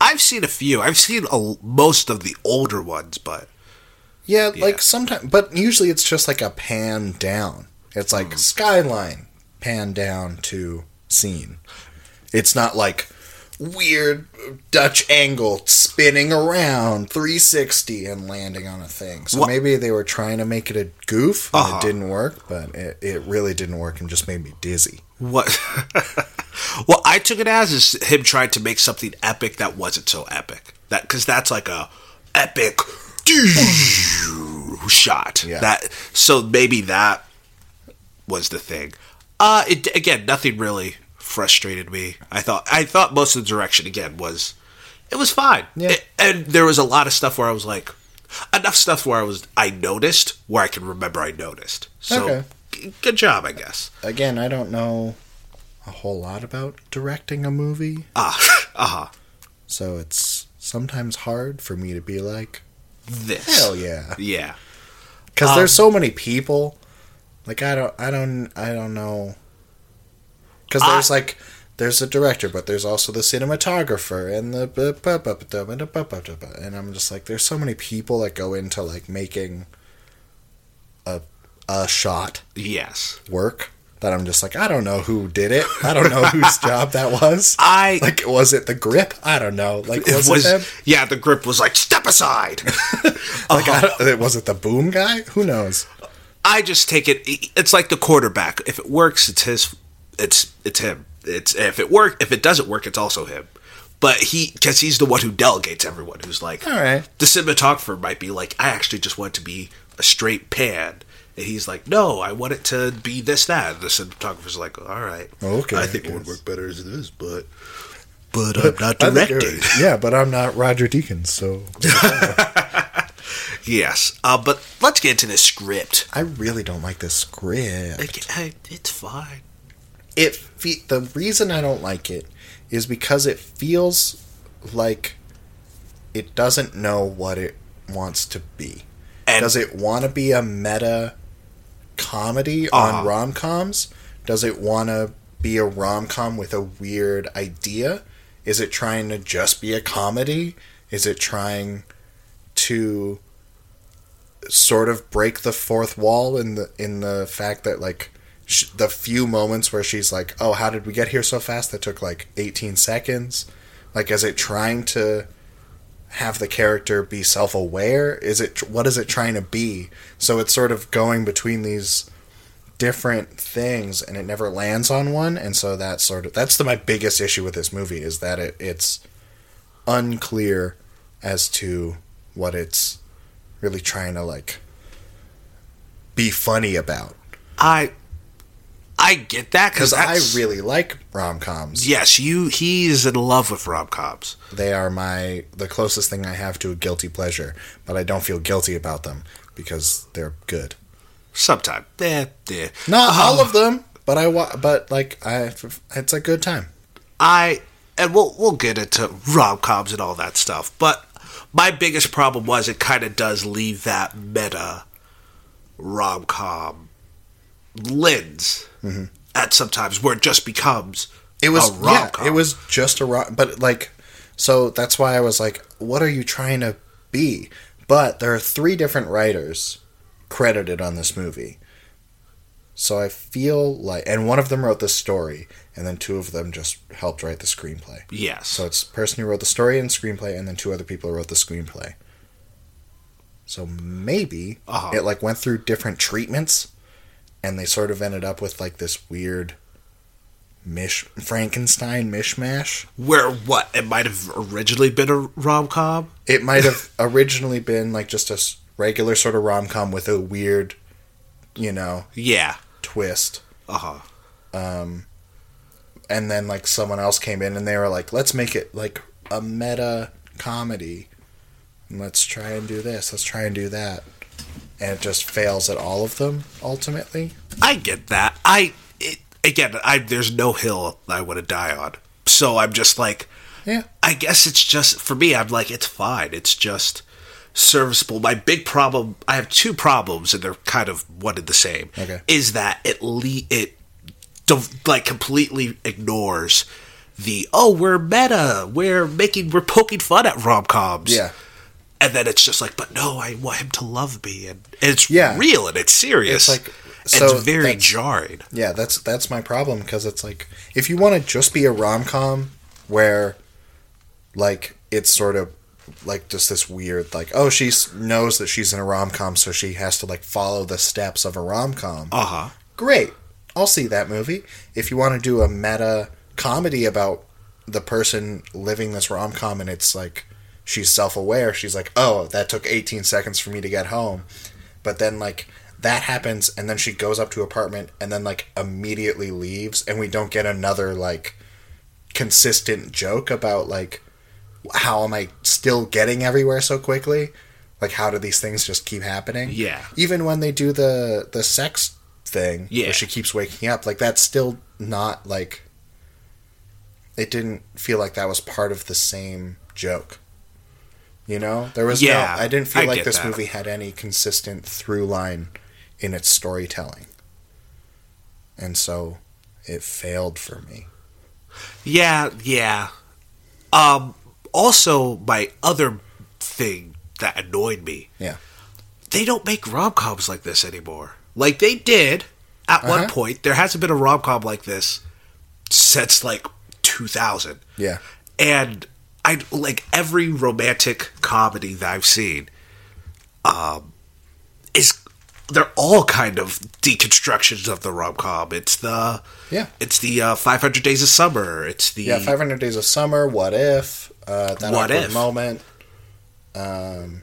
I've 0.00 0.20
seen 0.20 0.44
a 0.44 0.48
few. 0.48 0.80
I've 0.80 0.96
seen 0.96 1.24
a, 1.32 1.54
most 1.62 2.10
of 2.10 2.22
the 2.22 2.36
older 2.44 2.82
ones, 2.82 3.18
but 3.18 3.48
Yeah, 4.28 4.52
Yeah. 4.54 4.64
like 4.66 4.80
sometimes, 4.82 5.28
but 5.30 5.56
usually 5.56 5.90
it's 5.90 6.04
just 6.04 6.28
like 6.28 6.40
a 6.42 6.50
pan 6.50 7.12
down. 7.18 7.66
It's 7.96 8.12
like 8.12 8.28
Mm. 8.30 8.38
skyline, 8.38 9.26
pan 9.60 9.92
down 9.94 10.36
to 10.42 10.84
scene. 11.08 11.58
It's 12.32 12.54
not 12.54 12.76
like 12.76 13.08
weird 13.58 14.28
Dutch 14.70 15.04
angle 15.10 15.62
spinning 15.66 16.32
around 16.32 17.10
360 17.10 18.06
and 18.06 18.28
landing 18.28 18.68
on 18.68 18.80
a 18.82 18.86
thing. 18.86 19.26
So 19.26 19.40
Wha- 19.40 19.46
maybe 19.48 19.74
they 19.76 19.90
were 19.90 20.04
trying 20.04 20.38
to 20.38 20.44
make 20.44 20.70
it 20.70 20.76
a 20.76 20.90
goof 21.06 21.50
and 21.52 21.62
Uh-huh. 21.64 21.76
it 21.78 21.82
didn't 21.82 22.08
work, 22.08 22.46
but 22.48 22.72
it, 22.76 22.98
it 23.00 23.22
really 23.22 23.54
didn't 23.54 23.78
work 23.78 24.00
and 24.00 24.08
just 24.08 24.28
made 24.28 24.44
me 24.44 24.52
dizzy. 24.60 25.00
what? 25.18 25.58
well, 26.86 27.02
I 27.04 27.18
took 27.18 27.40
it 27.40 27.48
as 27.48 27.72
is 27.72 27.92
him 28.04 28.22
trying 28.22 28.50
to 28.50 28.60
make 28.60 28.78
something 28.78 29.12
epic 29.22 29.56
that 29.56 29.76
wasn't 29.76 30.08
so 30.08 30.22
epic. 30.30 30.74
That 30.90 31.02
because 31.02 31.24
that's 31.24 31.50
like 31.50 31.68
a 31.68 31.88
epic 32.36 32.78
shot. 34.88 35.44
Yeah. 35.44 35.60
That 35.60 35.92
so 36.12 36.42
maybe 36.42 36.80
that 36.82 37.24
was 38.26 38.48
the 38.48 38.58
thing. 38.58 38.92
Uh, 39.40 39.64
it 39.68 39.86
again, 39.96 40.26
nothing 40.26 40.56
really 40.58 40.96
frustrated 41.16 41.90
me. 41.90 42.16
I 42.32 42.40
thought 42.40 42.66
I 42.70 42.84
thought 42.84 43.14
most 43.14 43.36
of 43.36 43.42
the 43.44 43.48
direction 43.48 43.86
again 43.86 44.16
was 44.16 44.54
it 45.10 45.16
was 45.16 45.30
fine. 45.30 45.66
Yeah. 45.76 45.90
It- 45.90 46.04
and 46.18 46.46
there 46.46 46.64
was 46.64 46.78
a 46.78 46.84
lot 46.84 47.06
of 47.06 47.12
stuff 47.12 47.38
where 47.38 47.48
I 47.48 47.52
was 47.52 47.64
like 47.64 47.90
enough 48.52 48.74
stuff 48.74 49.06
where 49.06 49.20
I 49.20 49.22
was 49.22 49.46
I 49.56 49.70
noticed 49.70 50.36
where 50.46 50.64
I 50.64 50.68
can 50.68 50.84
remember 50.84 51.20
I 51.20 51.30
noticed. 51.30 51.88
So 52.00 52.24
Okay. 52.28 52.44
g- 52.72 52.92
good 53.02 53.16
job, 53.16 53.44
I 53.44 53.52
guess. 53.52 53.90
Again, 54.02 54.38
I 54.38 54.48
don't 54.48 54.70
know 54.70 55.14
a 55.86 55.90
whole 55.90 56.20
lot 56.20 56.44
about 56.44 56.80
directing 56.90 57.46
a 57.46 57.50
movie, 57.50 58.04
Ah, 58.14 58.38
uh-huh. 58.74 59.06
so 59.66 59.96
it's 59.96 60.46
sometimes 60.58 61.16
hard 61.16 61.62
for 61.62 61.76
me 61.76 61.94
to 61.94 62.00
be 62.02 62.20
like, 62.20 62.60
This. 63.06 63.58
hell 63.60 63.74
yeah. 63.74 64.14
Yeah 64.18 64.56
because 65.38 65.50
um, 65.52 65.56
there's 65.56 65.72
so 65.72 65.88
many 65.88 66.10
people. 66.10 66.76
Like 67.46 67.62
I 67.62 67.76
don't, 67.76 67.94
I 67.96 68.10
don't, 68.10 68.50
I 68.56 68.72
don't 68.72 68.92
know. 68.92 69.36
Because 70.66 70.82
there's 70.82 71.10
I, 71.12 71.14
like 71.14 71.38
there's 71.76 72.02
a 72.02 72.08
director, 72.08 72.48
but 72.48 72.66
there's 72.66 72.84
also 72.84 73.12
the 73.12 73.20
cinematographer 73.20 74.36
and 74.36 74.52
the 74.52 74.66
and 76.60 76.76
I'm 76.76 76.92
just 76.92 77.12
like 77.12 77.26
there's 77.26 77.44
so 77.44 77.56
many 77.56 77.74
people 77.76 78.18
that 78.20 78.34
go 78.34 78.52
into 78.52 78.82
like 78.82 79.08
making 79.08 79.66
a 81.06 81.22
a 81.68 81.86
shot. 81.86 82.42
Yes. 82.56 83.20
Work 83.30 83.70
that 84.00 84.12
i'm 84.12 84.24
just 84.24 84.42
like 84.42 84.56
i 84.56 84.68
don't 84.68 84.84
know 84.84 85.00
who 85.00 85.28
did 85.28 85.52
it 85.52 85.64
i 85.82 85.92
don't 85.92 86.10
know 86.10 86.24
whose 86.24 86.58
job 86.62 86.92
that 86.92 87.10
was 87.10 87.56
I 87.58 87.98
like 88.00 88.22
was 88.26 88.52
it 88.52 88.66
the 88.66 88.74
grip 88.74 89.14
i 89.22 89.38
don't 89.38 89.56
know 89.56 89.80
like 89.86 90.06
it 90.08 90.14
was, 90.14 90.28
was 90.28 90.46
it 90.46 90.82
yeah, 90.84 91.04
the 91.04 91.16
grip 91.16 91.46
was 91.46 91.60
like 91.60 91.76
step 91.76 92.06
aside. 92.06 92.62
like 93.50 93.68
uh-huh. 93.68 93.90
don't, 93.98 94.18
was 94.18 94.36
it 94.36 94.46
the 94.46 94.54
boom 94.54 94.90
guy 94.90 95.22
who 95.22 95.44
knows 95.44 95.86
I 96.44 96.62
just 96.62 96.88
take 96.88 97.08
it. 97.08 97.22
It's 97.56 97.72
like 97.72 97.90
the 97.90 97.96
quarterback. 97.96 98.60
If 98.66 98.78
it 98.78 98.88
works, 98.88 99.28
it's 99.28 99.42
his. 99.42 99.76
It's 100.18 100.54
it's 100.64 100.80
him. 100.80 101.04
It's 101.24 101.54
if 101.54 101.78
it 101.78 101.90
work. 101.90 102.22
If 102.22 102.32
it 102.32 102.42
doesn't 102.42 102.68
work, 102.68 102.86
it's 102.86 102.96
also 102.96 103.26
him. 103.26 103.48
But 104.00 104.16
he, 104.16 104.52
because 104.52 104.80
he's 104.80 104.98
the 104.98 105.04
one 105.04 105.20
who 105.20 105.30
delegates 105.30 105.84
everyone. 105.84 106.20
Who's 106.24 106.42
like, 106.42 106.66
all 106.66 106.72
right 106.72 107.06
the 107.18 107.26
cinematographer 107.26 108.00
might 108.00 108.20
be 108.20 108.30
like, 108.30 108.54
I 108.58 108.68
actually 108.68 109.00
just 109.00 109.18
want 109.18 109.34
to 109.34 109.40
be 109.42 109.68
a 109.98 110.02
straight 110.02 110.48
pan. 110.48 111.02
And 111.38 111.46
he's 111.46 111.68
like, 111.68 111.86
no, 111.86 112.18
I 112.18 112.32
want 112.32 112.52
it 112.52 112.64
to 112.64 112.90
be 112.90 113.20
this, 113.20 113.46
that. 113.46 113.80
The 113.80 113.86
cinematographer's 113.86 114.58
like, 114.58 114.76
all 114.80 115.00
right. 115.02 115.30
Okay, 115.40 115.76
I 115.76 115.86
think 115.86 116.06
it 116.06 116.12
would 116.12 116.26
work 116.26 116.44
better 116.44 116.66
as 116.66 116.84
this, 116.84 117.10
but. 117.10 117.46
But 118.32 118.58
I'm 118.58 118.74
not 118.80 118.98
directing. 118.98 119.60
yeah, 119.78 119.96
but 119.96 120.12
I'm 120.12 120.30
not 120.32 120.56
Roger 120.56 120.88
Deakins, 120.88 121.28
so 121.28 121.62
Yes. 123.64 124.18
Uh, 124.24 124.36
but 124.42 124.66
let's 124.80 124.98
get 125.00 125.12
into 125.12 125.26
the 125.26 125.36
script. 125.38 126.08
I 126.12 126.20
really 126.20 126.62
don't 126.62 126.82
like 126.82 126.98
this 126.98 127.14
script. 127.14 127.98
Like, 128.00 128.24
I- 128.36 128.54
it's 128.70 128.90
fine. 128.90 129.42
It 130.16 130.34
fe- 130.34 130.82
the 130.88 131.02
reason 131.14 131.50
I 131.52 131.60
don't 131.60 131.82
like 131.82 132.10
it 132.10 132.26
is 132.70 132.86
because 132.86 133.26
it 133.26 133.38
feels 133.38 134.22
like 134.72 135.14
it 136.12 136.34
doesn't 136.34 136.74
know 136.74 137.04
what 137.04 137.38
it 137.38 137.54
wants 137.88 138.26
to 138.26 138.40
be. 138.56 138.82
And 139.26 139.42
Does 139.42 139.54
it 139.56 139.74
want 139.76 140.02
to 140.04 140.08
be 140.08 140.32
a 140.32 140.42
meta 140.42 141.14
comedy 141.98 142.70
on 142.70 142.94
ah. 142.94 143.02
rom 143.02 143.32
coms? 143.32 143.92
Does 144.24 144.44
it 144.44 144.60
want 144.60 144.88
to 144.88 145.12
be 145.40 145.56
a 145.56 145.64
rom 145.64 146.06
com 146.06 146.36
with 146.36 146.54
a 146.54 146.60
weird 146.60 147.28
idea? 147.36 148.02
Is 148.44 148.60
it 148.60 148.72
trying 148.72 149.08
to 149.10 149.18
just 149.18 149.60
be 149.60 149.74
a 149.74 149.80
comedy? 149.80 150.56
Is 150.90 151.06
it 151.06 151.20
trying 151.20 151.84
to 152.54 153.18
sort 154.48 154.88
of 154.88 155.10
break 155.10 155.40
the 155.40 155.52
fourth 155.52 155.98
wall 155.98 156.38
in 156.38 156.54
the 156.54 156.70
in 156.78 157.00
the 157.00 157.26
fact 157.26 157.64
that 157.64 157.80
like 157.80 158.10
sh- 158.46 158.70
the 158.70 158.88
few 158.88 159.26
moments 159.26 159.72
where 159.72 159.82
she's 159.82 160.12
like, 160.12 160.34
"Oh, 160.40 160.54
how 160.54 160.70
did 160.70 160.86
we 160.86 160.92
get 160.92 161.08
here 161.08 161.22
so 161.22 161.40
fast? 161.40 161.70
That 161.72 161.82
took 161.82 162.00
like 162.02 162.28
18 162.36 162.76
seconds." 162.76 163.46
Like, 163.94 164.10
is 164.10 164.24
it 164.24 164.36
trying 164.36 164.84
to 164.84 165.26
have 166.10 166.38
the 166.38 166.48
character 166.48 167.02
be 167.02 167.22
self-aware? 167.22 168.16
Is 168.16 168.40
it 168.40 168.68
what 168.68 168.86
is 168.86 168.96
it 168.96 169.08
trying 169.08 169.34
to 169.34 169.42
be? 169.42 169.90
So 170.18 170.38
it's 170.38 170.54
sort 170.54 170.72
of 170.72 170.90
going 170.90 171.24
between 171.24 171.62
these 171.62 172.10
different 172.78 173.30
things, 173.30 174.00
and 174.00 174.16
it 174.16 174.24
never 174.24 174.48
lands 174.48 174.90
on 174.90 175.12
one. 175.12 175.36
And 175.36 175.56
so 175.56 175.76
that's 175.76 176.04
sort 176.04 176.26
of 176.26 176.32
that's 176.32 176.56
the, 176.56 176.64
my 176.64 176.76
biggest 176.76 177.20
issue 177.20 177.44
with 177.44 177.54
this 177.54 177.72
movie 177.72 178.02
is 178.02 178.20
that 178.20 178.38
it 178.38 178.56
it's 178.58 179.00
unclear 179.86 180.76
as 181.22 181.48
to 181.48 181.96
what 182.34 182.54
it's 182.54 182.98
really 183.60 183.80
trying 183.80 184.14
to 184.14 184.22
like 184.22 184.60
be 186.14 186.30
funny 186.30 186.76
about. 186.76 187.14
I 187.58 187.92
I 189.08 189.14
get 189.14 189.50
that 189.52 189.72
Because 189.72 189.92
I 189.94 190.16
really 190.38 190.60
like 190.60 190.98
rom 191.12 191.40
coms. 191.40 191.88
yes, 191.88 192.18
you 192.18 192.48
he's 192.48 193.06
in 193.06 193.14
love 193.14 193.50
with 193.50 193.66
rom 193.66 193.86
coms. 193.88 194.36
They 194.52 194.72
are 194.72 194.90
my 194.90 195.44
the 195.56 195.68
closest 195.68 196.10
thing 196.10 196.26
I 196.26 196.34
have 196.34 196.58
to 196.60 196.70
a 196.70 196.74
guilty 196.76 197.08
pleasure, 197.08 197.54
but 197.86 197.96
I 197.96 198.02
don't 198.04 198.22
feel 198.22 198.38
guilty 198.38 198.74
about 198.74 199.02
them 199.04 199.24
because 199.54 200.06
they're 200.12 200.34
good. 200.46 200.74
Sometimes, 201.32 201.86
eh, 202.00 202.26
eh. 202.50 202.68
Not 202.86 203.14
Uh, 203.16 203.22
all 203.22 203.40
of 203.40 203.52
them, 203.52 203.84
but 204.04 204.18
I 204.18 204.26
wa- 204.26 204.56
but 204.56 204.90
like 204.90 205.18
I 205.24 205.52
it's 205.94 206.12
a 206.12 206.20
good 206.20 206.42
time. 206.42 206.66
I 207.20 207.62
and 207.96 208.12
we'll 208.14 208.34
we'll 208.38 208.52
get 208.56 208.76
into 208.78 209.08
rom 209.32 209.58
coms 209.58 209.92
and 209.92 210.00
all 210.00 210.14
that 210.16 210.36
stuff, 210.36 210.70
but 210.78 211.04
my 211.52 211.70
biggest 211.70 212.12
problem 212.12 212.44
was 212.46 212.68
it 212.68 212.78
kind 212.78 213.02
of 213.04 213.16
does 213.16 213.44
leave 213.46 213.84
that 213.84 214.16
meta 214.16 214.84
rom 215.78 216.24
com 216.24 216.87
lens 217.78 218.66
at 219.34 219.52
sometimes 219.54 220.02
where 220.02 220.14
it 220.16 220.22
just 220.22 220.44
becomes 220.46 221.08
It 221.42 221.50
was 221.50 221.70
a 221.70 221.84
yeah, 221.84 222.26
it 222.26 222.30
was 222.32 222.54
just 222.68 223.00
a 223.00 223.04
rom, 223.04 223.34
but 223.34 223.60
like 223.60 223.90
so 224.36 224.70
that's 224.70 224.98
why 224.98 225.16
I 225.16 225.20
was 225.20 225.40
like, 225.40 225.64
what 225.78 226.02
are 226.02 226.08
you 226.08 226.22
trying 226.24 226.60
to 226.60 226.76
be? 227.10 227.50
But 227.86 228.20
there 228.20 228.32
are 228.34 228.38
three 228.38 228.76
different 228.76 229.08
writers 229.08 229.78
credited 230.28 230.80
on 230.80 230.94
this 230.94 231.16
movie. 231.16 231.58
So 232.74 232.98
I 233.00 233.08
feel 233.08 233.74
like 233.76 234.04
and 234.06 234.28
one 234.28 234.38
of 234.38 234.48
them 234.50 234.64
wrote 234.64 234.78
the 234.80 234.88
story 234.88 235.48
and 235.74 235.86
then 235.86 235.96
two 235.96 236.16
of 236.18 236.30
them 236.32 236.52
just 236.52 236.78
helped 236.92 237.22
write 237.24 237.40
the 237.40 237.46
screenplay. 237.46 238.02
yes. 238.10 238.46
So 238.48 238.66
it's 238.66 238.84
the 238.84 238.92
person 238.94 239.22
who 239.22 239.28
wrote 239.28 239.40
the 239.40 239.46
story 239.46 239.78
and 239.80 239.90
screenplay 239.90 240.38
and 240.38 240.46
then 240.46 240.54
two 240.56 240.72
other 240.72 240.84
people 240.84 241.10
who 241.10 241.16
wrote 241.16 241.28
the 241.28 241.34
screenplay. 241.34 241.94
So 243.46 243.66
maybe 243.66 244.58
Uh-huh. 244.68 244.90
it 244.94 245.02
like 245.04 245.22
went 245.22 245.38
through 245.38 245.58
different 245.64 245.98
treatments 245.98 246.68
and 247.42 247.58
they 247.58 247.64
sort 247.64 247.90
of 247.90 248.02
ended 248.02 248.24
up 248.24 248.40
with 248.42 248.60
like 248.60 248.78
this 248.78 249.08
weird 249.10 249.54
mish 250.64 251.04
Frankenstein 251.04 252.10
mishmash. 252.10 252.84
where 252.96 253.30
what 253.30 253.68
it 253.74 253.86
might 253.86 254.06
have 254.06 254.30
originally 254.36 254.90
been 254.90 255.08
a 255.08 255.16
rom 255.36 255.66
com. 255.68 256.10
It 256.26 256.42
might 256.42 256.64
have 256.64 256.90
originally 256.98 257.60
been 257.60 257.92
like 257.92 258.08
just 258.08 258.30
a 258.30 258.56
regular 258.76 259.14
sort 259.14 259.34
of 259.34 259.42
rom 259.44 259.66
com 259.66 259.90
with 259.92 260.08
a 260.08 260.20
weird, 260.20 260.74
you 261.54 261.72
know, 261.72 262.04
Yeah. 262.14 262.56
twist. 262.82 263.42
Uh 263.68 263.78
huh. 263.78 264.58
Um, 264.58 265.06
and 266.10 266.30
then 266.30 266.48
like 266.48 266.66
someone 266.66 267.00
else 267.00 267.18
came 267.18 267.40
in 267.42 267.56
and 267.56 267.66
they 267.66 267.76
were 267.76 267.88
like, 267.88 268.12
let's 268.12 268.34
make 268.34 268.54
it 268.56 268.74
like 268.74 269.00
a 269.30 269.40
meta 269.40 270.10
comedy. 270.38 271.08
Let's 271.90 272.24
try 272.24 272.50
and 272.50 272.68
do 272.68 272.82
this. 272.82 273.12
Let's 273.12 273.22
try 273.24 273.42
and 273.42 273.54
do 273.54 273.68
that. 273.70 274.02
And 274.80 274.92
it 274.92 275.00
just 275.00 275.24
fails 275.28 275.68
at 275.68 275.76
all 275.76 276.04
of 276.04 276.16
them 276.18 276.44
ultimately. 276.62 277.32
I 277.60 277.74
get 277.74 278.06
that. 278.08 278.38
I 278.44 278.72
it, 279.00 279.18
again, 279.44 279.74
I 279.84 279.98
there's 279.98 280.32
no 280.32 280.52
hill 280.52 280.98
I 281.08 281.20
want 281.20 281.38
to 281.40 281.44
die 281.46 281.74
on. 281.76 281.94
So 282.26 282.58
I'm 282.58 282.72
just 282.72 282.98
like, 282.98 283.28
Yeah. 283.64 283.84
I 284.02 284.14
guess 284.14 284.46
it's 284.46 284.62
just 284.62 285.00
for 285.00 285.14
me. 285.14 285.34
I'm 285.34 285.48
like, 285.48 285.70
it's 285.70 285.86
fine. 285.86 286.30
It's 286.32 286.54
just 286.54 287.02
serviceable. 287.54 288.20
My 288.20 288.34
big 288.34 288.64
problem, 288.64 289.16
I 289.26 289.34
have 289.36 289.48
two 289.48 289.74
problems, 289.74 290.32
and 290.32 290.42
they're 290.42 290.54
kind 290.54 290.88
of 290.88 291.04
one 291.22 291.36
and 291.38 291.46
the 291.46 291.54
same. 291.54 291.90
Okay. 291.98 292.20
is 292.28 292.52
that 292.52 292.80
it 292.84 293.02
le- 293.02 293.46
it 293.50 293.74
like 294.86 295.04
completely 295.04 295.76
ignores 295.84 296.64
the 297.18 297.48
oh 297.52 297.74
we're 297.74 297.98
meta, 297.98 298.70
we're 298.72 299.06
making 299.08 299.50
we're 299.50 299.60
poking 299.60 299.98
fun 299.98 300.24
at 300.24 300.36
rom 300.44 300.64
coms. 300.64 301.14
Yeah. 301.14 301.32
And 302.00 302.12
then 302.14 302.26
it's 302.28 302.44
just 302.44 302.60
like, 302.60 302.76
but 302.76 302.92
no, 302.94 303.18
I 303.18 303.34
want 303.34 303.58
him 303.58 303.70
to 303.72 303.84
love 303.84 304.24
me, 304.24 304.46
and 304.46 304.60
it's 304.80 305.10
Yeah. 305.10 305.36
real 305.36 305.66
and 305.68 305.76
it's 305.76 305.92
serious. 305.92 306.48
It's 306.48 306.66
like- 306.66 306.74
so 307.06 307.24
it's 307.36 307.44
very 307.44 307.74
jarring. 307.74 308.42
Yeah, 308.52 308.72
that's 308.72 308.98
that's 308.98 309.30
my 309.30 309.40
problem 309.40 309.78
because 309.80 310.04
it's 310.04 310.22
like 310.22 310.46
if 310.74 310.90
you 310.90 310.96
want 310.98 311.14
to 311.20 311.26
just 311.26 311.54
be 311.54 311.64
a 311.64 311.72
rom 311.72 312.04
com 312.04 312.50
where 312.86 313.36
like 314.34 314.76
it's 314.90 315.10
sort 315.10 315.36
of 315.36 315.50
like 316.04 316.28
just 316.28 316.50
this 316.50 316.68
weird 316.68 317.14
like 317.14 317.30
oh 317.34 317.48
she 317.48 317.70
knows 317.94 318.36
that 318.36 318.46
she's 318.46 318.72
in 318.74 318.78
a 318.78 318.84
rom 318.84 319.10
com 319.10 319.36
so 319.36 319.50
she 319.52 319.72
has 319.72 319.98
to 319.98 320.04
like 320.06 320.22
follow 320.22 320.64
the 320.64 320.76
steps 320.78 321.24
of 321.24 321.34
a 321.36 321.40
rom 321.40 321.72
com. 321.72 322.08
Uh 322.12 322.24
huh. 322.26 322.48
Great, 322.76 323.12
I'll 323.56 323.66
see 323.66 323.86
that 323.86 324.08
movie. 324.08 324.44
If 324.74 324.90
you 324.90 324.96
want 324.96 325.14
to 325.14 325.20
do 325.20 325.40
a 325.40 325.48
meta 325.48 326.10
comedy 326.36 326.84
about 326.84 327.24
the 327.66 327.80
person 327.80 328.42
living 328.54 328.92
this 328.92 329.10
rom 329.10 329.32
com 329.32 329.60
and 329.62 329.70
it's 329.70 329.94
like 329.94 330.26
she's 330.68 330.90
self 330.90 331.16
aware, 331.16 331.54
she's 331.54 331.74
like 331.74 331.90
oh 331.96 332.26
that 332.28 332.48
took 332.50 332.66
18 332.66 333.02
seconds 333.04 333.38
for 333.38 333.48
me 333.50 333.60
to 333.62 333.68
get 333.70 333.86
home, 333.86 334.24
but 334.82 334.98
then 334.98 335.18
like 335.18 335.46
that 335.80 336.02
happens 336.02 336.50
and 336.58 336.68
then 336.68 336.76
she 336.76 336.92
goes 336.92 337.18
up 337.18 337.30
to 337.30 337.40
apartment 337.42 337.90
and 338.00 338.10
then 338.12 338.22
like 338.24 338.48
immediately 338.56 339.30
leaves 339.30 339.82
and 339.86 339.98
we 339.98 340.08
don't 340.08 340.30
get 340.30 340.44
another 340.44 340.92
like 340.92 341.36
consistent 342.14 342.90
joke 342.92 343.30
about 343.30 343.68
like 343.68 344.02
how 344.74 345.04
am 345.04 345.14
I 345.14 345.28
still 345.42 345.86
getting 345.86 346.22
everywhere 346.24 346.60
so 346.60 346.78
quickly? 346.78 347.28
Like 347.80 347.92
how 347.92 348.10
do 348.10 348.18
these 348.18 348.40
things 348.40 348.66
just 348.66 348.84
keep 348.84 349.02
happening? 349.02 349.50
Yeah. 349.52 349.84
Even 349.96 350.24
when 350.24 350.40
they 350.40 350.50
do 350.52 350.72
the 350.72 351.28
the 351.32 351.42
sex 351.44 351.96
thing 352.24 352.66
Yeah. 352.70 352.86
where 352.86 352.92
she 352.92 353.06
keeps 353.06 353.32
waking 353.32 353.68
up, 353.68 353.86
like 353.86 353.98
that's 353.98 354.20
still 354.20 354.58
not 354.80 355.26
like 355.26 355.62
it 357.16 357.30
didn't 357.30 357.62
feel 357.76 357.98
like 357.98 358.14
that 358.14 358.28
was 358.28 358.40
part 358.40 358.72
of 358.72 358.86
the 358.86 358.94
same 358.96 359.56
joke. 359.74 360.18
You 361.28 361.38
know? 361.38 361.70
There 361.74 361.86
was 361.86 362.02
Yeah, 362.02 362.34
no 362.36 362.42
I 362.42 362.48
didn't 362.48 362.66
feel 362.68 362.82
I 362.82 362.86
like 362.86 363.04
this 363.04 363.18
that. 363.18 363.26
movie 363.26 363.44
had 363.44 363.68
any 363.68 363.92
consistent 363.92 364.64
through 364.66 365.06
line 365.06 365.48
in 366.00 366.12
its 366.14 366.28
storytelling. 366.28 367.06
And 368.56 368.76
so 368.76 369.18
it 369.64 369.82
failed 369.84 370.38
for 370.38 370.62
me. 370.62 370.86
Yeah, 371.84 372.30
yeah. 372.42 372.88
Um, 373.72 374.14
also, 374.52 375.16
my 375.18 375.50
other 375.62 376.00
thing 376.40 376.96
that 377.20 377.38
annoyed 377.38 377.82
me. 377.82 378.08
Yeah. 378.18 378.36
They 379.10 379.24
don't 379.24 379.44
make 379.44 379.70
rom 379.70 379.92
coms 379.92 380.28
like 380.28 380.42
this 380.42 380.64
anymore. 380.64 381.16
Like 381.36 381.58
they 381.58 381.74
did 381.76 382.24
at 382.66 382.84
one 382.84 383.00
Uh-huh. 383.04 383.08
point. 383.08 383.42
There 383.42 383.54
hasn't 383.54 383.80
been 383.80 383.90
a 383.90 383.94
rom 383.94 384.22
com 384.22 384.40
like 384.42 384.62
this 384.64 385.00
since 385.70 386.24
like 386.24 386.46
2000. 386.82 387.60
Yeah. 387.76 387.98
And 388.38 388.86
I 389.28 389.40
like 389.50 389.84
every 389.92 390.28
romantic 390.32 391.10
comedy 391.20 391.74
that 391.74 391.94
I've 391.94 392.06
seen. 392.06 392.48
Um, 393.44 393.92
is 394.74 394.98
they're 395.50 395.70
all 395.76 396.04
kind 396.04 396.38
of 396.38 396.58
deconstructions 396.82 397.68
of 397.72 397.80
the 397.80 397.92
rom 397.92 398.14
com. 398.16 398.52
It's 398.52 398.76
the 398.76 399.22
Yeah. 399.50 399.66
it's 399.80 399.98
the 399.98 400.20
uh, 400.22 400.34
500 400.34 400.82
Days 400.82 401.02
of 401.02 401.08
Summer. 401.08 401.66
It's 401.66 401.92
the 401.92 402.04
Yeah, 402.04 402.18
500 402.20 402.58
Days 402.60 402.76
of 402.76 402.84
Summer, 402.84 403.26
What 403.28 403.52
If, 403.54 404.10
uh, 404.26 404.54
That 404.54 404.72
What 404.72 404.90
If? 404.90 405.12
Moment, 405.12 405.60
um, 406.54 407.22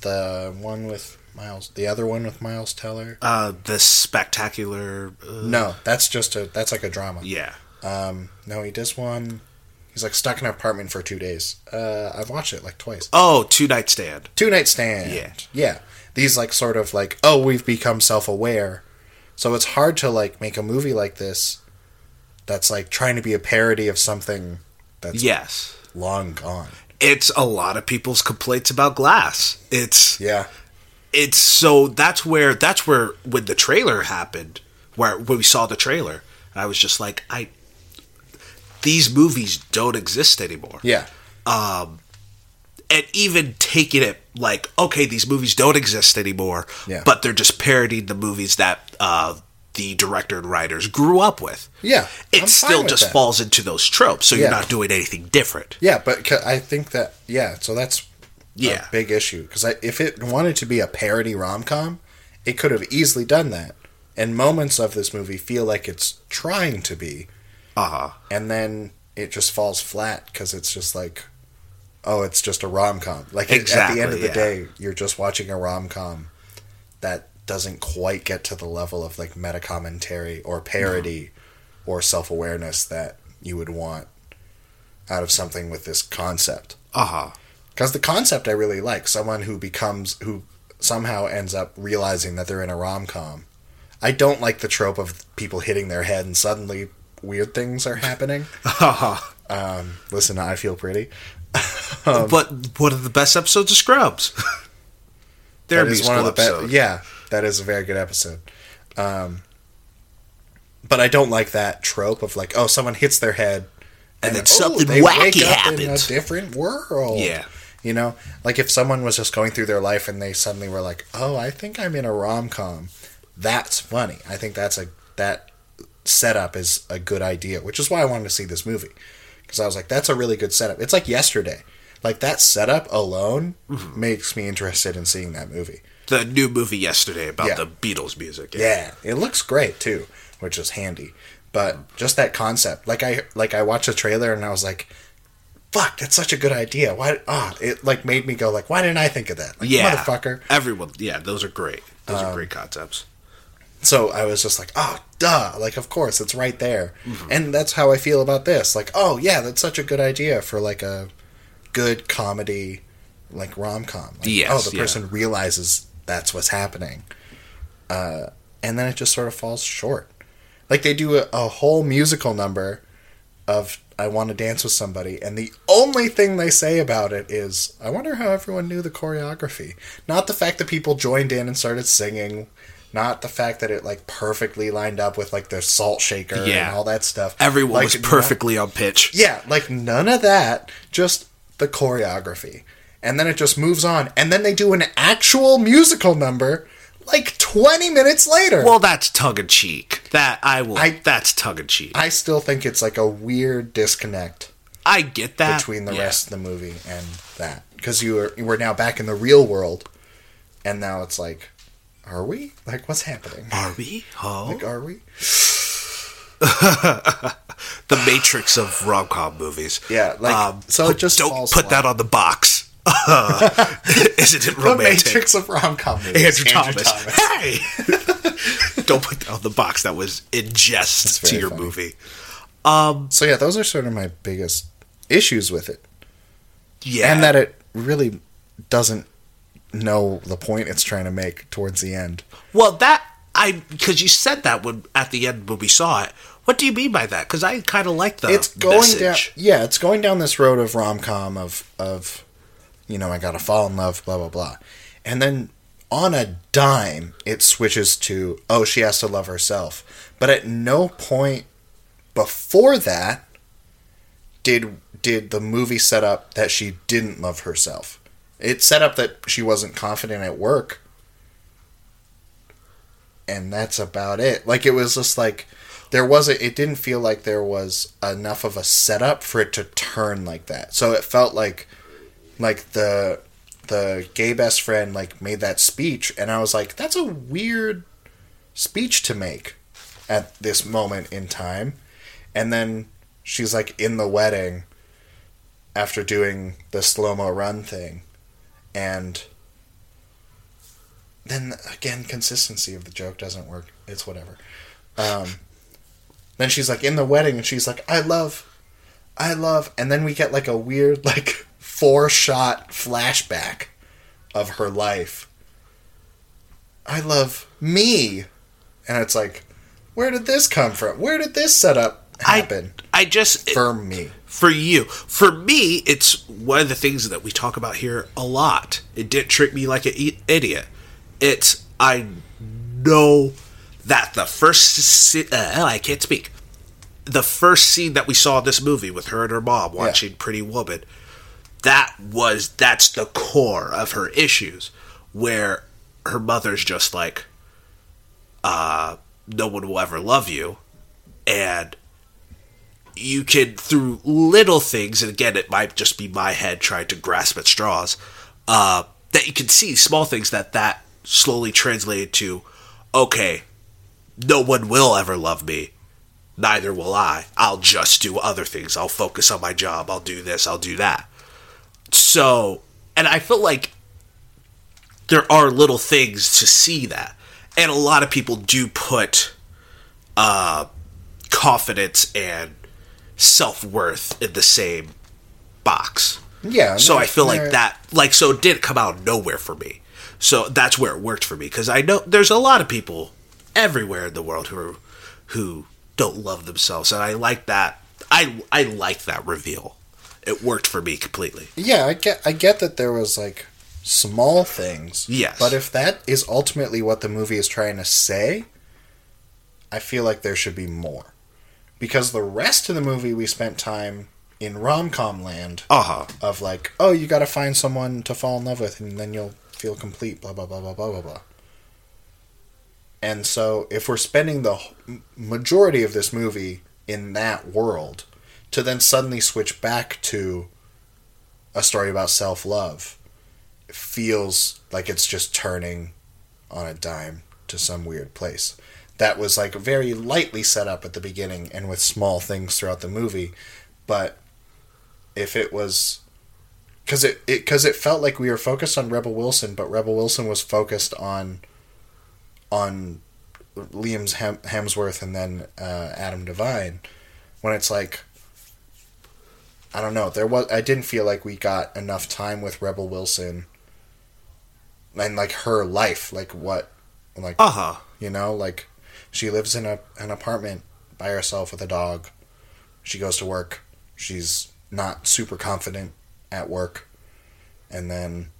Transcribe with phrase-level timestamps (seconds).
[0.00, 3.18] the one with Miles, the other one with Miles Teller.
[3.22, 5.12] uh, the spectacular.
[5.26, 7.20] Uh, No, that's just a, that's like a drama.
[7.22, 7.54] Yeah.
[7.82, 9.40] Um, no, he does one,
[9.94, 11.56] he's like stuck in an apartment for two days.
[11.72, 13.08] Uh, I've watched it like twice.
[13.12, 14.28] Oh, Two Night Stand.
[14.36, 15.10] Two Night Stand.
[15.12, 15.32] Yeah.
[15.54, 15.78] Yeah.
[16.12, 18.82] These like sort of like, oh, we've become self aware.
[19.36, 21.60] So it's hard to like make a movie like this
[22.46, 24.58] that's like trying to be a parody of something
[25.00, 25.76] that's Yes.
[25.94, 26.68] long gone.
[27.00, 29.58] It's a lot of people's complaints about Glass.
[29.70, 30.46] It's Yeah.
[31.12, 34.60] it's so that's where that's where when the trailer happened,
[34.96, 36.22] where when we saw the trailer,
[36.54, 37.48] I was just like, I
[38.84, 40.78] these movies don't exist anymore.
[40.82, 41.06] Yeah.
[41.46, 41.98] and
[42.90, 47.02] and even taking it like okay these movies don't exist anymore Yeah.
[47.04, 49.34] but they're just parodying the movies that uh,
[49.74, 53.12] the director and writers grew up with Yeah, it I'm still just that.
[53.12, 54.42] falls into those tropes so Yeah.
[54.42, 58.06] you're not doing anything different Yeah, but I think that yeah, so that's
[58.54, 58.86] Yeah.
[58.86, 61.98] a big issue because if it wanted to be a parody rom com,
[62.44, 63.74] it could have easily done that.
[64.16, 67.26] And moments of this movie feel like it's trying to be,
[67.76, 71.24] uh-huh and then it just falls flat because it's just like,
[72.04, 73.26] oh, it's just a rom com.
[73.32, 74.34] Like it- at the end of the yeah.
[74.34, 76.28] day, you're just watching a rom com
[77.00, 81.30] that doesn't quite get to the level of like meta commentary or parody
[81.86, 84.08] or self awareness that you would want
[85.10, 86.76] out of something with this concept.
[86.94, 87.30] uh-huh
[87.70, 89.06] Because the concept I really like.
[89.06, 90.42] Someone who becomes, who
[90.80, 93.44] somehow ends up realizing that they're in a rom com.
[94.02, 96.88] I don't like the trope of people hitting their head and suddenly
[97.24, 98.46] weird things are happening.
[99.50, 101.10] Um, listen, I feel pretty.
[102.06, 104.32] but one of the best episodes of scrubs
[105.68, 106.70] they're That is one of the best.
[106.70, 108.40] Yeah, that is a very good episode.
[108.96, 109.42] Um,
[110.86, 113.66] but I don't like that trope of like, oh, someone hits their head,
[114.22, 117.20] And then oh, something they wacky wake up in a different world.
[117.20, 117.44] yeah
[117.82, 120.80] You know, like if someone was just going through their life and they suddenly were
[120.80, 122.88] like, "Oh, I think I'm in a rom com,"
[123.36, 124.18] that's funny.
[124.28, 125.50] I think that's a that
[126.04, 128.90] setup is a good idea, which is why I wanted to see this movie
[129.42, 131.62] because I was like, "That's a really good setup." It's like yesterday,
[132.02, 133.98] like that setup alone Mm-hmm.
[134.00, 135.80] makes me interested in seeing that movie.
[136.08, 137.54] the new movie yesterday about Yeah.
[137.54, 140.06] the beatles music Yeah, it looks great too,
[140.40, 141.14] which is handy.
[141.52, 144.86] But just that concept, like I like I watched the trailer and I was like,
[145.72, 147.20] "Fuck, that's such a good idea." Why?
[147.26, 149.94] Ah, it like made me go like, "Why didn't I think of that?" Like, yeah
[149.96, 150.40] motherfucker.
[150.50, 153.06] everyone yeah those are great those Um, are great concepts
[153.84, 157.30] So I was just like, "Oh, duh!" Like, of course, it's right there, Mm-hmm.
[157.30, 158.74] and that's how I feel about this.
[158.74, 161.08] Like, oh yeah, that's such a good idea for like a
[161.72, 162.80] good comedy,
[163.30, 164.16] like rom com.
[164.20, 164.82] Like, Yes, oh, the yeah.
[164.82, 167.04] person realizes that's what's happening,
[167.90, 168.26] uh,
[168.62, 170.10] and then it just sort of falls short.
[170.70, 172.80] Like they do a, a whole musical number
[173.46, 177.30] of "I want to dance with somebody," and the only thing they say about it
[177.30, 179.74] is, "I wonder how everyone knew the choreography."
[180.08, 182.46] Not the fact that people joined in and started singing.
[182.94, 186.68] Not the fact that it like perfectly lined up with like the salt shaker Yeah.
[186.68, 187.34] and all that stuff.
[187.40, 190.70] everyone Like, was not- perfectly on pitch yeah, like none of that.
[190.92, 191.26] Just
[191.58, 192.62] the choreography,
[193.02, 196.68] and then it just moves on, and then they do an actual musical number
[197.06, 198.64] like twenty minutes later.
[198.64, 200.02] well that's tug in cheek.
[200.10, 201.92] that i will I- that's tug in cheek.
[201.96, 204.52] I still think it's like a weird disconnect
[204.86, 206.02] i get that between the yeah.
[206.02, 207.04] rest of the movie and
[207.38, 209.88] that because you are we're now back in the real world,
[210.64, 211.50] and now it's like,
[212.06, 212.52] are we?
[212.66, 213.46] Like, what's happening?
[213.52, 214.94] are we oh Like, are we?
[216.40, 221.96] the matrix of rom-com movies Yeah, like um, so it just don't put that on
[221.96, 222.70] the box
[224.18, 226.22] isn't it the Matrix of rom com movies.
[226.22, 226.90] Andrew, Thomas.
[227.16, 227.58] Hey!
[228.82, 229.84] Don't put that on the box.
[229.84, 231.62] That was in jest to your funny.
[231.62, 231.94] movie.
[232.64, 234.66] Um, so yeah, those are sort of my biggest
[235.08, 235.82] issues with it.
[236.82, 237.10] Yeah.
[237.14, 238.20] and that it really
[238.68, 239.06] doesn't
[239.74, 242.22] know the point it's trying to make towards the end.
[242.52, 246.12] well, that I because you said that when at the end when we saw it.
[246.44, 247.26] What do you mean by that?
[247.26, 249.32] Because I kind of like the it's going message.
[249.34, 252.22] down, yeah, it's going down this road of rom com of of,
[252.86, 254.56] you know, I gotta fall in love, blah blah blah,
[255.04, 255.48] and then
[255.90, 260.88] on a dime it switches to oh she has to love herself, but at no
[260.88, 261.44] point
[262.14, 263.26] before that
[264.42, 267.98] did did the movie set up that she didn't love herself.
[268.38, 270.80] It set up that she wasn't confident at work.
[273.26, 274.46] And that's about it.
[274.46, 275.46] Like it was just like
[275.90, 279.64] there wasn't it didn't feel like there was enough of a setup for it to
[279.64, 280.74] turn like that.
[280.74, 281.66] So it felt like
[282.38, 283.20] like the
[283.68, 287.84] the gay best friend like made that speech and I was like that's a weird
[288.52, 289.56] speech to make
[290.08, 291.74] at this moment in time.
[292.34, 292.88] And then
[293.22, 294.64] she's like in the wedding
[295.74, 298.02] after doing the slow mo run thing.
[298.74, 299.22] And
[301.24, 303.66] then again, consistency of the joke doesn't work.
[303.86, 304.38] It's whatever.
[304.96, 305.36] Um,
[306.36, 308.50] then she's like in the wedding and she's like, I love,
[309.16, 309.72] I love.
[309.78, 313.66] And then we get like a weird, like, four shot flashback
[314.34, 315.28] of her life.
[316.86, 318.26] I love me.
[318.86, 319.44] And it's like,
[319.94, 321.00] where did this come from?
[321.00, 324.10] Where did this setup happen I I just for me?
[324.34, 324.82] For you.
[324.84, 328.82] For me, it's one of the things that we talk about here a lot.
[328.96, 329.92] It didn't treat me like an
[330.26, 330.66] idiot.
[331.20, 332.08] It's I
[332.40, 333.32] know
[333.86, 336.32] that the first uh, I can't speak.
[337.04, 340.14] The first scene that we saw in this movie with her and her mom watching
[340.16, 340.82] Pretty Woman,
[341.62, 344.72] that was that's the core of her issues,
[345.12, 345.62] where
[346.06, 347.26] her mother's just like,
[348.42, 348.96] uh,
[349.28, 350.58] no one will ever love you,
[351.24, 351.76] and
[352.96, 356.96] you can through little things, and again, it might just be my head trying to
[356.96, 357.96] grasp at straws,
[358.46, 362.42] uh, that you can see small things that that slowly translated to,
[362.94, 363.42] okay,
[364.16, 365.70] no one will ever love me.
[366.36, 367.26] Neither will I.
[367.36, 368.76] I'll just do other things.
[368.76, 369.88] I'll focus on my job.
[369.88, 370.46] I'll do this.
[370.46, 371.08] I'll do that.
[371.92, 372.62] So,
[372.96, 373.70] and I feel like
[375.08, 377.16] there are little things to see that.
[377.56, 379.32] And a lot of people do put
[380.16, 380.66] uh,
[381.30, 382.54] confidence and
[383.16, 384.88] self worth in the same
[385.62, 386.20] box.
[386.42, 386.76] Yeah.
[386.76, 389.80] So I feel like that, like, so it didn't come out of nowhere for me.
[390.18, 393.12] So that's where it worked for me because I know there's a lot of people
[393.56, 394.76] everywhere in the world who are,
[395.28, 397.80] who don't love themselves, and I like that.
[398.10, 399.76] I I like that reveal.
[400.26, 401.48] It worked for me completely.
[401.56, 403.46] Yeah, I get I get that there was like
[403.82, 405.08] small things.
[405.08, 405.38] Yes.
[405.38, 408.44] But if that is ultimately what the movie is trying to say,
[409.70, 411.13] I feel like there should be more.
[411.84, 414.08] Because the rest of the movie we spent time
[414.40, 416.06] in rom com land Uh huh.
[416.22, 419.34] of like, oh, you gotta find someone to fall in love with and then you'll
[419.52, 421.20] feel complete, blah blah blah blah blah blah blah.
[423.02, 424.58] And so if we're spending the
[425.14, 428.04] majority of this movie in that world
[428.50, 430.48] to then suddenly switch back to
[431.54, 432.98] a story about self-love
[433.68, 435.92] it feels like it's just turning
[436.50, 438.56] on a dime to some weird place
[438.98, 442.80] that was like very lightly set up at the beginning and with small things throughout
[442.80, 443.32] the movie
[443.86, 444.16] but
[445.16, 446.00] if it was
[446.84, 450.26] because it because it, felt like we were focused on rebel wilson but rebel wilson
[450.28, 451.40] was focused on
[452.52, 453.00] on
[453.56, 456.80] liam's Hem- hemsworth and then uh, adam devine
[457.40, 458.00] when it's like
[459.72, 462.88] i don't know there was i didn't feel like we got enough time with rebel
[462.88, 463.46] wilson
[464.96, 466.70] and like her life like what
[467.16, 467.74] like Uh huh.
[468.00, 468.66] you know like
[469.14, 470.62] she lives in a an apartment
[470.98, 472.08] by herself with a dog.
[472.82, 473.62] She goes to work.
[473.96, 475.92] She's not super confident
[476.30, 476.88] at work.
[477.70, 478.30] And then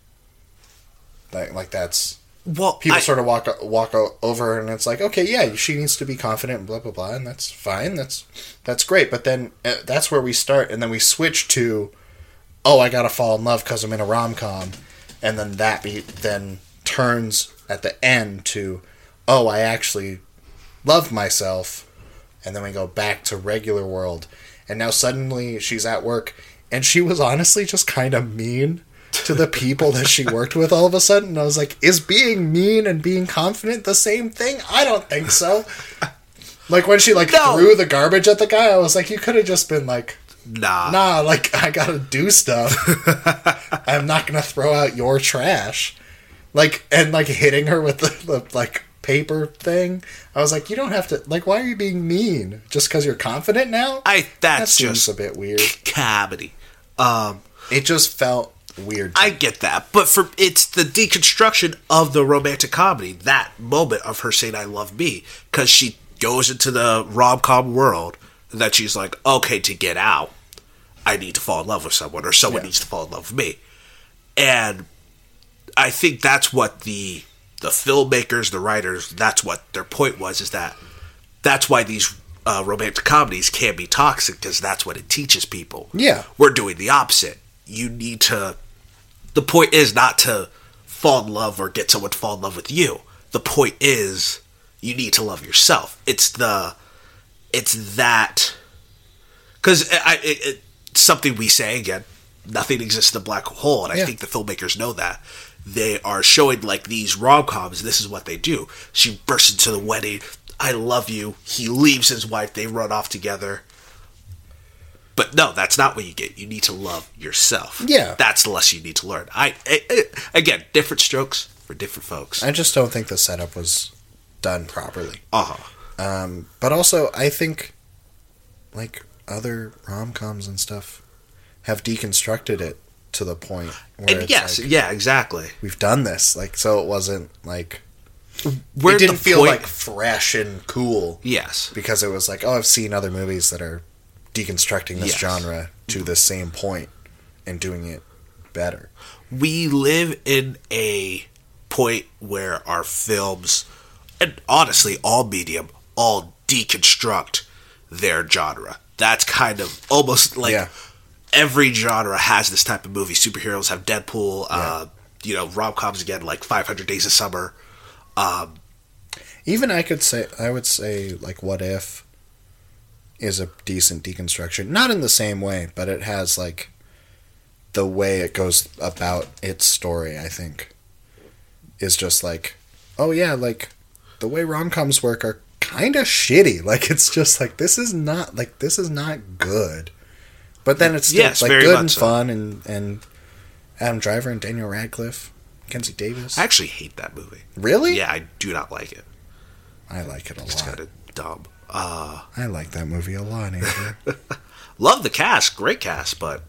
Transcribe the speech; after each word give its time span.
like 1.32 1.54
like 1.54 1.70
that's 1.70 2.18
Well, 2.44 2.74
people 2.74 2.98
I- 2.98 3.00
sort 3.00 3.18
of 3.18 3.24
walk 3.24 3.48
walk 3.62 3.94
over 4.22 4.58
and 4.58 4.68
it's 4.68 4.86
like 4.86 5.00
okay 5.00 5.24
yeah 5.24 5.54
she 5.54 5.74
needs 5.76 5.96
to 5.96 6.04
be 6.04 6.16
confident 6.16 6.58
and 6.58 6.66
blah 6.66 6.80
blah 6.80 6.92
blah 6.92 7.14
and 7.14 7.26
that's 7.26 7.50
fine. 7.50 7.94
That's 7.94 8.24
that's 8.64 8.84
great. 8.84 9.10
But 9.10 9.24
then 9.24 9.52
uh, 9.64 9.76
that's 9.86 10.10
where 10.10 10.20
we 10.20 10.32
start 10.32 10.70
and 10.70 10.82
then 10.82 10.90
we 10.90 10.98
switch 10.98 11.48
to 11.48 11.90
oh 12.64 12.80
I 12.80 12.88
gotta 12.88 13.08
fall 13.08 13.36
in 13.38 13.44
love 13.44 13.62
because 13.64 13.84
I'm 13.84 13.92
in 13.92 14.00
a 14.00 14.04
rom 14.04 14.34
com 14.34 14.72
and 15.22 15.38
then 15.38 15.52
that 15.52 15.82
be 15.82 16.00
then 16.00 16.58
turns 16.84 17.52
at 17.68 17.82
the 17.82 18.04
end 18.04 18.44
to 18.46 18.82
oh 19.26 19.46
I 19.48 19.60
actually 19.60 20.18
love 20.84 21.10
myself 21.12 21.90
and 22.44 22.54
then 22.54 22.62
we 22.62 22.70
go 22.72 22.86
back 22.86 23.24
to 23.24 23.36
regular 23.36 23.86
world. 23.86 24.26
And 24.68 24.78
now 24.78 24.90
suddenly 24.90 25.58
she's 25.60 25.86
at 25.86 26.02
work 26.02 26.34
and 26.70 26.84
she 26.84 27.00
was 27.00 27.20
honestly 27.20 27.64
just 27.64 27.86
kind 27.86 28.14
of 28.14 28.34
mean 28.34 28.82
to 29.12 29.34
the 29.34 29.46
people 29.46 29.92
that 29.92 30.08
she 30.08 30.26
worked 30.26 30.56
with 30.56 30.72
all 30.72 30.86
of 30.86 30.94
a 30.94 31.00
sudden. 31.00 31.30
And 31.30 31.38
i 31.38 31.44
was 31.44 31.56
like 31.56 31.76
is 31.82 32.00
being 32.00 32.52
mean 32.52 32.86
and 32.86 33.02
being 33.02 33.26
confident 33.26 33.84
the 33.84 33.94
same 33.94 34.30
thing? 34.30 34.58
I 34.70 34.84
don't 34.84 35.08
think 35.08 35.30
so. 35.30 35.64
Like 36.68 36.86
when 36.86 36.98
she 36.98 37.14
like 37.14 37.30
No. 37.32 37.56
threw 37.56 37.74
the 37.74 37.86
garbage 37.86 38.26
at 38.26 38.38
the 38.38 38.46
guy 38.46 38.66
i 38.70 38.78
was 38.78 38.96
like 38.96 39.10
you 39.10 39.18
could 39.18 39.34
have 39.34 39.44
just 39.44 39.68
been 39.68 39.84
like 39.86 40.16
nah. 40.46 40.90
nah 40.90 41.20
like 41.20 41.54
i 41.54 41.70
gotta 41.70 41.98
do 41.98 42.30
stuff. 42.30 42.74
I'm 43.86 44.06
not 44.06 44.26
gonna 44.26 44.42
throw 44.42 44.72
out 44.74 44.96
your 44.96 45.18
trash. 45.18 45.96
Like 46.54 46.84
and 46.90 47.12
like 47.12 47.26
hitting 47.26 47.66
her 47.66 47.80
with 47.80 47.98
the, 47.98 48.08
the 48.26 48.56
like 48.56 48.82
paper 49.04 49.46
thing 49.46 50.02
i 50.34 50.40
was 50.40 50.50
like 50.50 50.70
you 50.70 50.74
don't 50.76 50.92
have 50.92 51.06
to 51.06 51.22
like 51.26 51.46
why 51.46 51.60
are 51.60 51.64
you 51.66 51.76
being 51.76 52.08
mean 52.08 52.62
just 52.70 52.88
because 52.88 53.04
you're 53.04 53.14
confident 53.14 53.70
now 53.70 54.00
I 54.06 54.22
that 54.40 54.58
that's 54.60 54.72
seems 54.72 55.04
just 55.04 55.08
a 55.08 55.14
bit 55.14 55.36
weird 55.36 55.60
comedy. 55.84 56.54
Um, 56.98 57.42
it 57.70 57.84
just 57.84 58.16
felt 58.18 58.54
weird 58.78 59.12
I 59.16 59.30
get 59.30 59.60
that, 59.60 59.88
but 59.92 60.08
for 60.08 60.30
it's 60.38 60.64
the 60.66 60.82
deconstruction 60.82 61.76
of 61.90 62.12
the 62.12 62.24
romantic 62.24 62.70
comedy. 62.72 63.12
That 63.12 63.52
moment 63.58 64.02
of 64.02 64.20
her 64.20 64.32
saying 64.32 64.54
"I 64.54 64.64
love 64.64 64.98
me" 64.98 65.24
because 65.50 65.68
she 65.70 65.96
goes 66.20 66.50
into 66.50 66.70
the 66.70 67.04
rom 67.08 67.40
com 67.40 67.74
world 67.74 68.16
that 68.52 68.74
she's 68.74 68.94
like, 68.96 69.16
okay, 69.26 69.58
to 69.60 69.74
get 69.74 69.96
out, 69.96 70.32
I 71.04 71.16
need 71.16 71.34
to 71.34 71.40
fall 71.40 71.60
in 71.62 71.66
love 71.66 71.84
with 71.84 71.92
someone, 71.94 72.24
or 72.24 72.32
someone 72.32 72.62
Yeah. 72.62 72.66
needs 72.66 72.80
to 72.80 72.86
fall 72.86 73.04
in 73.06 73.10
love 73.10 73.30
with 73.32 73.38
me, 73.38 73.58
and 74.36 74.86
I 75.76 75.90
think 75.90 76.20
that's 76.20 76.52
what 76.52 76.80
the 76.80 77.22
the 77.60 77.68
filmmakers, 77.68 78.50
the 78.50 78.60
writers, 78.60 79.10
that's 79.10 79.42
what 79.44 79.72
their 79.72 79.84
point 79.84 80.18
was. 80.18 80.40
Is 80.40 80.50
that 80.50 80.76
that's 81.42 81.68
why 81.70 81.82
these 81.82 82.14
uh, 82.46 82.62
romantic 82.66 83.04
comedies 83.04 83.50
can't 83.50 83.76
be 83.76 83.86
toxic 83.86 84.36
because 84.36 84.60
that's 84.60 84.84
what 84.84 84.96
it 84.96 85.08
teaches 85.08 85.44
people. 85.44 85.88
Yeah. 85.92 86.24
we're 86.36 86.50
doing 86.50 86.76
the 86.76 86.90
opposite. 86.90 87.38
You 87.66 87.88
need 87.88 88.20
to. 88.22 88.56
The 89.34 89.42
point 89.42 89.72
is 89.74 89.94
not 89.94 90.18
to 90.18 90.48
fall 90.84 91.26
in 91.26 91.32
love 91.32 91.60
or 91.60 91.68
get 91.68 91.90
someone 91.90 92.10
to 92.10 92.18
fall 92.18 92.36
in 92.36 92.42
love 92.42 92.56
with 92.56 92.70
you. 92.70 93.00
The 93.32 93.40
point 93.40 93.74
is 93.80 94.40
you 94.80 94.94
need 94.94 95.12
to 95.14 95.22
love 95.22 95.44
yourself. 95.44 96.00
It's 96.06 96.30
the, 96.30 96.76
it's 97.52 97.96
that, 97.96 98.54
because 99.54 99.90
I, 99.90 100.20
it, 100.22 100.46
it, 100.46 100.62
something 100.94 101.34
we 101.36 101.48
say 101.48 101.78
again. 101.78 102.04
Nothing 102.46 102.82
exists 102.82 103.14
in 103.14 103.22
a 103.22 103.24
black 103.24 103.46
hole, 103.46 103.84
and 103.84 103.92
I 103.92 104.04
think 104.04 104.20
the 104.20 104.26
filmmakers 104.26 104.78
know 104.78 104.92
that. 104.92 105.18
They 105.66 106.00
are 106.02 106.22
showing 106.22 106.60
like 106.60 106.88
these 106.88 107.16
rom 107.16 107.46
coms. 107.46 107.82
This 107.82 108.00
is 108.00 108.08
what 108.08 108.24
they 108.26 108.36
do. 108.36 108.68
She 108.92 109.20
bursts 109.26 109.50
into 109.52 109.70
the 109.70 109.78
wedding. 109.78 110.20
I 110.60 110.72
love 110.72 111.08
you. 111.10 111.34
He 111.44 111.68
leaves 111.68 112.08
his 112.08 112.26
wife. 112.26 112.52
They 112.52 112.66
run 112.66 112.92
off 112.92 113.08
together. 113.08 113.62
But 115.16 115.34
no, 115.34 115.52
that's 115.52 115.78
not 115.78 115.94
what 115.96 116.04
you 116.04 116.12
get. 116.12 116.38
You 116.38 116.46
need 116.46 116.64
to 116.64 116.72
love 116.72 117.10
yourself. 117.16 117.80
Yeah. 117.86 118.14
that's 118.18 118.42
the 118.42 118.50
lesson 118.50 118.78
you 118.78 118.84
need 118.84 118.96
to 118.96 119.06
learn. 119.06 119.28
I, 119.34 119.54
I, 119.66 119.80
I 119.88 120.04
again, 120.34 120.64
different 120.72 121.00
strokes 121.00 121.44
for 121.64 121.72
different 121.74 122.04
folks. 122.04 122.42
i 122.42 122.50
just 122.50 122.74
don't 122.74 122.92
think 122.92 123.06
the 123.06 123.16
setup 123.16 123.56
was 123.56 123.90
done 124.42 124.66
properly 124.66 125.20
Uh 125.32 125.56
huh. 125.56 126.02
Um, 126.04 126.48
but 126.60 126.72
also, 126.72 127.08
I 127.14 127.28
think 127.28 127.72
like 128.74 129.06
other 129.28 129.72
rom 129.88 130.12
coms 130.12 130.48
and 130.48 130.58
stuff 130.58 131.00
have 131.62 131.82
deconstructed 131.84 132.60
it 132.60 132.76
to 133.14 133.24
the 133.24 133.34
point 133.36 133.70
where 133.96 134.22
yes, 134.24 134.58
like, 134.60 134.70
yeah, 134.70 134.90
exactly. 134.90 135.48
we've 135.62 135.78
done 135.78 136.04
this. 136.04 136.36
Like, 136.36 136.56
so 136.56 136.80
it 136.80 136.86
wasn't 136.86 137.30
like 137.44 137.80
Where 138.74 138.96
it 138.96 138.98
didn't 138.98 139.16
feel 139.16 139.38
point- 139.38 139.50
like 139.50 139.66
fresh 139.66 140.34
and 140.34 140.66
cool 140.66 141.20
yes, 141.22 141.70
because 141.74 142.02
it 142.02 142.08
was 142.08 142.28
like, 142.28 142.44
oh, 142.44 142.52
I've 142.54 142.66
seen 142.66 142.92
other 142.92 143.10
movies 143.10 143.50
that 143.50 143.62
are 143.62 143.82
deconstructing 144.34 144.96
this 145.00 145.10
Yes. 145.12 145.18
genre 145.20 145.70
to 145.88 146.02
the 146.02 146.16
same 146.16 146.50
point 146.50 146.88
and 147.46 147.60
doing 147.60 147.86
it 147.86 148.02
better. 148.52 148.90
we 149.30 149.66
live 149.68 150.20
in 150.24 150.56
a 150.70 151.24
point 151.68 152.06
where 152.20 152.66
our 152.68 152.84
films, 152.84 153.64
and 154.20 154.40
honestly, 154.48 154.96
all 155.02 155.24
medium, 155.24 155.68
all 155.96 156.34
deconstruct 156.46 157.42
their 157.90 158.26
genre. 158.28 158.78
That's 158.96 159.24
kind 159.24 159.58
of 159.60 159.80
almost 159.90 160.36
like 160.36 160.52
Yeah. 160.52 160.68
Every 161.34 161.72
genre 161.72 162.18
has 162.18 162.50
this 162.50 162.64
type 162.64 162.84
of 162.84 162.92
movie. 162.92 163.14
Superheroes 163.14 163.68
have 163.68 163.84
Deadpool. 163.84 164.46
Uh, 164.50 164.86
you 165.22 165.34
know, 165.34 165.48
rom 165.48 165.72
coms 165.72 166.02
again, 166.02 166.22
like 166.22 166.44
500 166.44 166.86
Days 166.86 167.06
of 167.06 167.12
Summer. 167.12 167.54
Um, 168.16 168.54
Even 169.44 169.70
I 169.70 169.82
could 169.82 170.02
say 170.02 170.26
I 170.38 170.50
would 170.50 170.66
say 170.66 171.10
like 171.10 171.42
What 171.42 171.60
If 171.62 172.06
is 173.18 173.40
a 173.40 173.50
decent 173.64 174.02
deconstruction. 174.02 174.68
Not 174.68 174.90
in 174.90 175.00
the 175.00 175.08
same 175.08 175.40
way, 175.40 175.68
but 175.74 175.88
it 175.88 176.02
has 176.02 176.36
like 176.38 176.70
the 177.72 177.86
way 177.86 178.20
it 178.20 178.34
goes 178.34 178.68
about 178.80 179.26
its 179.42 179.64
story, 179.64 180.18
I 180.18 180.28
think, 180.28 180.70
is 181.80 181.96
just 181.96 182.22
like, 182.22 182.56
oh 182.98 183.10
yeah, 183.10 183.34
like 183.34 183.70
the 184.20 184.28
way 184.28 184.44
rom 184.44 184.70
coms 184.70 185.02
work 185.02 185.24
are 185.24 185.40
kind 185.60 185.96
of 185.96 186.04
shitty. 186.04 186.62
Like 186.64 186.90
it's 186.90 187.10
just 187.10 187.40
like 187.40 187.56
this 187.56 187.78
is 187.78 187.92
not 187.92 188.36
like 188.36 188.58
this 188.58 188.78
is 188.78 188.90
not 188.90 189.38
good. 189.38 189.90
But 190.64 190.78
then 190.78 190.94
it's 190.94 191.08
still 191.08 191.20
Yes, 191.20 191.42
like 191.42 191.50
good 191.50 191.78
and 191.78 191.90
so. 191.90 192.00
fun 192.00 192.30
and 192.30 192.64
and 192.66 193.00
Adam 193.80 193.98
Driver 193.98 194.30
and 194.30 194.40
Daniel 194.40 194.68
Radcliffe, 194.68 195.32
Kenzie 195.70 195.92
Davis. 195.92 196.38
I 196.38 196.44
actually 196.44 196.68
hate 196.68 196.96
that 196.96 197.14
movie. 197.16 197.42
really? 197.56 197.96
Yeah, 197.98 198.10
I 198.10 198.24
do 198.38 198.52
not 198.52 198.70
like 198.72 198.92
it. 198.92 199.04
I 199.90 200.02
like 200.02 200.30
it 200.30 200.38
a 200.38 200.42
It's 200.42 200.56
lot. 200.56 200.64
kind 200.66 200.80
of 200.80 200.88
dumb. 201.14 201.42
Uh, 201.68 202.22
I 202.36 202.46
like 202.46 202.70
that 202.70 202.86
movie 202.86 203.14
a 203.14 203.22
lot, 203.22 203.52
Andrew. 203.54 203.94
love 204.78 205.02
the 205.02 205.10
cast, 205.10 205.56
great 205.56 205.80
cast, 205.80 206.18
but 206.18 206.42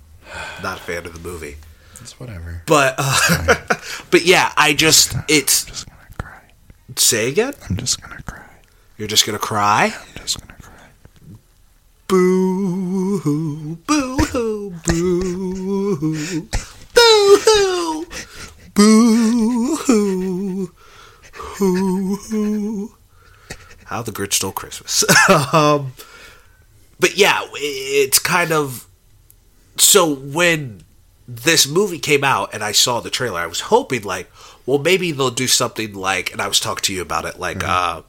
not 0.63 0.78
a 0.80 0.82
fan 0.82 1.05
of 1.05 1.13
the 1.13 1.20
movie. 1.20 1.57
it's 1.99 2.20
whatever. 2.20 2.61
But 2.68 2.95
uh, 2.97 3.55
but 4.11 4.26
yeah, 4.26 4.51
I 4.55 4.74
just 4.74 5.13
it's 5.28 5.63
I'm 5.63 5.68
just 5.74 5.88
gonna 5.88 6.07
cry. 6.18 6.41
say 6.95 7.30
again. 7.30 7.53
I'm 7.70 7.76
just 7.78 8.01
gonna 8.01 8.22
cry. 8.24 8.45
You're 8.97 9.07
just 9.07 9.26
gonna 9.26 9.39
cry. 9.39 9.93
I'm 9.97 10.22
just 10.22 10.39
gonna 10.39 10.53
cry. 10.53 10.55
Boo 12.08 13.18
hoo, 13.20 13.78
boo 13.88 14.18
hoo, 14.18 14.70
boo 14.86 15.95
hoo, 15.95 16.47
boo 16.93 17.38
hoo, 17.43 18.06
boo 18.76 19.76
hoo, 19.78 20.72
hoo 21.34 22.16
hoo. 22.16 22.95
How 23.86 24.01
the 24.03 24.12
Grinch 24.12 24.34
Stole 24.34 24.51
Christmas. 24.51 25.03
um, 25.53 25.93
but 26.99 27.18
yeah, 27.18 27.41
it's 27.56 28.20
kind 28.20 28.51
of 28.51 28.88
so 29.78 30.14
when 30.14 30.84
this 31.28 31.68
movie 31.68 31.97
came 31.99 32.24
out 32.24 32.53
and 32.53 32.64
I 32.64 32.72
saw 32.72 32.99
the 32.99 33.10
trailer, 33.10 33.39
I 33.39 33.47
was 33.47 33.62
hoping 33.62 34.03
like, 34.03 34.30
well, 34.68 34.78
maybe 34.78 35.12
they'll 35.12 35.32
do 35.32 35.47
something 35.47 35.93
like, 35.95 36.32
and 36.32 36.39
I 36.39 36.47
was 36.47 36.60
talking 36.60 36.84
to 36.84 36.93
you 36.93 37.01
about 37.01 37.26
it, 37.26 37.39
like 37.39 37.64
uh, 37.64 38.03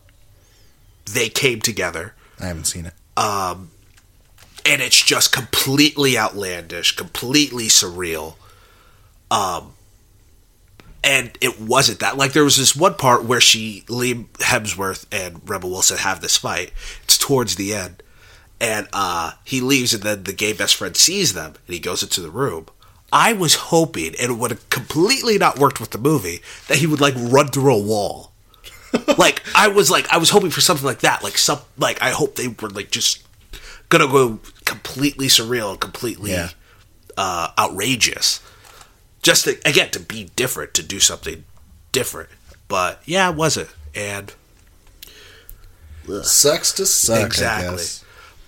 they 1.10 1.30
came 1.30 1.60
together 1.60 2.14
I 2.38 2.46
haven't 2.48 2.64
seen 2.64 2.84
it. 2.86 2.92
um, 3.16 3.70
and 4.66 4.82
it's 4.82 5.00
just 5.02 5.32
completely 5.32 6.18
outlandish, 6.18 6.96
completely 6.96 7.68
surreal. 7.68 8.34
Um, 9.30 9.74
and 11.04 11.38
it 11.40 11.60
wasn't 11.60 12.00
that. 12.00 12.16
Like 12.16 12.32
there 12.32 12.44
was 12.44 12.56
this 12.56 12.74
one 12.74 12.94
part 12.94 13.24
where 13.24 13.40
she, 13.40 13.84
Liam 13.86 14.26
Hemsworth 14.38 15.06
and 15.12 15.48
Rebel 15.48 15.70
Wilson 15.70 15.98
have 15.98 16.20
this 16.20 16.36
fight. 16.36 16.72
It's 17.04 17.16
towards 17.16 17.54
the 17.54 17.74
end, 17.74 18.02
and 18.60 18.88
uh, 18.92 19.32
he 19.44 19.60
leaves, 19.60 19.94
and 19.94 20.02
then 20.02 20.24
the 20.24 20.32
gay 20.32 20.52
best 20.52 20.74
friend 20.74 20.96
sees 20.96 21.32
them, 21.32 21.54
and 21.66 21.74
he 21.74 21.78
goes 21.78 22.02
into 22.02 22.20
the 22.20 22.30
room. 22.30 22.66
I 23.12 23.32
was 23.34 23.54
hoping, 23.54 24.14
and 24.20 24.32
it 24.32 24.38
would 24.38 24.50
have 24.50 24.68
completely 24.68 25.38
not 25.38 25.60
worked 25.60 25.78
with 25.78 25.90
the 25.90 25.98
movie, 25.98 26.40
that 26.66 26.78
he 26.78 26.88
would 26.88 27.00
like 27.00 27.14
run 27.16 27.48
through 27.48 27.72
a 27.72 27.80
wall. 27.80 28.32
like 29.18 29.42
I 29.54 29.68
was 29.68 29.90
like 29.90 30.12
I 30.12 30.18
was 30.18 30.30
hoping 30.30 30.50
for 30.50 30.60
something 30.60 30.86
like 30.86 31.00
that. 31.00 31.22
Like 31.22 31.38
some 31.38 31.60
like 31.78 32.02
I 32.02 32.10
hope 32.10 32.34
they 32.34 32.48
were 32.48 32.70
like 32.70 32.90
just 32.90 33.25
gonna 33.88 34.06
go 34.06 34.40
completely 34.64 35.26
surreal 35.28 35.70
and 35.72 35.80
completely 35.80 36.32
Yeah. 36.32 36.50
uh, 37.16 37.48
outrageous. 37.58 38.40
Just 39.22 39.44
to, 39.44 39.58
again 39.64 39.90
to 39.90 40.00
be 40.00 40.30
different, 40.36 40.72
to 40.74 40.82
do 40.82 41.00
something 41.00 41.44
different. 41.92 42.28
But 42.68 43.02
yeah, 43.04 43.28
it 43.30 43.36
wasn't. 43.36 43.68
And 43.94 44.32
Sucks 46.22 46.72
to 46.74 46.86
suck. 46.86 47.26
Exactly. 47.26 47.68
I 47.68 47.76
guess. 47.76 48.04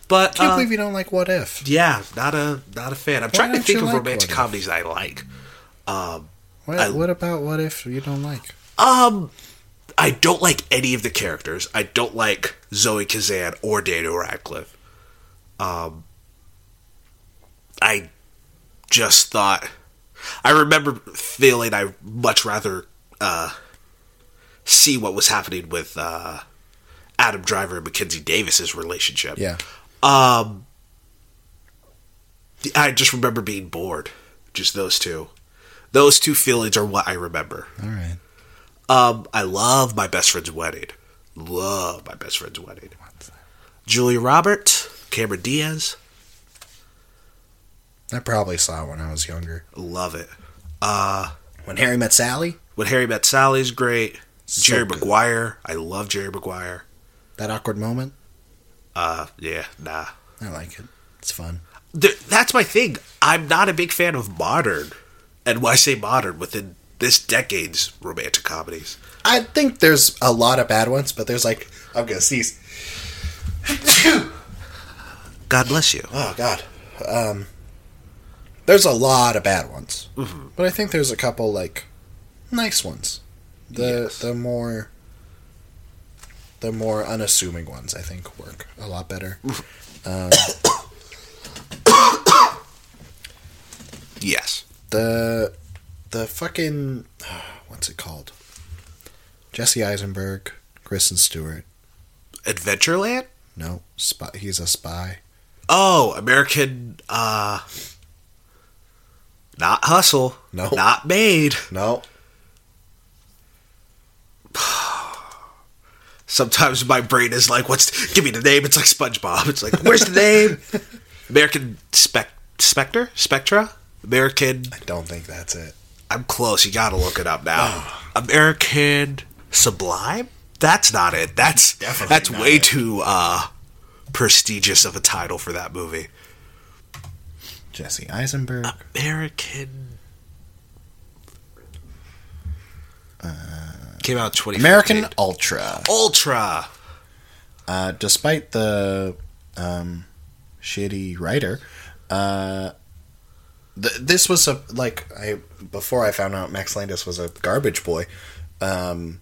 but 0.06 0.34
Can't 0.36 0.50
uh, 0.52 0.54
believe 0.56 0.70
you 0.70 0.76
don't 0.76 0.92
like 0.92 1.10
What 1.10 1.28
If. 1.28 1.66
yeah, 1.66 2.02
not 2.14 2.34
a 2.34 2.60
not 2.76 2.92
a 2.92 2.94
fan. 2.96 3.24
I'm 3.24 3.30
trying 3.32 3.52
to 3.52 3.60
think 3.60 3.78
of 3.80 3.86
like 3.86 3.94
romantic 3.96 4.28
What 4.28 4.30
If? 4.30 4.36
comedies 4.36 4.68
I 4.68 4.82
like. 4.82 5.24
Um, 5.86 6.28
What, 6.66 6.78
I- 6.78 6.90
what 6.90 7.10
about 7.10 7.42
What 7.42 7.58
If 7.60 7.84
you 7.86 8.00
don't 8.00 8.22
like? 8.22 8.54
Um, 8.78 9.30
I 9.96 10.12
don't 10.12 10.40
like 10.40 10.62
any 10.70 10.94
of 10.94 11.02
the 11.02 11.10
characters. 11.10 11.66
I 11.74 11.82
don't 11.82 12.14
like 12.14 12.54
Zoe 12.72 13.04
Kazan 13.04 13.54
or 13.60 13.80
Daniel 13.82 14.16
Radcliffe. 14.18 14.76
Um, 15.58 16.04
I 17.80 18.10
just 18.90 19.30
thought. 19.30 19.68
I 20.44 20.50
remember 20.50 20.94
feeling 21.14 21.72
I 21.72 21.94
much 22.02 22.44
rather 22.44 22.86
uh, 23.20 23.50
see 24.64 24.96
what 24.96 25.14
was 25.14 25.28
happening 25.28 25.68
with 25.68 25.96
uh, 25.96 26.40
Adam 27.18 27.42
Driver 27.42 27.76
and 27.76 27.84
Mackenzie 27.84 28.20
Davis's 28.20 28.74
relationship. 28.74 29.38
Yeah. 29.38 29.58
Um, 30.02 30.66
I 32.74 32.90
just 32.90 33.12
remember 33.12 33.40
being 33.40 33.68
bored. 33.68 34.10
Just 34.52 34.74
those 34.74 34.98
two. 34.98 35.28
Those 35.92 36.18
two 36.18 36.34
feelings 36.34 36.76
are 36.76 36.84
what 36.84 37.08
I 37.08 37.12
remember. 37.14 37.66
All 37.82 37.88
right. 37.88 38.16
Um, 38.88 39.26
I 39.32 39.42
love 39.42 39.94
my 39.94 40.06
best 40.08 40.30
friend's 40.30 40.50
wedding. 40.50 40.86
Love 41.36 42.06
my 42.06 42.14
best 42.14 42.38
friend's 42.38 42.58
wedding. 42.58 42.90
Julia 43.86 44.20
Roberts, 44.20 44.88
Cameron 45.10 45.40
Diaz, 45.40 45.96
I 48.12 48.18
probably 48.20 48.56
saw 48.58 48.84
it 48.84 48.88
when 48.88 49.00
I 49.00 49.10
was 49.10 49.28
younger. 49.28 49.64
love 49.76 50.14
it. 50.14 50.28
Uh, 50.80 51.32
When 51.64 51.76
Harry 51.76 51.96
Met 51.96 52.12
Sally, 52.12 52.56
when 52.74 52.86
Harry 52.88 53.06
Met 53.06 53.24
Sally's 53.26 53.70
great. 53.70 54.20
So 54.46 54.62
Jerry 54.62 54.86
good. 54.86 55.00
Maguire, 55.00 55.58
I 55.66 55.74
love 55.74 56.08
Jerry 56.08 56.30
Maguire. 56.30 56.84
that 57.36 57.50
awkward 57.50 57.76
moment, 57.78 58.14
Uh, 58.96 59.26
yeah, 59.38 59.66
nah. 59.78 60.06
I 60.40 60.48
like 60.48 60.78
it. 60.78 60.86
It's 61.18 61.30
fun. 61.32 61.60
Th- 61.98 62.18
that's 62.20 62.54
my 62.54 62.62
thing. 62.62 62.96
I'm 63.20 63.46
not 63.48 63.68
a 63.68 63.72
big 63.74 63.92
fan 63.92 64.14
of 64.14 64.38
modern, 64.38 64.90
and 65.44 65.60
why 65.60 65.74
say 65.74 65.94
modern, 65.94 66.38
within 66.38 66.76
this 66.98 67.18
decade's 67.24 67.92
romantic 68.00 68.42
comedies. 68.44 68.96
I 69.24 69.40
think 69.40 69.80
there's 69.80 70.16
a 70.22 70.32
lot 70.32 70.58
of 70.58 70.68
bad 70.68 70.88
ones, 70.88 71.12
but 71.12 71.26
there's 71.26 71.44
like 71.44 71.68
I'm 71.94 72.06
gonna 72.06 72.20
sneeze. 72.20 72.58
God 75.48 75.68
bless 75.68 75.94
you. 75.94 76.02
Oh 76.12 76.34
God. 76.36 76.62
Um, 77.06 77.46
there's 78.66 78.84
a 78.84 78.90
lot 78.92 79.36
of 79.36 79.42
bad 79.44 79.70
ones, 79.70 80.08
Mm-hmm. 80.16 80.48
but 80.56 80.66
I 80.66 80.70
think 80.70 80.90
there's 80.90 81.10
a 81.10 81.16
couple 81.16 81.52
like 81.52 81.86
nice 82.50 82.84
ones. 82.84 83.20
The 83.70 84.02
Yes. 84.04 84.18
the 84.18 84.34
more 84.34 84.90
the 86.60 86.72
more 86.72 87.04
unassuming 87.06 87.66
ones 87.66 87.94
I 87.94 88.02
think 88.02 88.38
work 88.38 88.66
a 88.80 88.86
lot 88.88 89.08
better. 89.08 89.38
Um, 90.04 90.30
Yes. 94.20 94.64
the 94.90 95.52
the 96.10 96.26
fucking 96.26 97.04
what's 97.68 97.88
it 97.88 97.96
called? 97.96 98.32
Jesse 99.52 99.82
Eisenberg, 99.84 100.52
Kristen 100.84 101.16
Stewart. 101.16 101.64
Adventureland? 102.44 103.26
No, 103.56 103.82
spy, 103.96 104.30
he's 104.34 104.60
a 104.60 104.66
spy. 104.66 105.18
Oh, 105.68 106.14
American, 106.16 106.98
uh, 107.08 107.60
not 109.58 109.84
Hustle. 109.84 110.36
No. 110.52 110.70
Not 110.72 111.06
Made. 111.06 111.54
No, 111.70 112.02
Sometimes 116.26 116.84
my 116.84 117.00
brain 117.00 117.32
is 117.32 117.48
like, 117.48 117.68
what's, 117.68 118.12
give 118.14 118.24
me 118.24 118.30
the 118.30 118.40
name. 118.42 118.64
It's 118.64 118.76
like 118.76 118.84
SpongeBob. 118.86 119.48
It's 119.48 119.62
like, 119.62 119.82
where's 119.82 120.02
the 120.04 120.12
name? 120.20 120.58
American 121.30 121.78
Spec, 121.92 122.28
Spectre? 122.58 123.10
Spectra? 123.14 123.70
American, 124.04 124.64
I 124.72 124.78
don't 124.84 125.06
think 125.08 125.24
that's 125.26 125.54
it. 125.54 125.74
I'm 126.10 126.24
close. 126.24 126.64
You 126.64 126.72
gotta 126.72 126.96
look 126.96 127.18
it 127.18 127.26
up 127.26 127.44
now. 127.44 127.86
American 128.16 129.20
Sublime? 129.50 130.28
That's 130.60 130.92
not 130.92 131.14
it. 131.14 131.34
That's, 131.36 131.76
Definitely 131.78 132.14
that's 132.14 132.30
way 132.30 132.54
it. 132.56 132.62
too, 132.64 133.00
uh, 133.04 133.46
prestigious 134.12 134.84
of 134.84 134.96
a 134.96 135.00
title 135.00 135.38
for 135.38 135.52
that 135.52 135.72
movie. 135.72 136.08
Jesse 137.72 138.08
Eisenberg. 138.10 138.66
American. 138.94 139.98
Came 144.02 144.16
out 144.16 144.34
twenty. 144.34 144.58
American 144.58 145.06
Ultra. 145.18 145.82
Ultra. 145.88 146.66
Uh, 147.66 147.92
despite 147.92 148.52
the 148.52 149.14
um, 149.58 150.06
shitty 150.62 151.20
writer, 151.20 151.60
uh, 152.08 152.70
th- 153.78 153.98
this 154.00 154.26
was 154.26 154.48
a 154.48 154.62
like 154.72 155.06
I 155.14 155.40
before 155.70 156.06
I 156.06 156.12
found 156.12 156.34
out 156.34 156.50
Max 156.50 156.74
Landis 156.74 157.04
was 157.04 157.18
a 157.18 157.28
garbage 157.42 157.84
boy. 157.84 158.06
Um, 158.62 159.20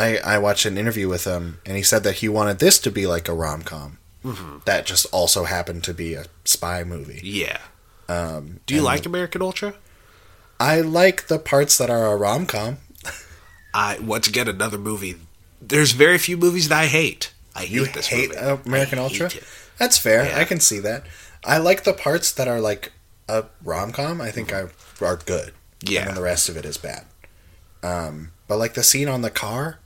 I 0.00 0.34
I 0.34 0.38
watched 0.38 0.64
an 0.66 0.78
interview 0.78 1.08
with 1.08 1.24
him, 1.24 1.58
and 1.66 1.76
he 1.76 1.82
said 1.82 2.02
that 2.04 2.16
he 2.16 2.28
wanted 2.28 2.58
this 2.58 2.78
to 2.80 2.90
be 2.90 3.06
like 3.06 3.28
a 3.28 3.34
rom 3.34 3.62
com, 3.62 3.98
that 4.64 4.86
just 4.86 5.06
also 5.12 5.44
happened 5.44 5.84
to 5.84 5.94
be 5.94 6.14
a 6.14 6.24
spy 6.44 6.84
movie. 6.84 7.20
Yeah. 7.22 7.58
Um, 8.08 8.60
Do 8.66 8.74
you 8.74 8.82
like 8.82 9.06
American 9.06 9.42
Ultra? 9.42 9.74
I 10.58 10.80
like 10.80 11.28
the 11.28 11.38
parts 11.38 11.78
that 11.78 11.90
are 11.90 12.12
a 12.12 12.16
rom 12.16 12.46
com. 12.46 12.78
I 13.72 13.98
once 14.00 14.26
again 14.26 14.48
another 14.48 14.78
movie. 14.78 15.16
There's 15.62 15.92
very 15.92 16.18
few 16.18 16.36
movies 16.36 16.68
that 16.68 16.78
I 16.80 16.86
hate. 16.86 17.32
I 17.54 17.60
hate 17.60 17.70
You 17.70 17.86
this 17.86 18.06
hate 18.08 18.30
movie. 18.30 18.62
American 18.66 18.98
I 18.98 19.02
Ultra? 19.02 19.28
hate. 19.28 19.44
That's 19.78 19.96
fair. 19.98 20.24
Yeah. 20.26 20.38
I 20.38 20.44
can 20.44 20.60
see 20.60 20.78
that. 20.80 21.04
I 21.44 21.58
like 21.58 21.84
the 21.84 21.92
parts 21.92 22.32
that 22.32 22.48
are 22.48 22.60
like 22.60 22.92
a 23.28 23.44
rom 23.64 23.92
com. 23.92 24.20
I 24.20 24.30
think 24.30 24.52
are 24.52 24.70
are 25.00 25.16
good. 25.16 25.52
Yeah. 25.82 26.00
and 26.00 26.08
then 26.08 26.14
the 26.16 26.22
rest 26.22 26.48
of 26.48 26.56
it 26.56 26.64
is 26.66 26.76
bad. 26.76 27.04
Um, 27.82 28.32
but 28.48 28.58
like 28.58 28.74
the 28.74 28.82
scene 28.82 29.08
on 29.08 29.22
the 29.22 29.30
car 29.30 29.78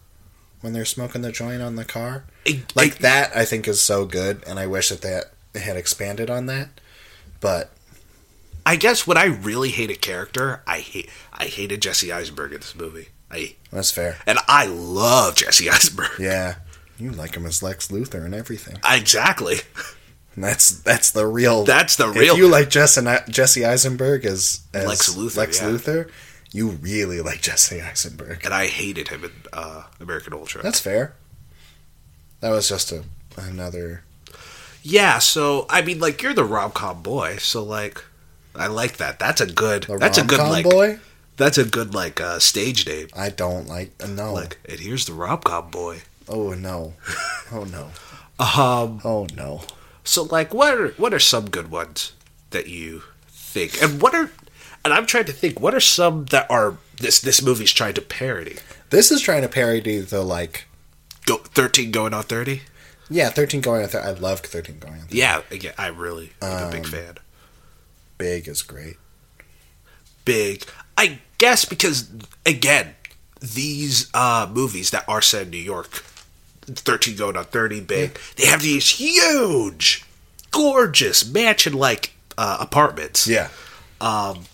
when 0.64 0.72
they're 0.72 0.84
smoking 0.86 1.20
the 1.22 1.30
joint 1.30 1.60
on 1.60 1.76
the 1.76 1.84
car, 1.84 2.24
It- 2.46 2.74
like 2.74 2.94
it- 2.96 2.98
that, 3.00 3.36
I 3.36 3.44
think 3.44 3.68
is 3.68 3.82
so 3.82 4.06
good, 4.06 4.42
and 4.46 4.58
I 4.58 4.66
wish 4.66 4.88
that 4.88 5.02
that 5.02 5.32
they 5.52 5.60
had 5.60 5.76
expanded 5.76 6.30
on 6.30 6.46
that. 6.46 6.80
But 7.40 7.70
I 8.66 8.76
guess 8.76 9.06
when 9.06 9.18
I 9.18 9.26
really 9.26 9.68
hate 9.70 9.90
a 9.90 9.94
character, 9.94 10.62
I 10.66 10.78
hate 10.80 11.10
I 11.32 11.44
hated 11.44 11.82
Jesse 11.82 12.10
Eisenberg 12.10 12.52
in 12.52 12.60
this 12.60 12.74
movie. 12.74 13.08
I 13.30 13.56
that's 13.70 13.90
fair. 13.90 14.16
and 14.26 14.38
I 14.48 14.66
love 14.66 15.36
Jesse 15.36 15.68
Eisenberg. 15.74 16.18
Yeah, 16.18 16.54
you 16.98 17.10
like 17.10 17.36
him 17.36 17.44
as 17.44 17.62
Lex 17.62 17.88
Luthor 17.88 18.24
and 18.24 18.34
everything. 18.34 18.78
Exactly. 18.88 19.60
And 20.34 20.42
that's 20.42 20.70
that's 20.70 21.10
the 21.10 21.26
real. 21.26 21.64
That's 21.64 21.96
the 21.96 22.08
If 22.10 22.16
real- 22.16 22.36
you 22.38 22.48
like 22.48 22.70
Jesse 22.70 23.02
Jesse 23.28 23.64
Eisenberg 23.66 24.24
as, 24.24 24.60
as 24.72 24.86
Lex 24.86 25.14
Luthor, 25.14 25.36
Lex 25.36 25.60
yeah. 25.60 25.68
Luthor, 25.68 26.10
you 26.54 26.68
really 26.68 27.20
like 27.20 27.42
Jesse 27.42 27.80
Eisenberg. 27.82 28.44
And 28.44 28.54
I 28.54 28.68
hated 28.68 29.08
him 29.08 29.24
in 29.24 29.32
uh, 29.52 29.82
American 30.00 30.32
Ultra. 30.32 30.62
That's 30.62 30.80
fair. 30.80 31.14
That 32.40 32.50
was 32.50 32.68
just 32.68 32.92
a 32.92 33.04
another. 33.36 34.04
yeah, 34.82 35.18
so 35.18 35.66
I 35.68 35.82
mean 35.82 35.98
like 35.98 36.22
you're 36.22 36.32
the 36.34 36.44
rom 36.44 36.70
com 36.70 37.02
boy, 37.02 37.36
so 37.36 37.62
like 37.64 38.02
I 38.54 38.68
like 38.68 38.98
that. 38.98 39.18
That's 39.18 39.40
a 39.40 39.46
good 39.46 39.82
The 39.84 39.98
that's 39.98 40.18
a 40.18 40.24
good 40.24 40.38
like 40.38 40.64
boy. 40.64 41.00
that's 41.36 41.58
a 41.58 41.64
good 41.64 41.92
like 41.94 42.20
uh, 42.20 42.38
stage 42.38 42.86
name. 42.86 43.08
I 43.16 43.30
don't 43.30 43.66
like. 43.66 43.90
uh, 44.02 44.06
No. 44.06 44.32
Like, 44.34 44.58
and 44.68 44.78
here's 44.78 45.06
the 45.06 45.12
rom 45.12 45.40
com 45.40 45.70
boy. 45.70 46.02
oh 46.28 46.54
no. 46.54 46.94
Oh 47.52 47.64
no. 47.64 47.90
Um 48.38 49.00
Oh 49.04 49.26
no. 49.36 49.62
So, 50.06 50.24
like, 50.24 50.52
what 50.52 50.74
are 50.74 50.88
what 50.98 51.14
are 51.14 51.18
some 51.18 51.48
good 51.50 51.70
ones 51.70 52.12
that 52.50 52.68
you 52.68 53.02
think, 53.28 53.82
and 53.82 54.00
what 54.02 54.14
are, 54.14 54.30
and 54.84 54.92
I'm 54.92 55.06
trying 55.06 55.24
to 55.26 55.32
think, 55.32 55.60
what 55.60 55.74
are 55.74 55.80
some 55.80 56.26
that 56.26 56.50
are 56.50 56.76
this 56.98 57.20
this 57.20 57.42
movie's 57.42 57.72
trying 57.72 57.94
to 57.94 58.02
parody? 58.02 58.56
This 58.90 59.10
is 59.10 59.20
trying 59.20 59.42
to 59.42 59.48
parody 59.48 59.98
the 60.00 60.22
like. 60.22 60.66
Go 61.26 61.38
thirteen 61.38 61.90
going 61.90 62.12
on 62.14 62.22
thirty. 62.24 62.62
Yeah, 63.10 63.30
thirteen 63.30 63.60
going 63.60 63.82
on. 63.82 63.88
30. 63.88 64.06
I 64.06 64.10
love 64.12 64.40
thirteen 64.40 64.78
going 64.78 64.94
on. 64.94 65.00
30. 65.00 65.16
Yeah, 65.16 65.42
again, 65.50 65.74
I 65.78 65.86
really 65.88 66.32
am 66.42 66.68
a 66.68 66.70
big 66.70 66.84
Um, 66.84 66.90
fan. 66.90 67.14
Big 68.18 68.46
is 68.48 68.62
great. 68.62 68.96
Big, 70.24 70.64
I 70.96 71.18
guess, 71.38 71.64
because 71.64 72.08
again, 72.46 72.94
these 73.40 74.10
uh 74.14 74.48
movies 74.52 74.90
that 74.90 75.04
are 75.08 75.20
set 75.20 75.42
in 75.42 75.50
New 75.50 75.58
York, 75.58 75.90
thirteen 76.66 77.16
going 77.16 77.36
on 77.36 77.44
thirty, 77.44 77.80
big, 77.80 78.18
they 78.36 78.46
have 78.46 78.62
these 78.62 78.88
huge, 78.90 80.04
gorgeous 80.50 81.26
mansion 81.30 81.74
like 81.74 82.14
uh, 82.38 82.56
apartments. 82.60 83.26
Yeah. 83.26 83.48
Um, 84.00 84.44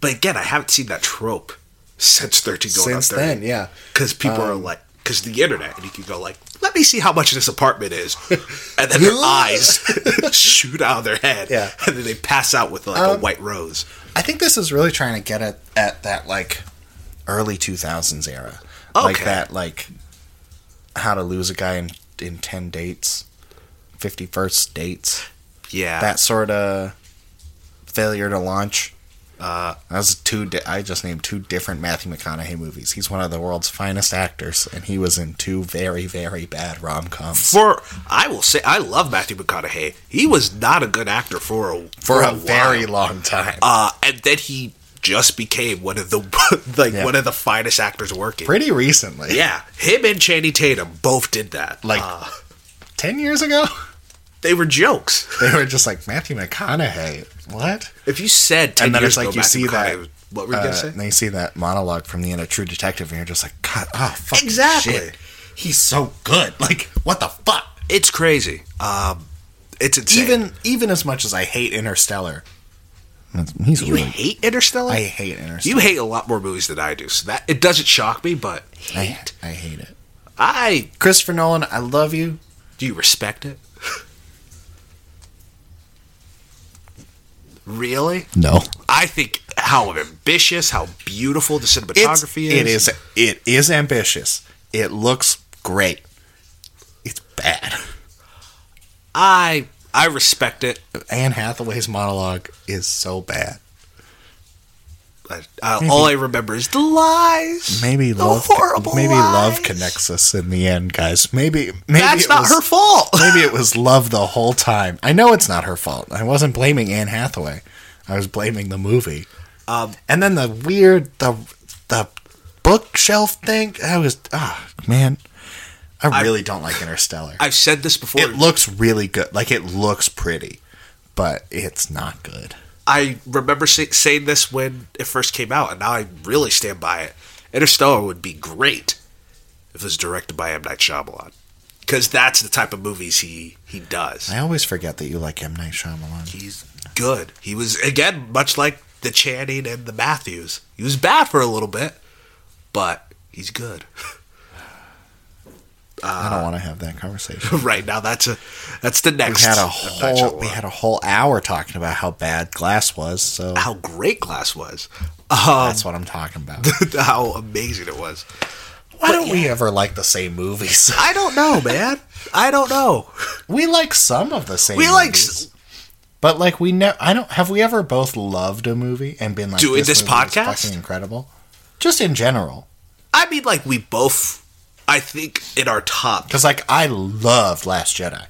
but 0.00 0.12
again, 0.14 0.36
I 0.36 0.42
haven't 0.42 0.70
seen 0.70 0.86
that 0.86 1.02
trope 1.02 1.52
since 1.96 2.40
13 2.40 2.70
going 2.74 2.88
Since 3.00 3.12
on 3.12 3.18
30. 3.18 3.28
then, 3.28 3.42
yeah. 3.42 3.68
Because 3.92 4.12
people 4.14 4.40
are 4.42 4.52
Um, 4.52 4.62
like, 4.62 4.80
because 5.02 5.22
the 5.22 5.42
internet, 5.42 5.74
and 5.76 5.84
you 5.84 5.90
can 5.90 6.04
go 6.04 6.20
like, 6.20 6.36
let 6.60 6.74
me 6.74 6.82
see 6.82 6.98
how 7.00 7.12
much 7.12 7.32
this 7.32 7.48
apartment 7.48 7.92
is. 7.92 8.16
And 8.78 8.90
then 8.90 9.00
their 9.02 9.12
eyes 9.24 9.78
shoot 10.32 10.80
out 10.80 10.98
of 10.98 11.04
their 11.04 11.16
head. 11.16 11.48
Yeah. 11.50 11.70
And 11.86 11.96
then 11.96 12.04
they 12.04 12.14
pass 12.14 12.54
out 12.54 12.70
with 12.70 12.86
like 12.86 12.98
a 13.00 13.14
Um, 13.14 13.20
white 13.20 13.40
rose. 13.40 13.84
I 14.14 14.22
think 14.22 14.38
this 14.40 14.56
is 14.56 14.70
really 14.72 14.90
trying 14.92 15.14
to 15.14 15.20
get 15.20 15.42
at 15.42 15.58
at 15.76 16.02
that 16.04 16.26
like 16.28 16.62
early 17.26 17.56
two 17.56 17.76
thousands 17.76 18.26
era, 18.28 18.60
like 18.94 19.22
that 19.24 19.52
like 19.52 19.88
how 20.96 21.14
to 21.14 21.22
lose 21.22 21.50
a 21.50 21.54
guy 21.54 21.76
in 21.76 21.90
in 22.20 22.38
ten 22.38 22.70
dates, 22.70 23.24
fifty 23.96 24.26
first 24.26 24.74
dates, 24.74 25.26
Yeah. 25.70 26.00
that 26.00 26.18
sort 26.20 26.50
of 26.50 26.94
failure 27.86 28.28
to 28.30 28.38
launch. 28.38 28.94
Uh, 29.40 29.74
was 29.90 30.14
two. 30.16 30.46
Di- 30.46 30.60
I 30.66 30.82
just 30.82 31.04
named 31.04 31.22
two 31.24 31.38
different 31.38 31.80
Matthew 31.80 32.12
McConaughey 32.12 32.58
movies. 32.58 32.92
He's 32.92 33.10
one 33.10 33.20
of 33.20 33.30
the 33.30 33.40
world's 33.40 33.68
finest 33.68 34.12
actors, 34.12 34.68
and 34.72 34.84
he 34.84 34.98
was 34.98 35.18
in 35.18 35.34
two 35.34 35.64
very, 35.64 36.06
very 36.06 36.46
bad 36.46 36.82
rom 36.82 37.08
coms 37.08 37.52
for, 37.52 37.82
I 38.08 38.28
will 38.28 38.42
say, 38.42 38.60
I 38.64 38.78
love 38.78 39.10
Matthew 39.10 39.36
McConaughey. 39.36 39.94
He 40.08 40.26
was 40.26 40.54
not 40.54 40.82
a 40.82 40.86
good 40.86 41.08
actor 41.08 41.38
for 41.40 41.70
a, 41.72 41.88
for 42.00 42.22
a 42.22 42.26
while. 42.26 42.34
very 42.36 42.86
long 42.86 43.22
time. 43.22 43.58
Uh, 43.62 43.90
and 44.02 44.18
then 44.18 44.38
he 44.38 44.74
just 45.00 45.36
became 45.36 45.80
one 45.82 45.96
of 45.98 46.10
the, 46.10 46.18
like, 46.76 46.92
Yeah. 46.92 47.04
one 47.04 47.14
of 47.14 47.24
the 47.24 47.32
finest 47.32 47.78
actors 47.80 48.12
working. 48.12 48.46
Pretty 48.46 48.70
recently, 48.70 49.36
Yeah, 49.36 49.62
him 49.76 50.04
and 50.04 50.20
Channing 50.20 50.52
Tatum 50.52 50.98
both 51.02 51.30
did 51.30 51.52
that. 51.52 51.84
Like- 51.84 52.02
Uh, 52.02 52.26
ten 52.96 53.18
years 53.20 53.40
ago, 53.42 53.64
they 54.42 54.54
were 54.54 54.66
jokes. 54.66 55.26
they 55.40 55.52
were 55.52 55.64
just 55.66 55.86
like 55.86 56.06
Matthew 56.06 56.36
McConaughey. 56.36 57.26
What? 57.52 57.92
If 58.06 58.20
you 58.20 58.28
said 58.28 58.76
ten 58.76 58.86
And 58.86 58.94
then 58.94 59.02
years 59.02 59.10
it's 59.12 59.16
like 59.16 59.24
ago, 59.28 59.32
you 59.34 59.40
Matthew 59.40 59.60
see 59.62 59.66
that, 59.68 60.08
what 60.30 60.46
were 60.48 60.54
you 60.54 60.58
Uh, 60.60 60.62
gonna 60.64 60.74
say? 60.76 60.88
and 60.88 60.98
then 60.98 61.06
you 61.06 61.10
see 61.12 61.28
that 61.28 61.56
monologue 61.56 62.04
from 62.06 62.22
the 62.22 62.32
end 62.32 62.40
of 62.40 62.48
True 62.48 62.64
Detective, 62.64 63.10
and 63.10 63.16
you're 63.18 63.24
just 63.24 63.42
like, 63.42 63.54
God, 63.62 63.86
oh 63.94 64.14
fuck, 64.16 64.42
Exactly. 64.42 64.92
shit. 64.92 65.16
He's 65.54 65.78
so 65.78 66.12
good. 66.24 66.54
Like, 66.60 66.82
what 67.04 67.20
the 67.20 67.28
fuck? 67.28 67.64
It's 67.88 68.10
crazy. 68.10 68.62
Um, 68.80 69.26
it's 69.80 69.96
insane. 69.98 70.24
Even 70.24 70.52
even 70.64 70.90
as 70.90 71.04
much 71.04 71.24
as 71.24 71.32
I 71.34 71.44
hate 71.44 71.72
Interstellar, 71.72 72.44
he's 73.64 73.82
you 73.82 73.94
really. 73.94 74.06
hate 74.06 74.38
Interstellar. 74.42 74.92
I 74.92 75.00
hate 75.02 75.38
Interstellar. 75.38 75.60
you 75.74 75.78
hate 75.80 75.96
a 75.96 76.04
lot 76.04 76.28
more 76.28 76.40
movies 76.40 76.66
than 76.68 76.78
I 76.78 76.94
do, 76.94 77.08
so 77.08 77.26
that 77.26 77.44
it 77.48 77.60
doesn't 77.60 77.86
shock 77.86 78.24
me. 78.24 78.34
But 78.34 78.64
I, 78.94 79.04
hate, 79.04 79.32
I 79.42 79.48
hate 79.48 79.78
it. 79.80 79.96
I 80.38 80.90
Christopher 80.98 81.32
Nolan, 81.32 81.64
I 81.70 81.78
love 81.78 82.14
you. 82.14 82.38
do 82.78 82.86
you 82.86 82.94
respect 82.94 83.44
it? 83.44 83.58
Really? 87.68 88.26
No, 88.34 88.60
I 88.88 89.06
think 89.06 89.42
how 89.56 89.94
ambitious, 89.94 90.70
how 90.70 90.86
beautiful 91.04 91.58
the 91.58 91.64
it's, 91.64 91.76
cinematography 91.76 92.50
it 92.50 92.66
is. 92.66 92.88
is 92.88 92.94
it 93.16 93.42
is 93.46 93.70
ambitious. 93.70 94.46
It 94.72 94.92
looks 94.92 95.42
great. 95.62 96.00
It's 97.04 97.20
bad. 97.20 97.74
I 99.14 99.66
I 99.92 100.06
respect 100.06 100.64
it. 100.64 100.80
Anne 101.10 101.32
Hathaway's 101.32 101.88
monologue 101.88 102.48
is 102.66 102.86
so 102.86 103.20
bad. 103.20 103.58
I, 105.30 105.42
I, 105.62 105.88
all 105.88 106.06
I 106.06 106.12
remember 106.12 106.54
is 106.54 106.68
the 106.68 106.78
lies. 106.80 107.80
Maybe 107.82 108.12
The 108.12 108.24
love. 108.24 108.46
horrible 108.46 108.94
maybe 108.94 109.12
love 109.14 109.62
connects 109.62 110.08
us 110.10 110.32
in 110.34 110.48
the 110.50 110.66
end, 110.66 110.92
guys. 110.94 111.32
Maybe 111.32 111.66
maybe 111.86 112.00
That's 112.00 112.28
not 112.28 112.40
was- 112.40 112.54
her 112.54 112.60
fault. 112.62 113.08
Maybe 113.18 113.40
it 113.40 113.52
was 113.52 113.76
love 113.76 114.10
the 114.10 114.26
whole 114.26 114.52
time. 114.54 114.98
I 115.02 115.12
know 115.12 115.32
it's 115.34 115.48
not 115.48 115.64
her 115.64 115.76
fault. 115.76 116.10
I 116.10 116.22
wasn't 116.22 116.54
blaming 116.54 116.90
Anne 116.92 117.08
Hathaway. 117.08 117.60
I 118.08 118.16
was 118.16 118.26
blaming 118.26 118.70
the 118.70 118.78
movie. 118.78 119.26
Um, 119.66 119.92
And 120.08 120.22
then 120.22 120.34
the 120.34 120.48
weird 120.48 121.10
the 121.18 121.36
the 121.88 122.08
bookshelf 122.62 123.34
thing. 123.34 123.76
I 123.84 123.98
was 123.98 124.18
ah 124.32 124.68
man. 124.86 125.18
I 126.02 126.08
I- 126.08 126.22
really 126.22 126.42
don't 126.42 126.62
like 126.62 126.80
Interstellar. 126.80 127.34
I've 127.40 127.54
said 127.54 127.82
this 127.82 127.96
before. 127.96 128.22
it 128.22 128.36
looks 128.36 128.68
really 128.68 129.08
good. 129.08 129.34
Like 129.34 129.50
it 129.50 129.64
looks 129.64 130.08
pretty, 130.08 130.60
but 131.14 131.44
it's 131.50 131.90
not 131.90 132.22
good. 132.22 132.54
I 132.88 133.18
remember 133.26 133.66
say, 133.66 133.86
saying 133.86 134.24
this 134.24 134.50
when 134.50 134.88
it 134.98 135.06
first 135.06 135.34
came 135.34 135.52
out, 135.52 135.70
and 135.70 135.80
now 135.80 135.90
I 135.90 136.06
really 136.24 136.50
stand 136.50 136.80
by 136.80 137.02
it. 137.02 137.14
Interstellar 137.52 138.02
would 138.02 138.22
be 138.22 138.32
great 138.32 138.98
if 139.74 139.82
it 139.82 139.84
was 139.84 139.98
directed 139.98 140.38
by 140.38 140.52
M 140.52 140.62
Night 140.62 140.78
Shyamalan, 140.78 141.32
because 141.80 142.08
that's 142.08 142.40
the 142.40 142.48
type 142.48 142.72
of 142.72 142.80
movies 142.80 143.20
he 143.20 143.58
he 143.66 143.80
does. 143.80 144.30
I 144.30 144.38
always 144.38 144.64
forget 144.64 144.96
that 144.96 145.08
you 145.08 145.18
like 145.18 145.42
M 145.42 145.54
Night 145.54 145.72
Shyamalan. 145.72 146.28
He's 146.28 146.64
good. 146.94 147.32
He 147.42 147.54
was 147.54 147.76
again 147.80 148.32
much 148.32 148.56
like 148.56 148.82
the 149.02 149.10
Channing 149.10 149.66
and 149.66 149.84
the 149.84 149.92
Matthews. 149.92 150.62
He 150.74 150.82
was 150.82 150.96
bad 150.96 151.28
for 151.28 151.42
a 151.42 151.46
little 151.46 151.68
bit, 151.68 151.92
but 152.72 153.12
he's 153.30 153.50
good. 153.50 153.84
I 156.02 156.30
don't 156.30 156.42
want 156.42 156.56
to 156.56 156.60
have 156.60 156.78
that 156.80 156.96
conversation. 156.96 157.58
right 157.62 157.84
now, 157.84 158.00
that's 158.00 158.26
a 158.26 158.36
that's 158.80 159.00
the 159.00 159.10
next. 159.10 159.42
We 159.42 159.48
had 159.48 159.58
a 159.58 159.68
whole 159.68 160.38
we 160.38 160.46
had 160.46 160.64
a 160.64 160.70
whole 160.70 161.00
hour 161.02 161.40
talking 161.40 161.76
about 161.76 161.94
how 161.94 162.10
bad 162.10 162.52
Glass 162.52 162.96
was. 162.96 163.22
So 163.22 163.54
how 163.56 163.74
great 163.74 164.20
Glass 164.20 164.54
was. 164.54 164.88
Um, 165.30 165.68
that's 165.68 165.84
what 165.84 165.94
I'm 165.94 166.04
talking 166.04 166.42
about. 166.42 166.66
how 166.98 167.32
amazing 167.32 167.88
it 167.88 167.98
was. 167.98 168.24
Why 168.98 169.12
don't 169.12 169.30
we 169.30 169.46
ever 169.48 169.70
like 169.70 169.94
the 169.94 170.04
same 170.04 170.34
movies? 170.34 170.90
I 170.98 171.12
don't 171.12 171.36
know, 171.36 171.60
man. 171.60 172.00
I 172.34 172.50
don't 172.50 172.68
know. 172.70 173.10
we 173.46 173.66
like 173.66 173.94
some 173.94 174.32
of 174.32 174.46
the 174.46 174.58
same. 174.58 174.76
We 174.76 174.88
like 174.88 175.12
movies, 175.12 175.52
but 176.20 176.38
like 176.38 176.58
we 176.60 176.72
never. 176.72 176.96
I 177.00 177.12
don't. 177.12 177.30
Have 177.32 177.50
we 177.50 177.62
ever 177.62 177.82
both 177.82 178.16
loved 178.16 178.66
a 178.66 178.74
movie 178.74 179.16
and 179.20 179.36
been 179.36 179.50
like 179.50 179.60
Doing 179.60 179.84
this 179.84 180.02
movie 180.02 180.12
is 180.12 180.34
podcast? 180.34 180.62
fucking 180.62 180.76
incredible? 180.76 181.28
Just 181.78 182.00
in 182.00 182.14
general, 182.14 182.66
I 183.14 183.28
mean, 183.30 183.44
like 183.44 183.64
we 183.64 183.78
both. 183.78 184.44
I 184.88 185.00
think 185.00 185.42
in 185.56 185.68
our 185.68 185.80
top. 185.82 186.26
because 186.26 186.44
like 186.44 186.64
I 186.68 186.86
loved 186.86 187.66
Last 187.66 187.96
Jedi. 187.96 188.26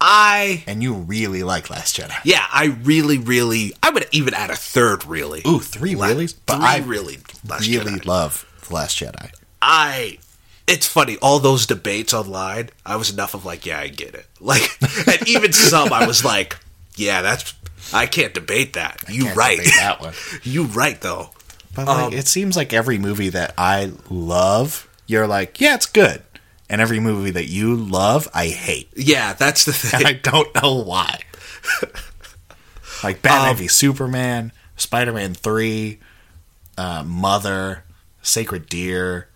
I 0.00 0.64
And 0.66 0.82
you 0.82 0.92
really 0.94 1.42
like 1.42 1.70
Last 1.70 1.96
Jedi. 1.96 2.14
yeah, 2.24 2.44
I 2.52 2.76
really, 2.82 3.16
really, 3.18 3.72
I 3.82 3.90
would 3.90 4.06
even 4.12 4.34
add 4.34 4.50
a 4.50 4.56
third. 4.56 5.06
Really, 5.06 5.42
Ooh, 5.46 5.60
three 5.60 5.94
La- 5.94 6.08
reallys? 6.08 6.34
But 6.44 6.56
three 6.56 6.64
I 6.66 6.78
really, 6.78 7.18
Last 7.48 7.66
really 7.66 7.92
Jedi. 7.92 8.04
love 8.06 8.44
The 8.68 8.74
Last 8.74 8.98
Jedi. 8.98 9.30
I. 9.62 10.18
It's 10.66 10.86
funny, 10.86 11.18
all 11.20 11.40
those 11.40 11.66
debates 11.66 12.14
online. 12.14 12.70
I 12.86 12.96
was 12.96 13.10
enough 13.12 13.34
of 13.34 13.44
like, 13.44 13.66
yeah, 13.66 13.80
I 13.80 13.88
get 13.88 14.14
it. 14.14 14.26
Like, 14.40 14.62
and 15.06 15.28
even 15.28 15.52
some, 15.52 15.92
I 15.92 16.06
was 16.06 16.24
like, 16.24 16.56
yeah, 16.96 17.20
that's. 17.22 17.54
I 17.92 18.06
can't 18.06 18.32
debate 18.32 18.72
that. 18.74 19.02
You 19.10 19.24
Can't 19.24 19.36
right. 19.36 19.58
debate 19.58 19.74
that 19.78 20.00
one. 20.00 20.14
you 20.42 20.64
right 20.64 20.98
though. 21.02 21.30
But 21.74 21.86
like, 21.86 21.98
Um, 21.98 22.12
it 22.14 22.26
seems 22.28 22.56
like 22.56 22.72
every 22.72 22.96
movie 22.96 23.28
that 23.30 23.52
I 23.58 23.92
love, 24.08 24.88
you're 25.06 25.26
like, 25.26 25.60
yeah, 25.60 25.74
it's 25.74 25.86
good. 25.86 26.22
And 26.68 26.80
every 26.80 26.98
movie 27.00 27.30
that 27.32 27.46
you 27.46 27.76
love, 27.76 28.26
I 28.34 28.48
hate. 28.48 28.88
Yeah, 28.96 29.34
that's 29.34 29.64
the 29.64 29.96
And 29.96 30.06
I 30.06 30.12
don't 30.14 30.54
know 30.62 30.74
why. 30.82 31.20
like 33.02 33.22
Batman 33.22 33.50
Um, 33.50 33.56
v 33.56 33.68
Superman, 33.68 34.52
Spider 34.76 35.12
Man 35.12 35.34
3, 35.34 35.98
uh, 36.78 37.04
Mother, 37.06 37.84
Sacred 38.22 38.68
Deer. 38.68 39.28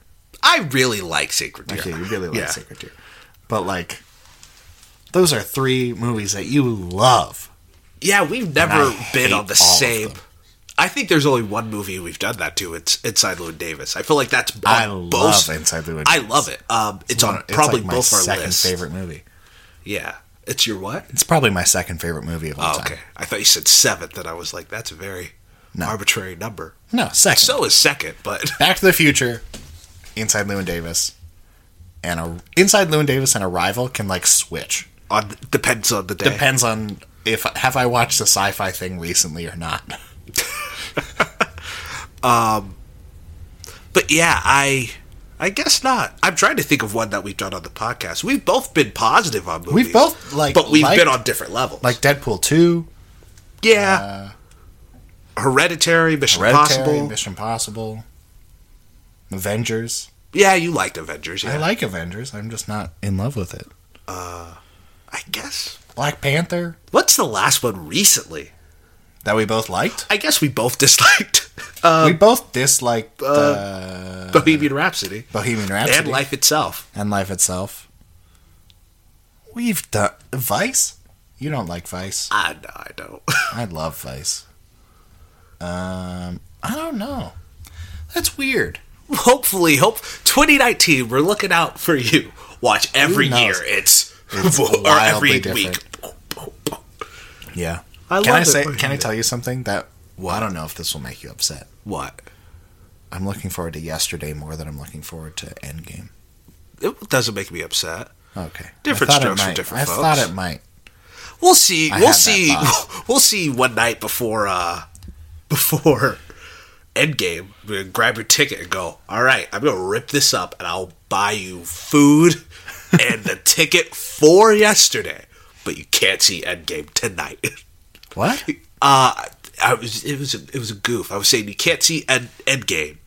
I 0.43 0.69
really 0.73 1.01
like 1.01 1.33
Sacred 1.33 1.67
Deer. 1.69 1.79
Okay, 1.79 1.91
you 1.91 2.05
really 2.05 2.29
like 2.29 2.39
Yeah. 2.39 2.47
Sacred 2.47 2.79
Deer. 2.79 2.93
But 3.49 3.63
like, 3.67 4.03
those 5.13 5.33
are 5.33 5.41
three 5.41 5.93
movies 5.93 6.33
that 6.33 6.47
you 6.47 6.65
love. 6.65 7.51
Yeah, 8.01 8.25
we've 8.25 8.55
never 8.55 8.95
been 9.13 9.33
on 9.33 9.47
the 9.47 9.57
same. 9.57 10.11
I 10.79 10.89
think 10.89 11.09
there's 11.09 11.27
only 11.27 11.43
one 11.43 11.71
movie 11.71 11.99
we've 11.99 12.19
done 12.19 12.37
that 12.39 12.57
to. 12.57 12.75
It's 12.75 13.01
Inside 13.05 13.39
Llewyn 13.39 13.59
Davis. 13.59 13.97
I 13.97 14.03
feel 14.03 14.17
like 14.17 14.29
that's 14.29 14.55
on 14.57 14.63
I 14.65 14.87
both. 14.87 15.13
love 15.49 15.57
Inside 15.57 15.85
Llewyn 15.85 16.05
Davis. 16.05 16.07
I 16.07 16.19
love 16.19 16.49
it. 16.49 16.63
Um, 16.71 17.01
it's, 17.09 17.25
one- 17.25 17.37
on 17.39 17.43
probably 17.49 17.81
like 17.81 17.87
my 17.87 17.95
both 17.95 18.13
our 18.13 18.21
second 18.21 18.45
lists. 18.45 18.65
favorite 18.65 18.93
movie. 18.93 19.25
Yeah, 19.85 20.17
it's 20.47 20.67
your 20.67 20.79
what? 20.79 21.07
It's 21.11 21.25
probably 21.25 21.51
my 21.51 21.65
second 21.65 22.01
favorite 22.01 22.25
movie 22.25 22.51
of 22.51 22.59
all 22.59 22.75
Oh, 22.75 22.79
time. 22.79 22.93
okay. 22.93 23.01
I 23.17 23.25
thought 23.25 23.39
you 23.41 23.45
said 23.45 23.67
seventh, 23.67 24.17
and 24.17 24.27
I 24.29 24.35
was 24.35 24.55
like, 24.55 24.69
that's 24.69 24.91
a 24.91 24.95
very 24.95 25.33
No. 25.75 25.87
arbitrary 25.87 26.37
number. 26.37 26.75
No, 26.93 27.09
second. 27.13 27.41
So 27.41 27.65
is 27.65 27.75
second, 27.75 28.15
but 28.23 28.51
Back 28.59 28.77
to 28.77 28.87
the 28.87 28.93
Future, 28.93 29.43
Inside 30.17 30.47
Llewyn 30.47 30.65
Davis, 30.65 31.13
and 32.05 32.21
a 32.21 32.37
Inside 32.57 32.89
Llewyn 32.89 33.07
Davis 33.07 33.35
and 33.35 33.43
Arrival 33.45 33.89
can 33.89 34.07
like 34.09 34.27
switch. 34.27 34.89
on 35.11 35.35
depends 35.51 35.91
on 35.91 36.07
the 36.07 36.15
day. 36.15 36.31
Depends 36.31 36.63
on 36.63 36.99
if 37.25 37.43
have 37.57 37.77
I 37.77 37.87
watched 37.87 38.21
a 38.21 38.25
sci-fi 38.27 38.71
thing 38.71 39.01
recently 39.01 39.47
or 39.49 39.57
not. 39.57 39.83
But 43.93 44.11
yeah, 44.11 44.41
I 44.45 44.91
I 45.41 45.51
guess 45.51 45.83
not. 45.83 46.17
I'm 46.23 46.37
trying 46.37 46.57
to 46.57 46.63
think 46.63 46.83
of 46.83 46.95
one 46.95 47.11
that 47.11 47.23
we've 47.25 47.37
done 47.37 47.55
on 47.55 47.63
the 47.63 47.69
podcast. 47.71 48.23
We've 48.25 48.45
both 48.45 48.75
been 48.75 48.93
positive 48.93 49.49
on 49.49 49.61
movies. 49.61 49.75
We've 49.75 49.93
both 49.93 50.33
like, 50.33 50.55
but 50.55 50.71
we've 50.71 50.83
liked- 50.83 50.99
been 50.99 51.09
on 51.09 51.23
different 51.23 51.53
levels. 51.53 51.83
like 51.83 51.97
Deadpool 51.97 52.43
two, 52.43 52.87
yeah, 53.63 54.33
Hereditary, 55.37 56.17
Mission 56.17 56.43
Hereditary, 56.43 56.81
Impossible. 56.81 57.09
Mission 57.09 57.33
Impossible, 57.33 58.05
Avengers. 59.31 60.11
Yeah, 60.33 60.55
you 60.55 60.71
liked 60.71 60.99
Avengers. 60.99 61.43
Yeah, 61.43 61.55
I 61.55 61.57
like 61.57 61.83
Avengers. 61.83 62.35
I'm 62.35 62.51
just 62.51 62.69
not 62.69 62.93
in 63.03 63.17
love 63.17 63.35
with 63.37 63.55
it. 63.55 63.67
Uh, 64.07 64.57
I 65.11 65.21
guess. 65.31 65.79
Black 65.95 66.21
Panther 66.21 66.77
What's 66.93 67.17
the 67.17 67.25
last 67.25 67.61
one 67.65 67.89
recently? 67.89 68.53
That 69.29 69.37
we 69.37 69.45
both 69.45 69.69
liked. 69.69 70.07
I 70.09 70.17
guess 70.17 70.41
we 70.41 70.49
both 70.49 70.79
disliked 70.79 71.51
uh, 71.83 72.05
we 72.07 72.15
both 72.15 72.51
disliked 72.53 73.23
uh, 73.23 74.31
Bohemian 74.33 74.73
Rhapsody 74.73 75.25
Bohemian 75.33 75.69
Rhapsody 75.69 75.99
and 75.99 76.09
Life 76.09 76.33
itself. 76.33 76.91
and 76.95 77.11
life 77.11 77.31
itself. 77.31 77.89
We've 79.55 79.89
done 79.91 80.13
Vice. 80.33 80.97
You 81.39 81.51
don't 81.51 81.67
like 81.67 81.87
Vice. 81.87 82.29
I 82.31 82.55
no, 82.55 82.71
I 82.75 82.91
don't. 82.97 83.23
I 83.53 83.65
love 83.67 84.01
Vice. 84.01 84.47
Um, 85.61 86.41
I 86.63 86.75
don't 86.75 86.97
know. 86.97 87.33
That's 88.15 88.39
weird. 88.39 88.81
Hopefully, 89.11 89.77
hope 89.77 89.99
2019. 90.25 91.09
We're 91.11 91.21
looking 91.21 91.53
out 91.53 91.79
for 91.79 91.95
you. 91.97 92.33
Watch 92.63 92.89
every 92.95 93.27
year. 93.29 93.55
It's, 93.59 94.15
It's 94.33 94.59
or 94.61 94.99
every 94.99 95.39
different. 95.41 95.85
week. 95.95 96.79
Yeah. 97.55 97.81
I 98.11 98.23
can 98.23 98.33
love 98.33 98.41
I 98.41 98.43
say? 98.45 98.65
when 98.65 98.77
Can 98.77 98.91
I 98.91 98.97
tell 98.97 99.15
you 99.15 99.23
something 99.23 99.65
that? 99.65 99.89
Well, 100.17 100.35
I 100.35 100.41
don't 100.41 100.55
know 100.55 100.65
if 100.65 100.75
this 100.75 100.95
will 100.95 101.01
make 101.03 101.23
you 101.23 101.31
upset. 101.31 101.67
What? 101.85 102.21
I'm 103.13 103.27
looking 103.27 103.51
forward 103.51 103.75
to 103.75 103.81
yesterday 103.81 104.33
more 104.35 104.57
than 104.57 104.67
I'm 104.69 104.79
looking 104.79 105.03
forward 105.03 105.37
to 105.39 105.47
Endgame. 105.63 106.09
It 106.81 107.09
doesn't 107.09 107.35
make 107.35 107.51
me 107.51 107.63
upset. 107.63 108.09
Okay. 108.37 108.71
Different 108.83 109.11
I 109.11 109.15
thought 109.15 109.23
it 109.23 109.25
strokes 109.25 109.41
for 109.43 109.49
might. 109.49 109.57
different 109.57 109.83
I 109.83 109.85
folks. 109.87 109.99
thought 109.99 110.19
it 110.19 110.33
might. 110.35 110.61
We'll 111.41 111.55
see. 111.55 111.91
I 111.91 112.01
we'll 112.01 112.13
see. 112.13 112.55
We'll 113.09 113.21
see 113.21 113.49
one 113.49 113.75
night 113.75 114.01
before 114.01 114.47
uh 114.49 114.83
before 115.49 116.19
Endgame. 116.95 117.49
We're 117.67 117.81
gonna 117.83 117.89
grab 117.91 118.17
your 118.17 118.25
ticket 118.25 118.61
and 118.61 118.69
go. 118.71 118.99
All 119.09 119.23
right, 119.23 119.49
I'm 119.53 119.63
gonna 119.63 119.81
rip 119.83 120.09
this 120.09 120.35
up, 120.35 120.55
and 120.59 120.67
I'll 120.69 120.93
buy 121.09 121.33
you 121.33 121.65
food 121.65 122.35
and 122.93 123.25
the 123.25 123.37
ticket 123.45 123.95
for 123.95 124.53
yesterday. 124.53 125.25
But 125.65 125.79
you 125.79 125.85
can't 125.87 126.21
see 126.21 126.43
Endgame 126.43 126.91
tonight. 126.93 127.65
What? 128.15 128.45
Uh, 128.83 129.25
I 129.63 129.75
was 129.75 130.05
it 130.05 130.19
was 130.19 130.35
a, 130.35 130.39
it 130.39 130.59
was 130.59 130.71
a 130.71 130.75
goof. 130.75 131.11
I 131.13 131.17
was 131.17 131.29
saying 131.29 131.49
you 131.49 131.55
can't 131.55 131.83
see 131.83 132.05
End, 132.09 132.29
Endgame 132.47 132.99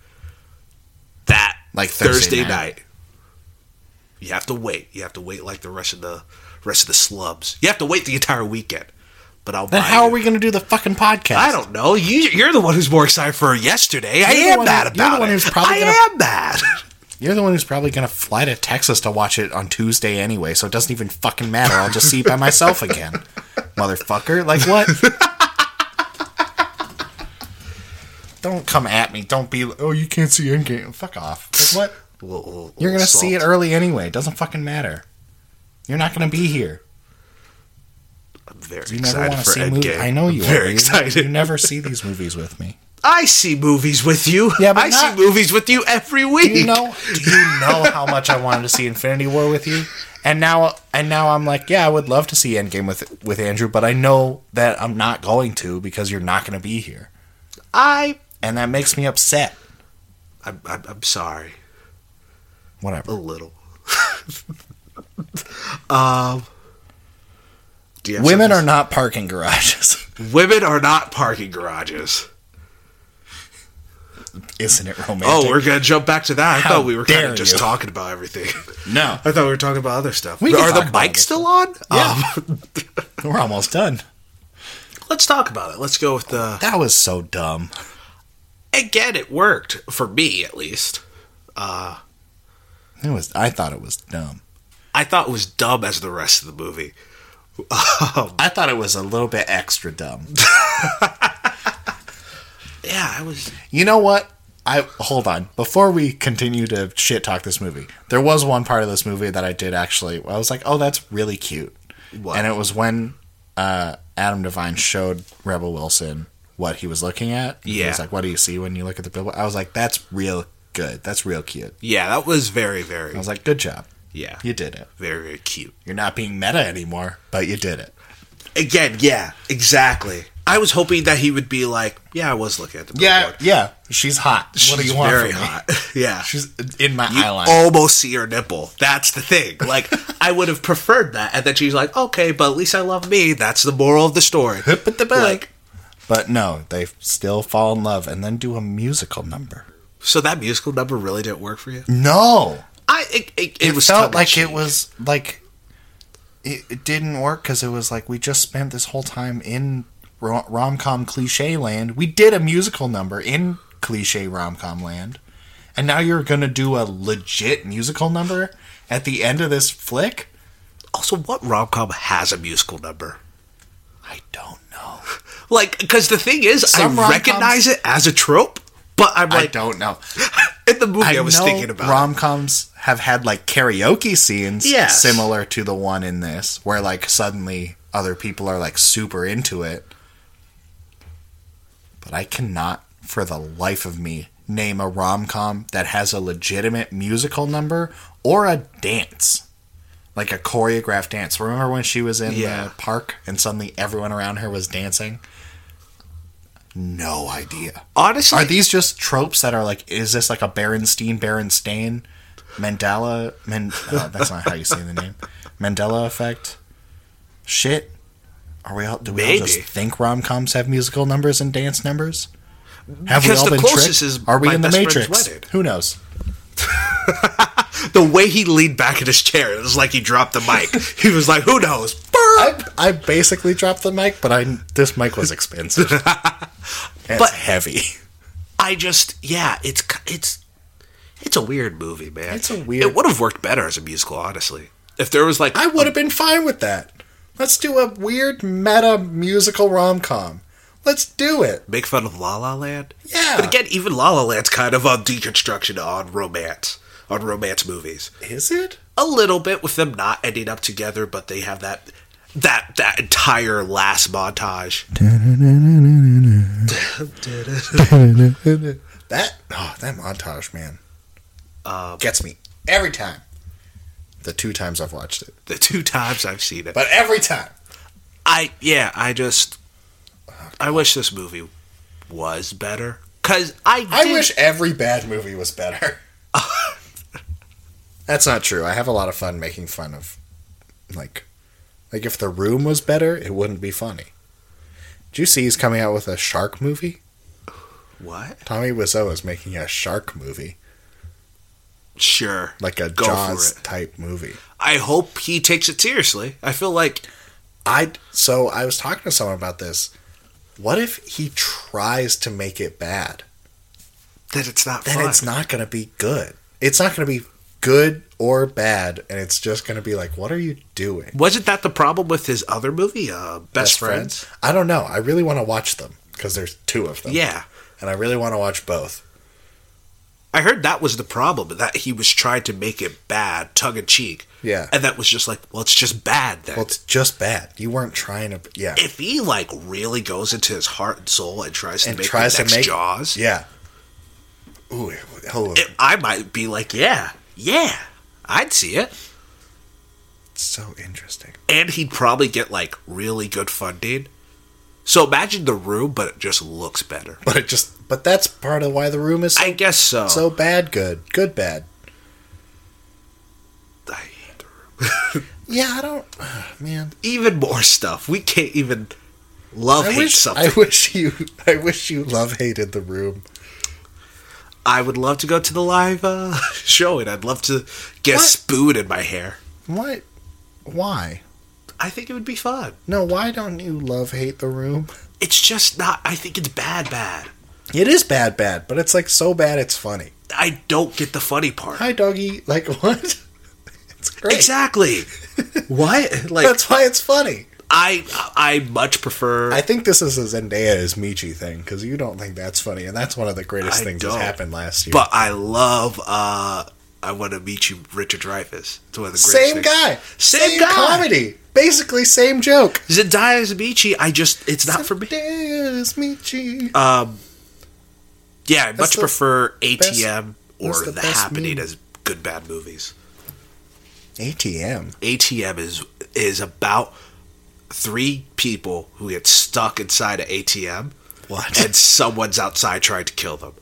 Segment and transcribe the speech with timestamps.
[1.26, 2.50] that Like Thursday Thursday night.
[2.50, 2.84] night.
[4.20, 4.90] You have to wait.
[4.92, 6.24] You have to wait like the rest of the
[6.64, 7.58] rest of the slubs.
[7.62, 8.86] You have to wait the entire weekend.
[9.44, 11.38] But I'll Then how are we going to do the fucking podcast?
[11.38, 11.96] I don't know.
[11.96, 14.24] You, you're the one who's more excited for yesterday.
[14.24, 15.32] I You're the am mad who- you're the about one it.
[15.34, 16.60] who's probably I gonna- am mad.
[17.20, 20.18] You're the one who's probably going to fly to Texas to watch it on Tuesday
[20.20, 21.76] anyway, so it doesn't even fucking matter.
[21.76, 23.14] I'll just see it by myself again.
[23.76, 24.46] Motherfucker.
[24.46, 24.88] Like what?
[28.42, 29.22] Don't come at me.
[29.22, 30.94] Don't be, oh, you can't see Endgame.
[30.96, 31.50] Fuck off.
[31.76, 31.98] Like what?
[32.24, 34.06] We'll- we'll- You're going to see it early anyway.
[34.08, 35.04] It doesn't fucking matter.
[35.88, 36.84] You're not to be here.
[38.48, 39.86] I'm very You never excited for see movies.
[39.86, 40.00] Endgame.
[40.02, 40.54] I know you I'm are.
[40.54, 41.16] Very You- excited.
[41.16, 42.78] You never see these movies with me.
[43.04, 44.52] I see movies with you.
[44.60, 46.54] Yeah, but I not- see movies with you every week.
[46.54, 46.94] Do you know?
[47.12, 49.84] Do you know how much I wanted to see Infinity War with you?
[50.24, 53.40] And now, and now I'm like, yeah, I would love to see Endgame with with
[53.40, 56.80] Andrew, but I know that I'm not going to because you're not going to be
[56.80, 57.10] here,
[57.74, 59.56] I and that makes me upset.
[60.44, 61.54] I'm, I'm, I'm sorry.
[62.82, 63.12] Whatever.
[63.12, 63.54] A little.
[65.90, 66.44] um,
[68.08, 70.08] Women are not parking garages.
[70.34, 72.28] women are not parking garages.
[74.60, 75.28] Isn't it romantic?
[75.30, 76.58] Oh, we're gonna jump back to that.
[76.58, 77.58] I How thought we were kind of just you.
[77.60, 78.46] talking about everything.
[78.92, 79.20] no.
[79.26, 80.42] I thought we were talking about other stuff.
[80.42, 81.74] We are the other still on?
[81.92, 82.24] Yeah.
[82.38, 82.60] Um,
[83.24, 84.02] We're almost done.
[85.10, 85.80] let's talk about it.
[85.80, 86.58] Let's go with the.
[86.62, 87.70] That was so dumb.
[88.74, 91.02] Again, it worked for me at least.
[91.56, 92.00] Uh,
[93.04, 93.32] It was.
[93.34, 94.42] I thought it was dumb.
[94.96, 96.94] I thought it was dumb as the rest of the movie.
[98.16, 100.26] Um, I thought it was a little bit extra dumb.
[102.84, 103.52] Yeah, I was.
[103.70, 104.30] You know what?
[104.66, 105.50] I hold on.
[105.56, 109.30] Before we continue to shit talk this movie, there was one part of this movie
[109.30, 110.24] that I did actually.
[110.26, 111.76] I was like, "Oh, that's really cute,"
[112.22, 112.38] What?
[112.38, 113.16] and it was when
[113.58, 116.28] uh, Adam Devine showed Rebel Wilson
[116.58, 117.58] what he was looking at.
[117.64, 117.88] he Yeah.
[117.88, 119.74] was like, "What do you see when you look at the billboard?" I was like,
[119.74, 121.04] "That's real good.
[121.04, 123.16] That's real cute." Yeah, that was very, very.
[123.16, 124.38] I was like, "Good job." Yeah.
[124.44, 124.88] You did it.
[124.98, 125.74] Very, very cute.
[125.86, 127.96] You're not being meta anymore, but you did it.
[128.56, 130.26] Again, yeah, exactly.
[130.52, 133.22] I was hoping that he would be like, yeah, I was looking at the Yeah,
[133.22, 133.42] billboard.
[133.42, 133.70] yeah.
[133.90, 134.50] She's hot.
[134.56, 135.70] She's what do you want very hot.
[135.96, 136.22] yeah.
[136.24, 136.48] She's
[136.78, 137.48] in my you eyeline.
[137.48, 138.72] almost see her nipple.
[138.80, 139.58] That's the thing.
[139.66, 139.90] Like,
[140.22, 141.34] I would have preferred that.
[141.34, 143.34] And then she's like, okay, but at least I love me.
[143.34, 144.62] That's the moral of the story.
[144.62, 145.24] Hip at the back.
[145.24, 145.50] Like,
[146.10, 149.66] but no, they still fall in love and then do a musical number.
[150.00, 151.84] so that musical number really didn't work for you?
[151.88, 155.42] No, I it, it, it, it, was felt like it was like
[156.44, 159.86] it, it didn't work because it was like we just spent this whole time in
[160.22, 161.98] rom com cliche land.
[161.98, 165.20] We did a musical number in cliche rom com land,
[165.76, 168.52] and now you're gonna do a legit musical number
[168.90, 170.28] at the end of this flick.
[170.94, 173.18] Also, what rom com has a musical number?
[174.04, 175.00] I don't know.
[175.50, 178.62] Like, because the thing is, Some I rom-coms- recognize it as a trope,
[178.96, 179.98] but I'm like, I don't know.
[180.68, 181.90] in the movie I, was thinking about.
[181.90, 185.02] rom coms have had like karaoke scenes Yes.
[185.02, 189.64] similar to the one in this, where like suddenly other people are like super into
[189.64, 189.86] it.
[192.02, 196.20] But I cannot, for the life of me, name a rom com that has a
[196.20, 197.94] legitimate musical number
[198.24, 199.48] or a dance.
[200.16, 201.40] Like a choreographed dance.
[201.40, 202.66] Remember when she was in Yeah.
[202.66, 205.20] the park and suddenly everyone around her was dancing?
[206.76, 207.84] No idea.
[207.96, 209.90] Honestly, Are these just tropes that are like?
[209.92, 212.04] Is this like a Berenstein, Berenstain,
[212.56, 213.34] Mandela?
[213.46, 215.16] Men, uh, that's not how you say the name.
[215.60, 216.58] Mandela effect.
[217.46, 217.92] Shit.
[218.66, 218.98] Are we all?
[219.00, 222.28] Do we all just think rom coms have musical numbers and dance numbers?
[223.08, 224.02] Have we Because all the been closest tricked?
[224.02, 225.28] is Are we in the Matrix?
[225.52, 225.98] Who knows?
[227.94, 230.70] the way he leaned back in his chair, it was like he dropped the mic.
[231.00, 234.44] he was like, "Who knows?" I, I basically dropped the mic, but I
[234.76, 235.92] this mic was expensive.
[235.92, 237.82] it's But- heavy.
[238.60, 240.46] I just, yeah, it's it's
[241.22, 242.36] it's a weird movie, man.
[242.36, 244.70] It's a weird- It would have worked better as a musical, honestly.
[245.00, 246.92] If there was like, I would have been fine with that.
[247.42, 250.42] Let's do a weird meta musical rom com.
[250.86, 251.68] Let's do it.
[251.68, 252.94] make fun of La La Land.
[253.04, 253.34] Yeah.
[253.36, 256.78] But again, even La La Land's kind of a deconstruction on romance,
[257.10, 258.12] on romance movies.
[258.22, 258.78] Is it?
[258.96, 261.90] A little bit with them not ending up together, but they have that
[262.36, 264.86] that that entire last montage.
[269.10, 270.78] That oh, that montage, man,
[271.66, 272.38] Um, gets me
[272.68, 273.22] every time.
[274.24, 277.50] The two times I've watched it, the two times I've seen it, but every time.
[278.26, 279.58] I yeah, I just
[280.60, 281.48] I wish this movie
[282.10, 285.98] was better because I I wish every bad movie was better.
[288.06, 288.66] That's not true.
[288.66, 290.18] I have a lot of fun making fun of,
[290.94, 291.24] like,
[291.94, 294.08] like if The Room was better, it wouldn't be funny.
[295.12, 297.00] Did you see he's coming out with a shark movie?
[298.00, 300.58] what Tommy Wiseau is making a shark movie,
[302.02, 304.34] sure like a Go Jaws type movie.
[304.60, 306.36] I hope he takes it seriously.
[306.44, 307.02] I feel like
[307.66, 309.96] I so I was talking to someone about this.
[310.58, 313.24] What if he tries to make it bad?
[314.34, 315.10] that it's not Then fun.
[315.10, 316.34] it's not going to be good.
[316.62, 317.26] It's not going to be
[317.60, 321.12] good or bad, and it's just going to be like, what are you doing?
[321.14, 324.26] Wasn't that the problem with his other movie, uh, Best, Friends?
[324.42, 324.82] I don't know.
[324.84, 327.12] I really want to watch them because there's two of them.
[327.12, 327.44] Yeah,
[327.82, 329.06] and I really want to watch both.
[330.34, 331.58] I heard that was the problem.
[331.58, 334.28] That he was trying to make it bad, tongue in cheek.
[334.44, 334.68] Yeah.
[334.74, 336.44] and that was just like, well, it's just bad.
[336.44, 337.52] Then Well, it's just bad.
[337.58, 338.42] You weren't trying to.
[338.56, 342.00] Yeah, if he like really goes into his heart and soul and tries to and
[342.00, 343.44] make tries the to next make Jaws, Yeah.
[344.74, 344.92] Ooh,
[345.34, 347.76] oh, it, I might be like, yeah, yeah,
[348.26, 348.90] I'd see it.
[350.32, 351.34] it's so interesting.
[351.50, 354.08] and he'd probably get like really good funding.
[354.92, 357.18] So imagine the room, but it just looks better.
[357.24, 357.88] But it just.
[357.88, 360.10] But that's part of why the room is so, I guess so.
[360.10, 360.70] so bad.
[360.74, 361.14] Good.
[361.14, 361.34] Good.
[361.34, 361.64] Bad.
[363.90, 364.46] I hate the
[365.20, 365.28] room.
[365.48, 366.06] Yeah, I don't.
[366.60, 368.10] man, even more stuff.
[368.10, 368.88] We can't even
[369.56, 370.16] love I hate wish.
[370.16, 370.44] something.
[370.50, 371.14] I wish you.
[371.48, 373.22] I wish you love hated the room.
[374.66, 377.66] I would love to go to the live uh, show, and I'd love to
[378.04, 378.26] get What?
[378.26, 379.38] a spoon in my hair.
[379.68, 380.04] What?
[380.66, 381.22] Why?
[381.82, 382.74] I think it would be fun.
[382.88, 384.88] No, why don't you love hate the room?
[385.20, 386.00] It's just not.
[386.06, 387.28] I think it's bad, bad.
[387.74, 390.12] It is bad, bad, but it's like so bad it's funny.
[390.36, 391.80] I don't get the funny part.
[391.80, 392.42] Hi, doggy.
[392.46, 393.20] Like what?
[393.98, 394.36] It's great.
[394.36, 395.02] Exactly.
[395.68, 396.30] what?
[396.30, 397.48] Like That's why it's funny.
[397.74, 398.04] I,
[398.36, 399.54] I much prefer.
[399.54, 402.86] I think this is a Zendaya as Meechee thing because you don't think that's funny,
[402.86, 404.92] and that's one of the greatest I things that happened last year.
[404.92, 406.66] But I love uh
[407.04, 408.80] I want to meet you, Richard Dreyfuss.
[408.90, 409.66] It's one of the greatest same things.
[409.66, 410.72] guy, Same guy.
[410.72, 412.74] comedy, basically same joke.
[412.88, 415.08] Zendaya Meechee, I just it's not for me.
[415.08, 416.76] Zendaya's Meechee.
[416.76, 417.18] Um
[418.46, 421.64] Yeah, I much prefer ATM or the The, Happening meme.
[421.64, 422.94] as good bad movies.
[424.18, 424.94] ATM.
[425.02, 425.84] ATM is
[426.14, 426.94] is about
[427.70, 430.92] three people who get stuck inside an ATM
[431.30, 431.58] What?
[431.60, 433.54] and someone's outside trying to kill them.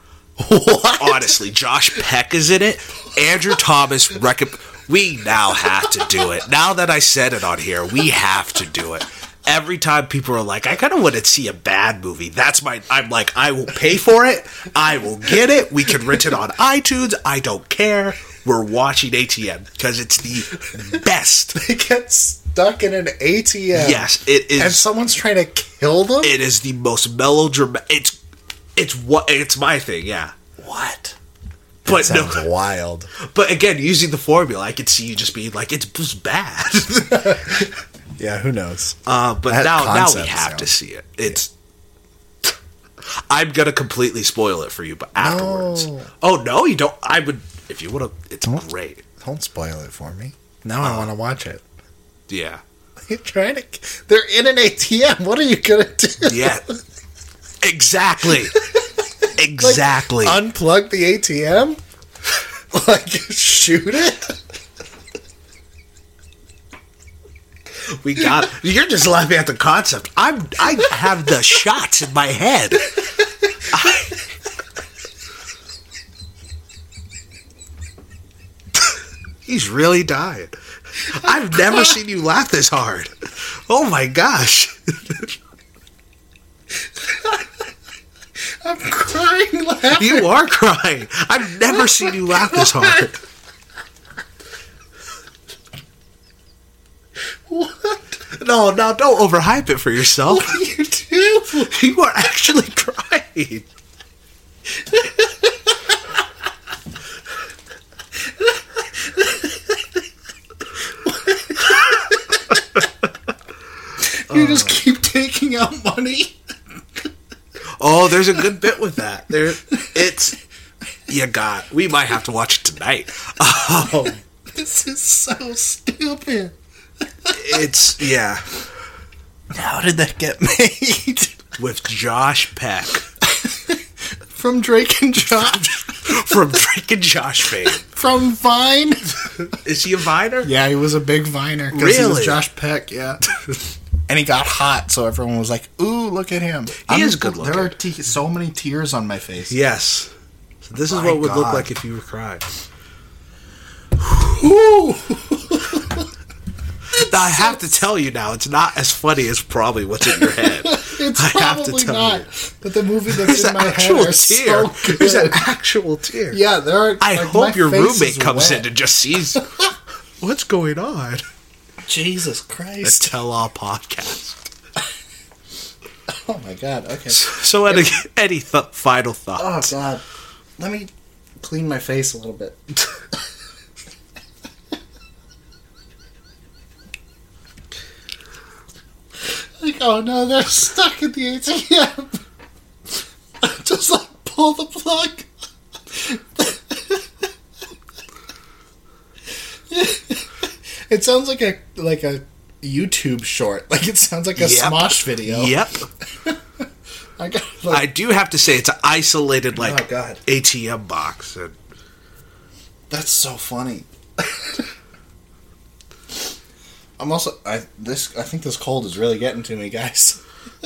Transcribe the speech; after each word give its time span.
What? 0.48 1.02
Honestly, 1.02 1.52
Josh 1.52 1.98
Peck 2.02 2.34
is 2.34 2.50
in 2.50 2.62
it. 2.62 2.80
Andrew 3.18 3.54
Thomas 3.56 4.12
recommend. 4.18 4.58
We 4.88 5.18
now 5.24 5.54
have 5.54 5.90
to 5.92 6.06
do 6.10 6.32
it. 6.32 6.50
Now 6.50 6.74
that 6.74 6.90
I 6.90 7.00
said 7.00 7.34
it 7.34 7.44
on 7.44 7.60
here, 7.60 7.86
we 7.86 8.10
have 8.10 8.52
to 8.54 8.66
do 8.66 8.96
it. 8.96 9.06
Every 9.46 9.78
time 9.78 10.08
people 10.08 10.36
are 10.36 10.42
like, 10.44 10.66
I 10.68 10.76
kind 10.76 10.94
of 10.94 11.02
want 11.02 11.16
to 11.16 11.24
see 11.26 11.48
a 11.48 11.54
bad 11.54 12.04
movie. 12.04 12.30
That's 12.30 12.64
my. 12.64 12.82
I'm 12.90 13.10
like, 13.10 13.36
I 13.38 13.52
will 13.52 13.66
pay 13.66 13.98
for 13.98 14.26
it. 14.26 14.46
I 14.76 14.98
will 14.98 15.18
get 15.18 15.50
it. 15.50 15.72
We 15.72 15.84
can 15.84 16.06
rent 16.08 16.26
it 16.26 16.34
on 16.34 16.50
iTunes. 16.52 17.14
I 17.26 17.40
don't 17.40 17.68
care. 17.70 18.16
We're 18.46 18.64
watching 18.64 19.12
ATM 19.12 19.72
because 19.72 20.00
it's 20.00 20.18
the 20.18 21.00
best. 21.06 21.58
They 21.68 21.76
get 21.76 22.12
stuck 22.12 22.82
in 22.84 22.94
an 22.94 23.06
ATM. 23.06 23.90
Yes, 23.90 24.24
it 24.28 24.50
is. 24.50 24.62
And 24.62 24.72
someone's 24.72 25.14
trying 25.14 25.36
to 25.36 25.46
kill 25.46 26.04
them? 26.04 26.22
it 26.24 26.42
is 26.42 26.62
the 26.62 26.74
most 26.74 27.16
melodramatic. 27.16 27.88
It's 27.90 28.24
it's 28.80 28.96
what 28.96 29.26
it's 29.30 29.58
my 29.58 29.80
thing. 29.80 30.06
Yeah, 30.06 30.32
what? 30.64 31.16
but 31.86 32.06
Sounds 32.06 32.36
no, 32.36 32.48
wild. 32.50 33.08
but 33.34 33.50
again, 33.52 33.78
using 33.80 34.12
the 34.12 34.18
formula, 34.18 34.64
I 34.64 34.72
could 34.72 34.88
see 34.90 35.08
you 35.08 35.16
just 35.16 35.34
being 35.34 35.52
like, 35.52 35.72
it's 35.72 35.86
just 35.86 36.24
bad. 36.24 36.66
Yeah, 38.20 38.38
who 38.40 38.52
knows? 38.52 38.98
uh, 39.08 39.34
but 39.34 39.52
That 39.52 39.64
now, 39.64 39.86
now 39.94 40.08
we 40.14 40.28
have 40.28 40.58
to 40.58 40.68
see 40.68 40.88
it. 40.88 41.06
It's. 41.18 41.56
I'm 43.30 43.52
gonna 43.54 43.72
completely 43.72 44.24
spoil 44.24 44.62
it 44.64 44.74
for 44.74 44.84
you, 44.84 44.98
but 44.98 45.10
afterwards. 45.16 45.88
No. 45.88 46.02
Oh 46.22 46.36
no, 46.44 46.66
you 46.66 46.76
don't. 46.76 46.94
I 47.02 47.22
would 47.22 47.40
if 47.70 47.82
you 47.82 47.90
want 47.92 48.12
to. 48.12 48.34
It's 48.34 48.46
Don't. 48.46 48.68
great. 48.70 49.04
Don't 49.26 49.42
spoil 49.42 49.80
it 49.82 49.92
for 49.94 50.12
me. 50.14 50.34
Now 50.66 50.82
I 50.84 50.98
want 50.98 51.10
to 51.10 51.16
watch 51.16 51.48
it. 51.48 51.62
Yeah, 52.28 52.60
You're 53.08 53.20
trying 53.20 53.56
to. 53.56 54.08
They're 54.10 54.28
in 54.38 54.48
an 54.48 54.58
ATM. 54.58 55.26
What 55.26 55.40
are 55.40 55.44
you 55.44 55.56
gonna 55.56 55.86
do? 55.96 56.08
yeah, 56.34 56.60
exactly, 57.64 58.44
exactly. 59.40 60.26
Unplug 60.26 60.90
the 60.90 61.04
ATM? 61.18 61.80
Like 62.88 63.08
shoot 63.08 63.96
it? 63.96 64.44
We 68.04 68.14
got. 68.14 68.48
You're 68.64 68.86
just 68.88 69.08
laughing 69.08 69.38
at 69.38 69.48
the 69.48 69.56
concept. 69.56 70.12
I'm. 70.16 70.48
I 70.60 70.78
have 70.92 71.26
the 71.26 71.42
shots 71.42 72.04
in 72.04 72.14
my 72.14 72.28
head. 72.28 72.74
I- 73.74 74.06
He's 79.42 79.70
really 79.70 80.04
dying. 80.04 80.50
I've 81.24 81.58
never 81.58 81.84
seen 81.84 82.08
you 82.08 82.22
laugh 82.24 82.52
this 82.52 82.70
hard. 82.70 83.10
Oh 83.70 83.90
my 83.90 84.06
gosh. 84.08 84.68
I'm 88.66 88.78
crying 88.78 89.66
laughing. 89.66 90.08
You 90.08 90.28
are 90.28 90.46
crying. 90.48 91.08
I've 91.30 91.60
never 91.60 91.88
seen 91.88 92.14
you 92.14 92.28
laugh 92.28 92.52
this 92.52 92.72
hard. 92.72 93.12
What? 97.48 98.46
No, 98.46 98.72
no, 98.72 98.94
don't 98.94 99.20
overhype 99.20 99.70
it 99.70 99.80
for 99.80 99.92
yourself. 99.92 100.38
What 100.38 100.60
do 100.60 100.66
you 100.66 100.86
do? 100.86 101.88
You 101.88 102.02
are 102.02 102.12
actually 102.16 102.70
crying. 102.76 103.64
You 114.32 114.48
just 114.48 114.70
keep 114.70 115.02
taking 115.02 115.56
out 115.56 115.84
money. 115.84 116.39
Oh, 117.82 118.08
there's 118.08 118.28
a 118.28 118.34
good 118.34 118.60
bit 118.60 118.80
with 118.80 118.96
that. 118.98 119.28
There, 119.30 119.54
it's 119.96 120.36
you 121.08 121.26
got. 121.28 121.72
We 121.72 121.88
might 121.88 122.08
have 122.08 122.24
to 122.26 122.32
watch 122.32 122.60
it 122.62 122.66
tonight. 122.66 123.10
Um, 123.94 124.08
This 124.56 124.88
is 124.88 125.00
so 125.00 125.54
stupid. 125.54 126.52
it's 127.00 128.02
yeah, 128.02 128.40
How 129.56 129.80
did 129.80 129.96
that 129.98 130.18
get 130.18 130.42
made? 130.42 131.20
with 131.62 131.82
Josh 131.88 132.54
Peck 132.56 132.84
From 132.86 134.60
Drake 134.60 135.02
and 135.02 135.14
Josh? 135.14 135.68
from 136.28 136.52
Drake 136.52 136.92
and 136.92 137.02
Josh 137.02 137.44
fame. 137.44 137.68
From 137.68 138.34
Vine? 138.34 138.94
Is 139.66 139.84
he 139.86 139.94
a 139.94 139.98
viner? 139.98 140.42
Yeah, 140.42 140.68
he 140.68 140.76
was 140.76 140.94
a 140.94 141.00
big 141.00 141.26
Viner. 141.28 141.70
'cause 141.72 141.80
He 141.80 141.86
was 141.86 141.98
Really? 142.00 142.26
Josh 142.26 142.54
Peck, 142.56 142.92
yeah. 142.92 143.20
and 144.10 144.20
he 144.20 144.26
got 144.26 144.46
hot, 144.46 144.92
so 144.92 145.06
everyone 145.06 145.38
was 145.40 145.50
like, 145.50 145.70
ooh, 145.82 146.10
look 146.10 146.32
at 146.32 146.42
him. 146.42 146.66
He 146.94 147.02
is 147.02 147.16
good 147.16 147.38
looking. 147.38 147.54
There 147.54 147.64
are 147.64 147.70
te- 147.70 147.92
so 147.92 148.28
many 148.28 148.50
tears 148.52 148.94
on 148.94 149.08
my 149.08 149.20
face. 149.20 149.52
Yes. 149.52 150.14
So 150.62 150.74
this 150.76 150.92
is 150.92 150.98
My 151.02 151.06
what 151.06 151.20
would 151.20 151.32
look 151.36 151.54
like 151.54 151.72
if 151.72 151.84
you 151.86 151.94
were 151.94 152.00
crying. 152.02 152.42
Now, 157.14 157.22
I 157.22 157.30
have 157.30 157.60
to 157.60 157.72
tell 157.72 157.98
you 157.98 158.12
now, 158.12 158.34
it's 158.34 158.50
not 158.50 158.78
as 158.78 158.92
funny 158.92 159.28
as 159.28 159.42
probably 159.42 159.86
what's 159.86 160.06
in 160.08 160.20
your 160.20 160.32
head. 160.32 160.66
It's 161.02 161.22
I 161.22 161.40
have 161.40 161.64
to 161.64 161.72
probably 161.72 161.84
tell 161.86 161.94
not. 161.94 162.20
you. 162.20 162.26
But 162.60 162.74
the 162.74 162.84
movie 162.84 163.12
that's 163.12 163.42
in 163.46 163.54
my 163.54 163.64
head 163.70 163.92
is 164.10 164.28
tear. 164.28 164.66
so 164.66 164.74
good. 164.86 165.00
There's 165.00 165.14
an 165.14 165.30
actual 165.34 165.96
tear. 165.96 166.34
yeah, 166.34 166.60
there 166.60 166.78
are. 166.78 166.98
I 167.00 167.16
like, 167.16 167.28
hope 167.28 167.56
your 167.56 167.70
roommate 167.70 168.20
comes 168.20 168.50
wet. 168.50 168.60
in 168.60 168.68
and 168.68 168.76
just 168.76 168.98
sees 168.98 169.36
what's 170.20 170.44
going 170.44 170.78
on. 170.78 171.20
Jesus 171.90 172.42
Christ! 172.42 173.02
Tell 173.10 173.32
All 173.32 173.50
podcast. 173.50 174.36
Oh 176.28 176.40
my 176.46 176.54
God. 176.54 176.86
Okay. 176.86 177.10
So, 177.10 177.66
any, 177.66 177.82
any 178.16 178.40
th- 178.40 178.66
final 178.72 179.12
Oh 179.12 179.14
thoughts? 179.14 179.72
God. 179.72 180.00
Let 180.60 180.72
me 180.72 180.88
clean 181.42 181.68
my 181.68 181.80
face 181.80 182.14
a 182.14 182.18
little 182.18 182.34
bit. 182.34 182.56
like, 189.62 189.78
oh 189.82 190.02
no, 190.02 190.26
they're 190.26 190.44
stuck 190.44 191.02
in 191.02 191.12
the 191.12 191.22
ATM. 191.38 192.26
Just 193.66 193.90
like 193.92 194.08
pull 194.26 194.54
the 194.54 194.66
plug. 194.66 195.24
It 200.90 201.04
sounds 201.04 201.28
like 201.28 201.42
a 201.42 201.60
like 201.76 202.04
a 202.04 202.22
YouTube 202.62 203.24
short. 203.24 203.70
Like 203.72 203.88
it 203.88 203.98
sounds 203.98 204.28
like 204.28 204.38
a 204.38 204.48
Yep. 204.50 204.50
Smosh 204.50 205.04
video. 205.04 205.42
Yep. 205.42 205.70
I 207.20 207.28
got 207.30 207.44
like, 207.64 207.78
I 207.78 207.86
do 207.86 208.10
have 208.10 208.30
to 208.32 208.38
say 208.38 208.58
it's 208.58 208.70
an 208.70 208.76
isolated 208.84 209.58
like 209.58 209.82
Oh, 209.82 209.86
God. 209.90 210.18
ATM 210.26 210.88
box. 210.88 211.36
And 211.36 211.54
That's 212.90 213.10
so 213.12 213.36
funny. 213.36 213.84
I'm 217.00 217.12
also 217.12 217.38
I 217.46 217.64
this 217.78 218.16
I 218.18 218.24
think 218.24 218.44
this 218.44 218.58
cold 218.58 218.86
is 218.86 218.98
really 218.98 219.18
getting 219.20 219.44
to 219.44 219.56
me, 219.56 219.70
guys. 219.70 220.22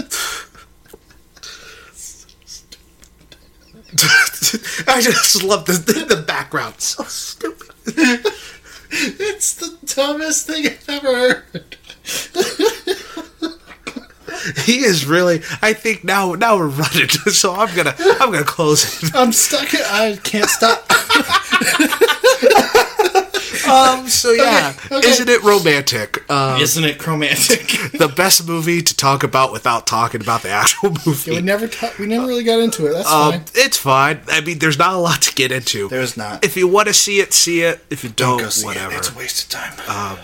I 4.88 5.00
just 5.02 5.44
love 5.44 5.66
the 5.66 5.74
the 5.74 6.22
background. 6.22 6.76
So 6.80 7.04
stupid. 7.04 7.70
It's 8.96 9.56
the 9.56 9.78
dumbest 9.86 10.46
thing 10.48 10.68
I've 10.68 10.90
ever 10.90 11.16
heard. 11.18 11.78
He 14.66 14.80
is 14.80 15.06
really. 15.06 15.42
I 15.62 15.74
think 15.74 16.04
now 16.04 16.34
now 16.34 16.58
we're 16.58 16.68
running, 16.68 17.08
so 17.32 17.54
I'm 17.54 17.74
gonna 17.76 17.96
I'm 17.98 18.32
gonna 18.32 18.44
close 18.44 19.04
it. 19.04 19.16
I'm 19.16 19.32
stuck. 19.32 19.74
I 19.74 20.18
can't 20.24 20.50
stop. 20.50 20.86
Um. 23.74 24.08
So 24.14 24.32
yeah, 24.32 24.74
okay. 24.92 25.08
isn't 25.08 25.28
it 25.30 25.42
romantic? 25.44 26.30
Um, 26.30 26.62
Isn't 26.62 26.84
it 26.84 27.06
romantic? 27.06 27.68
the 27.98 28.12
best 28.16 28.48
movie 28.48 28.82
to 28.82 28.96
talk 28.96 29.24
about 29.24 29.52
without 29.52 29.88
talking 29.88 30.22
about 30.22 30.44
the 30.44 30.50
actual 30.50 30.92
movie. 31.06 31.32
we 31.32 31.42
never 31.42 31.68
ta- 31.68 31.94
we 32.00 32.06
never 32.06 32.28
really 32.28 32.44
got 32.44 32.60
into 32.60 32.86
it. 32.88 32.94
That's 32.94 33.10
um, 33.12 33.32
fine. 33.32 33.44
it's 33.56 33.78
fine. 33.78 34.22
I 34.30 34.42
mean, 34.42 34.60
there's 34.60 34.78
not 34.78 34.94
a 34.94 34.98
lot 34.98 35.22
to 35.24 35.34
get 35.34 35.52
into. 35.52 35.88
There's 35.90 36.16
not. 36.16 36.46
If 36.46 36.56
you 36.56 36.68
want 36.68 36.88
to 36.90 36.94
see 36.94 37.20
it, 37.20 37.34
see 37.34 37.62
it. 37.62 37.84
If 37.90 38.04
you 38.04 38.10
don't, 38.12 38.40
Go 38.40 38.50
see 38.50 38.64
it. 38.64 38.68
whatever. 38.68 38.96
It's 38.96 39.10
a 39.12 39.18
waste 39.18 39.44
of 39.44 39.50
time. 39.50 40.20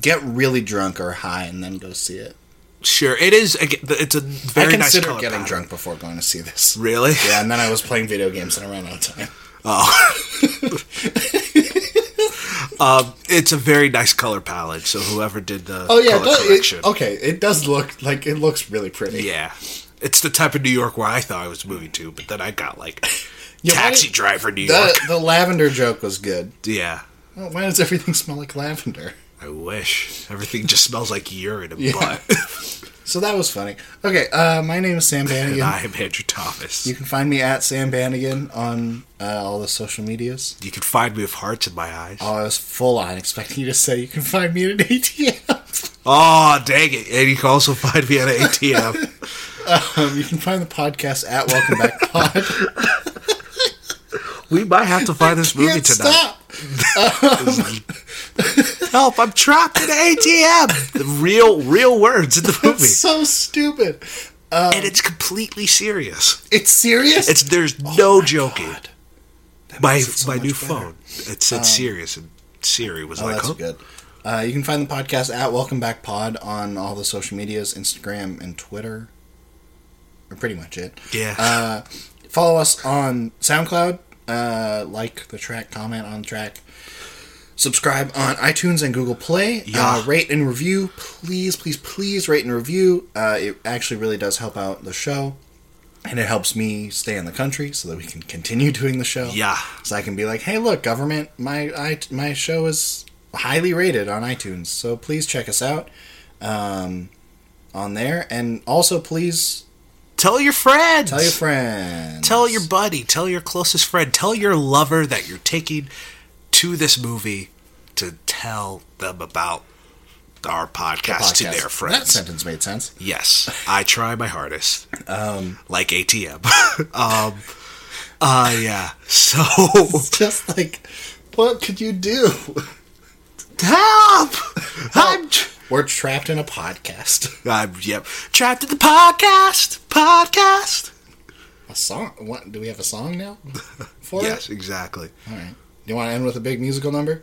Get 0.00 0.22
really 0.22 0.60
drunk 0.60 1.00
or 1.00 1.12
high 1.12 1.44
and 1.44 1.62
then 1.64 1.78
go 1.78 1.92
see 1.92 2.18
it. 2.18 2.36
Sure, 2.82 3.16
it 3.16 3.32
is. 3.32 3.56
It's 3.60 4.14
a 4.14 4.20
very 4.20 4.74
I 4.74 4.76
nice 4.76 4.92
considered 4.92 5.08
color 5.08 5.20
getting 5.20 5.38
palette. 5.38 5.48
drunk 5.48 5.68
before 5.70 5.96
going 5.96 6.16
to 6.16 6.22
see 6.22 6.40
this. 6.40 6.76
Really? 6.76 7.12
Yeah, 7.26 7.40
and 7.40 7.50
then 7.50 7.58
I 7.58 7.70
was 7.70 7.82
playing 7.82 8.06
video 8.06 8.30
games 8.30 8.56
and 8.56 8.66
I 8.66 8.70
ran 8.70 8.86
out 8.86 9.08
of 9.08 9.14
time. 9.16 9.28
Oh. 9.64 11.44
Um, 12.80 13.12
it's 13.28 13.52
a 13.52 13.56
very 13.56 13.88
nice 13.88 14.12
color 14.12 14.40
palette. 14.40 14.82
So 14.86 14.98
whoever 15.00 15.40
did 15.40 15.66
the 15.66 15.86
Oh 15.88 15.98
yeah, 15.98 16.12
color 16.18 16.24
does, 16.24 16.72
it, 16.72 16.84
okay. 16.84 17.14
It 17.14 17.40
does 17.40 17.66
look 17.68 18.00
like 18.02 18.26
it 18.26 18.36
looks 18.36 18.70
really 18.70 18.90
pretty. 18.90 19.22
yeah, 19.24 19.52
it's 20.00 20.20
the 20.20 20.30
type 20.30 20.54
of 20.54 20.62
New 20.62 20.70
York 20.70 20.96
where 20.96 21.08
I 21.08 21.20
thought 21.20 21.44
I 21.44 21.48
was 21.48 21.64
moving 21.66 21.90
to, 21.92 22.12
but 22.12 22.28
then 22.28 22.40
I 22.40 22.50
got 22.50 22.78
like 22.78 23.04
Yeah, 23.62 23.74
Taxi 23.74 24.08
Driver 24.08 24.52
New 24.52 24.62
York. 24.62 24.94
The 24.94 25.14
the 25.14 25.18
lavender 25.18 25.68
joke 25.70 26.02
was 26.02 26.18
good. 26.18 26.52
yeah, 26.64 27.00
Oh, 27.36 27.48
why 27.50 27.62
does 27.62 27.80
everything 27.80 28.14
smell 28.14 28.36
like 28.36 28.54
lavender? 28.56 29.14
I 29.40 29.48
wish 29.48 30.26
everything 30.30 30.66
just 30.66 30.84
smells 30.84 31.10
like 31.10 31.32
urine 31.32 31.70
and 31.72 31.80
Yeah. 31.80 31.92
butt. 31.92 32.22
So 33.08 33.20
that 33.20 33.34
was 33.34 33.50
funny. 33.50 33.76
Okay, 34.04 34.28
uh, 34.28 34.60
my 34.60 34.80
name 34.80 34.98
is 34.98 35.08
Sam 35.08 35.20
and 35.20 35.28
Bannigan. 35.30 35.62
I 35.62 35.80
am 35.80 35.94
Andrew 35.98 36.24
Thomas. 36.26 36.86
You 36.86 36.94
can 36.94 37.06
find 37.06 37.30
me 37.30 37.40
at 37.40 37.62
Sam 37.62 37.90
Bannigan 37.90 38.50
on 38.50 39.04
uh, 39.18 39.42
all 39.42 39.60
the 39.60 39.66
social 39.66 40.04
medias. 40.04 40.56
You 40.60 40.70
can 40.70 40.82
find 40.82 41.16
me 41.16 41.22
with 41.22 41.32
hearts 41.32 41.66
in 41.66 41.74
my 41.74 41.90
eyes. 41.90 42.18
Oh, 42.20 42.34
I 42.34 42.42
was 42.42 42.58
full 42.58 42.98
on 42.98 43.16
expecting 43.16 43.60
you 43.60 43.66
to 43.66 43.72
say 43.72 43.98
you 43.98 44.08
can 44.08 44.20
find 44.20 44.52
me 44.52 44.66
at 44.66 44.72
an 44.72 44.78
ATM. 44.78 45.94
Oh, 46.04 46.62
dang 46.66 46.90
it. 46.92 47.08
And 47.10 47.30
you 47.30 47.36
can 47.36 47.48
also 47.48 47.72
find 47.72 48.06
me 48.10 48.18
at 48.18 48.28
an 48.28 48.34
ATM. 48.34 49.96
um, 49.98 50.18
you 50.18 50.24
can 50.24 50.36
find 50.36 50.60
the 50.60 50.66
podcast 50.66 51.26
at 51.26 51.46
Welcome 51.46 51.78
Back 51.78 52.00
Pod. 52.10 52.44
we 54.50 54.64
might 54.64 54.84
have 54.84 55.04
to 55.06 55.14
find 55.14 55.38
this 55.38 55.54
movie 55.54 55.80
tonight. 55.80 56.12
stop. 56.12 56.34
Help, 58.90 59.18
I'm 59.18 59.32
trapped 59.32 59.80
in 59.80 59.88
ATM. 59.88 60.92
The 60.92 61.04
real, 61.20 61.60
real 61.62 62.00
words 62.00 62.36
in 62.38 62.44
the 62.44 62.58
movie. 62.62 62.78
So 62.84 63.24
stupid. 63.24 64.02
and 64.50 64.84
it's 64.84 65.00
completely 65.00 65.66
serious. 65.66 66.46
It's 66.50 66.70
serious. 66.70 67.28
It's 67.28 67.42
There's 67.42 67.82
no 67.82 68.22
joking. 68.22 68.66
God. 68.72 68.88
My, 69.80 69.96
it 69.96 70.02
so 70.04 70.28
my 70.28 70.36
new 70.36 70.52
better. 70.52 70.66
phone, 70.66 70.94
it 71.06 71.42
said 71.42 71.64
serious, 71.66 72.16
and 72.16 72.30
Siri 72.62 73.04
was 73.04 73.20
Oh, 73.20 73.26
like, 73.26 73.34
that's 73.36 73.52
good. 73.52 73.76
Uh, 74.24 74.40
you 74.40 74.52
can 74.52 74.64
find 74.64 74.88
the 74.88 74.92
podcast 74.92 75.32
at 75.34 75.52
Welcome 75.52 75.78
Back 75.78 76.02
Pod 76.02 76.36
on 76.38 76.76
all 76.76 76.94
the 76.94 77.04
social 77.04 77.36
medias, 77.36 77.74
Instagram 77.74 78.40
and 78.40 78.58
Twitter. 78.58 79.08
Or 80.30 80.36
pretty 80.36 80.54
much 80.56 80.76
it. 80.76 80.98
Yeah. 81.12 81.34
Uh, 81.38 81.80
follow 82.28 82.58
us 82.58 82.84
on 82.84 83.30
SoundCloud. 83.40 83.98
Uh, 84.28 84.84
like 84.86 85.26
the 85.28 85.38
track, 85.38 85.70
comment 85.70 86.06
on 86.06 86.20
the 86.20 86.26
track. 86.26 86.60
Subscribe 87.56 88.12
on 88.14 88.36
iTunes 88.36 88.84
and 88.84 88.94
Google 88.94 89.16
Play. 89.16 89.64
Yeah. 89.66 89.96
Uh, 89.96 90.04
rate 90.04 90.30
and 90.30 90.46
review. 90.46 90.90
Please, 90.96 91.56
please, 91.56 91.76
please 91.76 92.28
rate 92.28 92.44
and 92.44 92.54
review. 92.54 93.08
Uh, 93.16 93.36
it 93.40 93.56
actually 93.64 93.98
really 93.98 94.16
does 94.16 94.38
help 94.38 94.56
out 94.56 94.84
the 94.84 94.92
show. 94.92 95.34
And 96.04 96.20
it 96.20 96.26
helps 96.28 96.54
me 96.54 96.88
stay 96.90 97.16
in 97.16 97.24
the 97.24 97.32
country 97.32 97.72
so 97.72 97.88
that 97.88 97.96
we 97.96 98.04
can 98.04 98.22
continue 98.22 98.70
doing 98.82 98.98
the 98.98 99.04
show. 99.04 99.30
yeah. 99.34 99.56
So 99.82 99.96
I 99.96 100.02
can 100.02 100.14
be 100.14 100.24
like, 100.24 100.42
hey, 100.42 100.58
look, 100.58 100.84
government, 100.84 101.30
my 101.36 101.72
I, 101.76 101.98
my 102.10 102.32
show 102.32 102.66
is 102.66 103.04
highly 103.34 103.74
rated 103.74 104.08
on 104.08 104.22
iTunes. 104.22 104.66
So 104.66 104.96
please 104.96 105.26
check 105.26 105.48
us 105.48 105.60
out 105.60 105.88
um, 106.40 107.08
on 107.74 107.94
there. 107.94 108.26
And 108.30 108.62
also, 108.66 109.00
please 109.00 109.64
Tell 110.18 110.40
your 110.40 110.52
friends. 110.52 111.10
tell 111.10 111.22
your 111.22 111.30
friends. 111.30 112.26
Tell 112.28 112.48
your 112.48 112.66
buddy. 112.66 113.04
Tell 113.04 113.28
your 113.28 113.40
closest 113.40 113.86
friend. 113.86 114.12
Tell 114.12 114.34
your 114.34 114.54
lover 114.56 115.06
that 115.06 115.28
you're 115.28 115.38
taking 115.38 115.88
to 116.50 116.76
this 116.76 117.00
movie 117.00 117.48
to 117.94 118.14
tell 118.26 118.82
them 118.98 119.22
about 119.22 119.62
our 120.48 120.66
podcast, 120.66 121.34
to 121.36 121.44
podcast. 121.44 121.52
their 121.60 121.68
friends. 121.68 121.98
That 121.98 122.06
sentence 122.08 122.44
made 122.44 122.62
sense. 122.64 122.94
Yes, 122.98 123.48
I 123.68 123.84
try 123.84 124.14
my 124.16 124.26
hardest. 124.26 124.88
Um, 125.08 125.58
like 125.68 125.88
ATM. 125.88 126.44
um, 126.94 127.38
uh, 128.20 128.56
yeah. 128.60 128.90
So 129.06 129.38
It's 129.40 130.10
just 130.10 130.56
like, 130.56 130.84
what 131.36 131.62
could 131.62 131.80
you 131.80 131.92
do? 131.92 132.30
help! 133.60 134.30
I'm, 134.96 135.28
tr- 135.28 135.50
We're 135.70 135.82
trapped 135.82 136.30
in 136.30 136.38
a 136.38 136.44
podcast. 136.44 137.28
I'm 137.44 137.70
uh, 137.74 137.78
yep 137.82 138.04
trapped 138.32 138.64
in 138.64 138.70
the 138.70 138.76
podcast. 138.76 139.80
Podcast. 139.88 140.92
A 141.68 141.74
song? 141.74 142.12
What? 142.20 142.50
Do 142.50 142.60
we 142.60 142.68
have 142.68 142.80
a 142.80 142.84
song 142.84 143.18
now? 143.18 143.36
For 144.00 144.22
Yes, 144.22 144.48
exactly. 144.48 145.10
All 145.28 145.36
right. 145.36 145.54
Do 145.86 145.92
you 145.92 145.94
want 145.94 146.08
to 146.08 146.12
end 146.14 146.24
with 146.24 146.36
a 146.36 146.40
big 146.40 146.60
musical 146.60 146.90
number? 146.90 147.22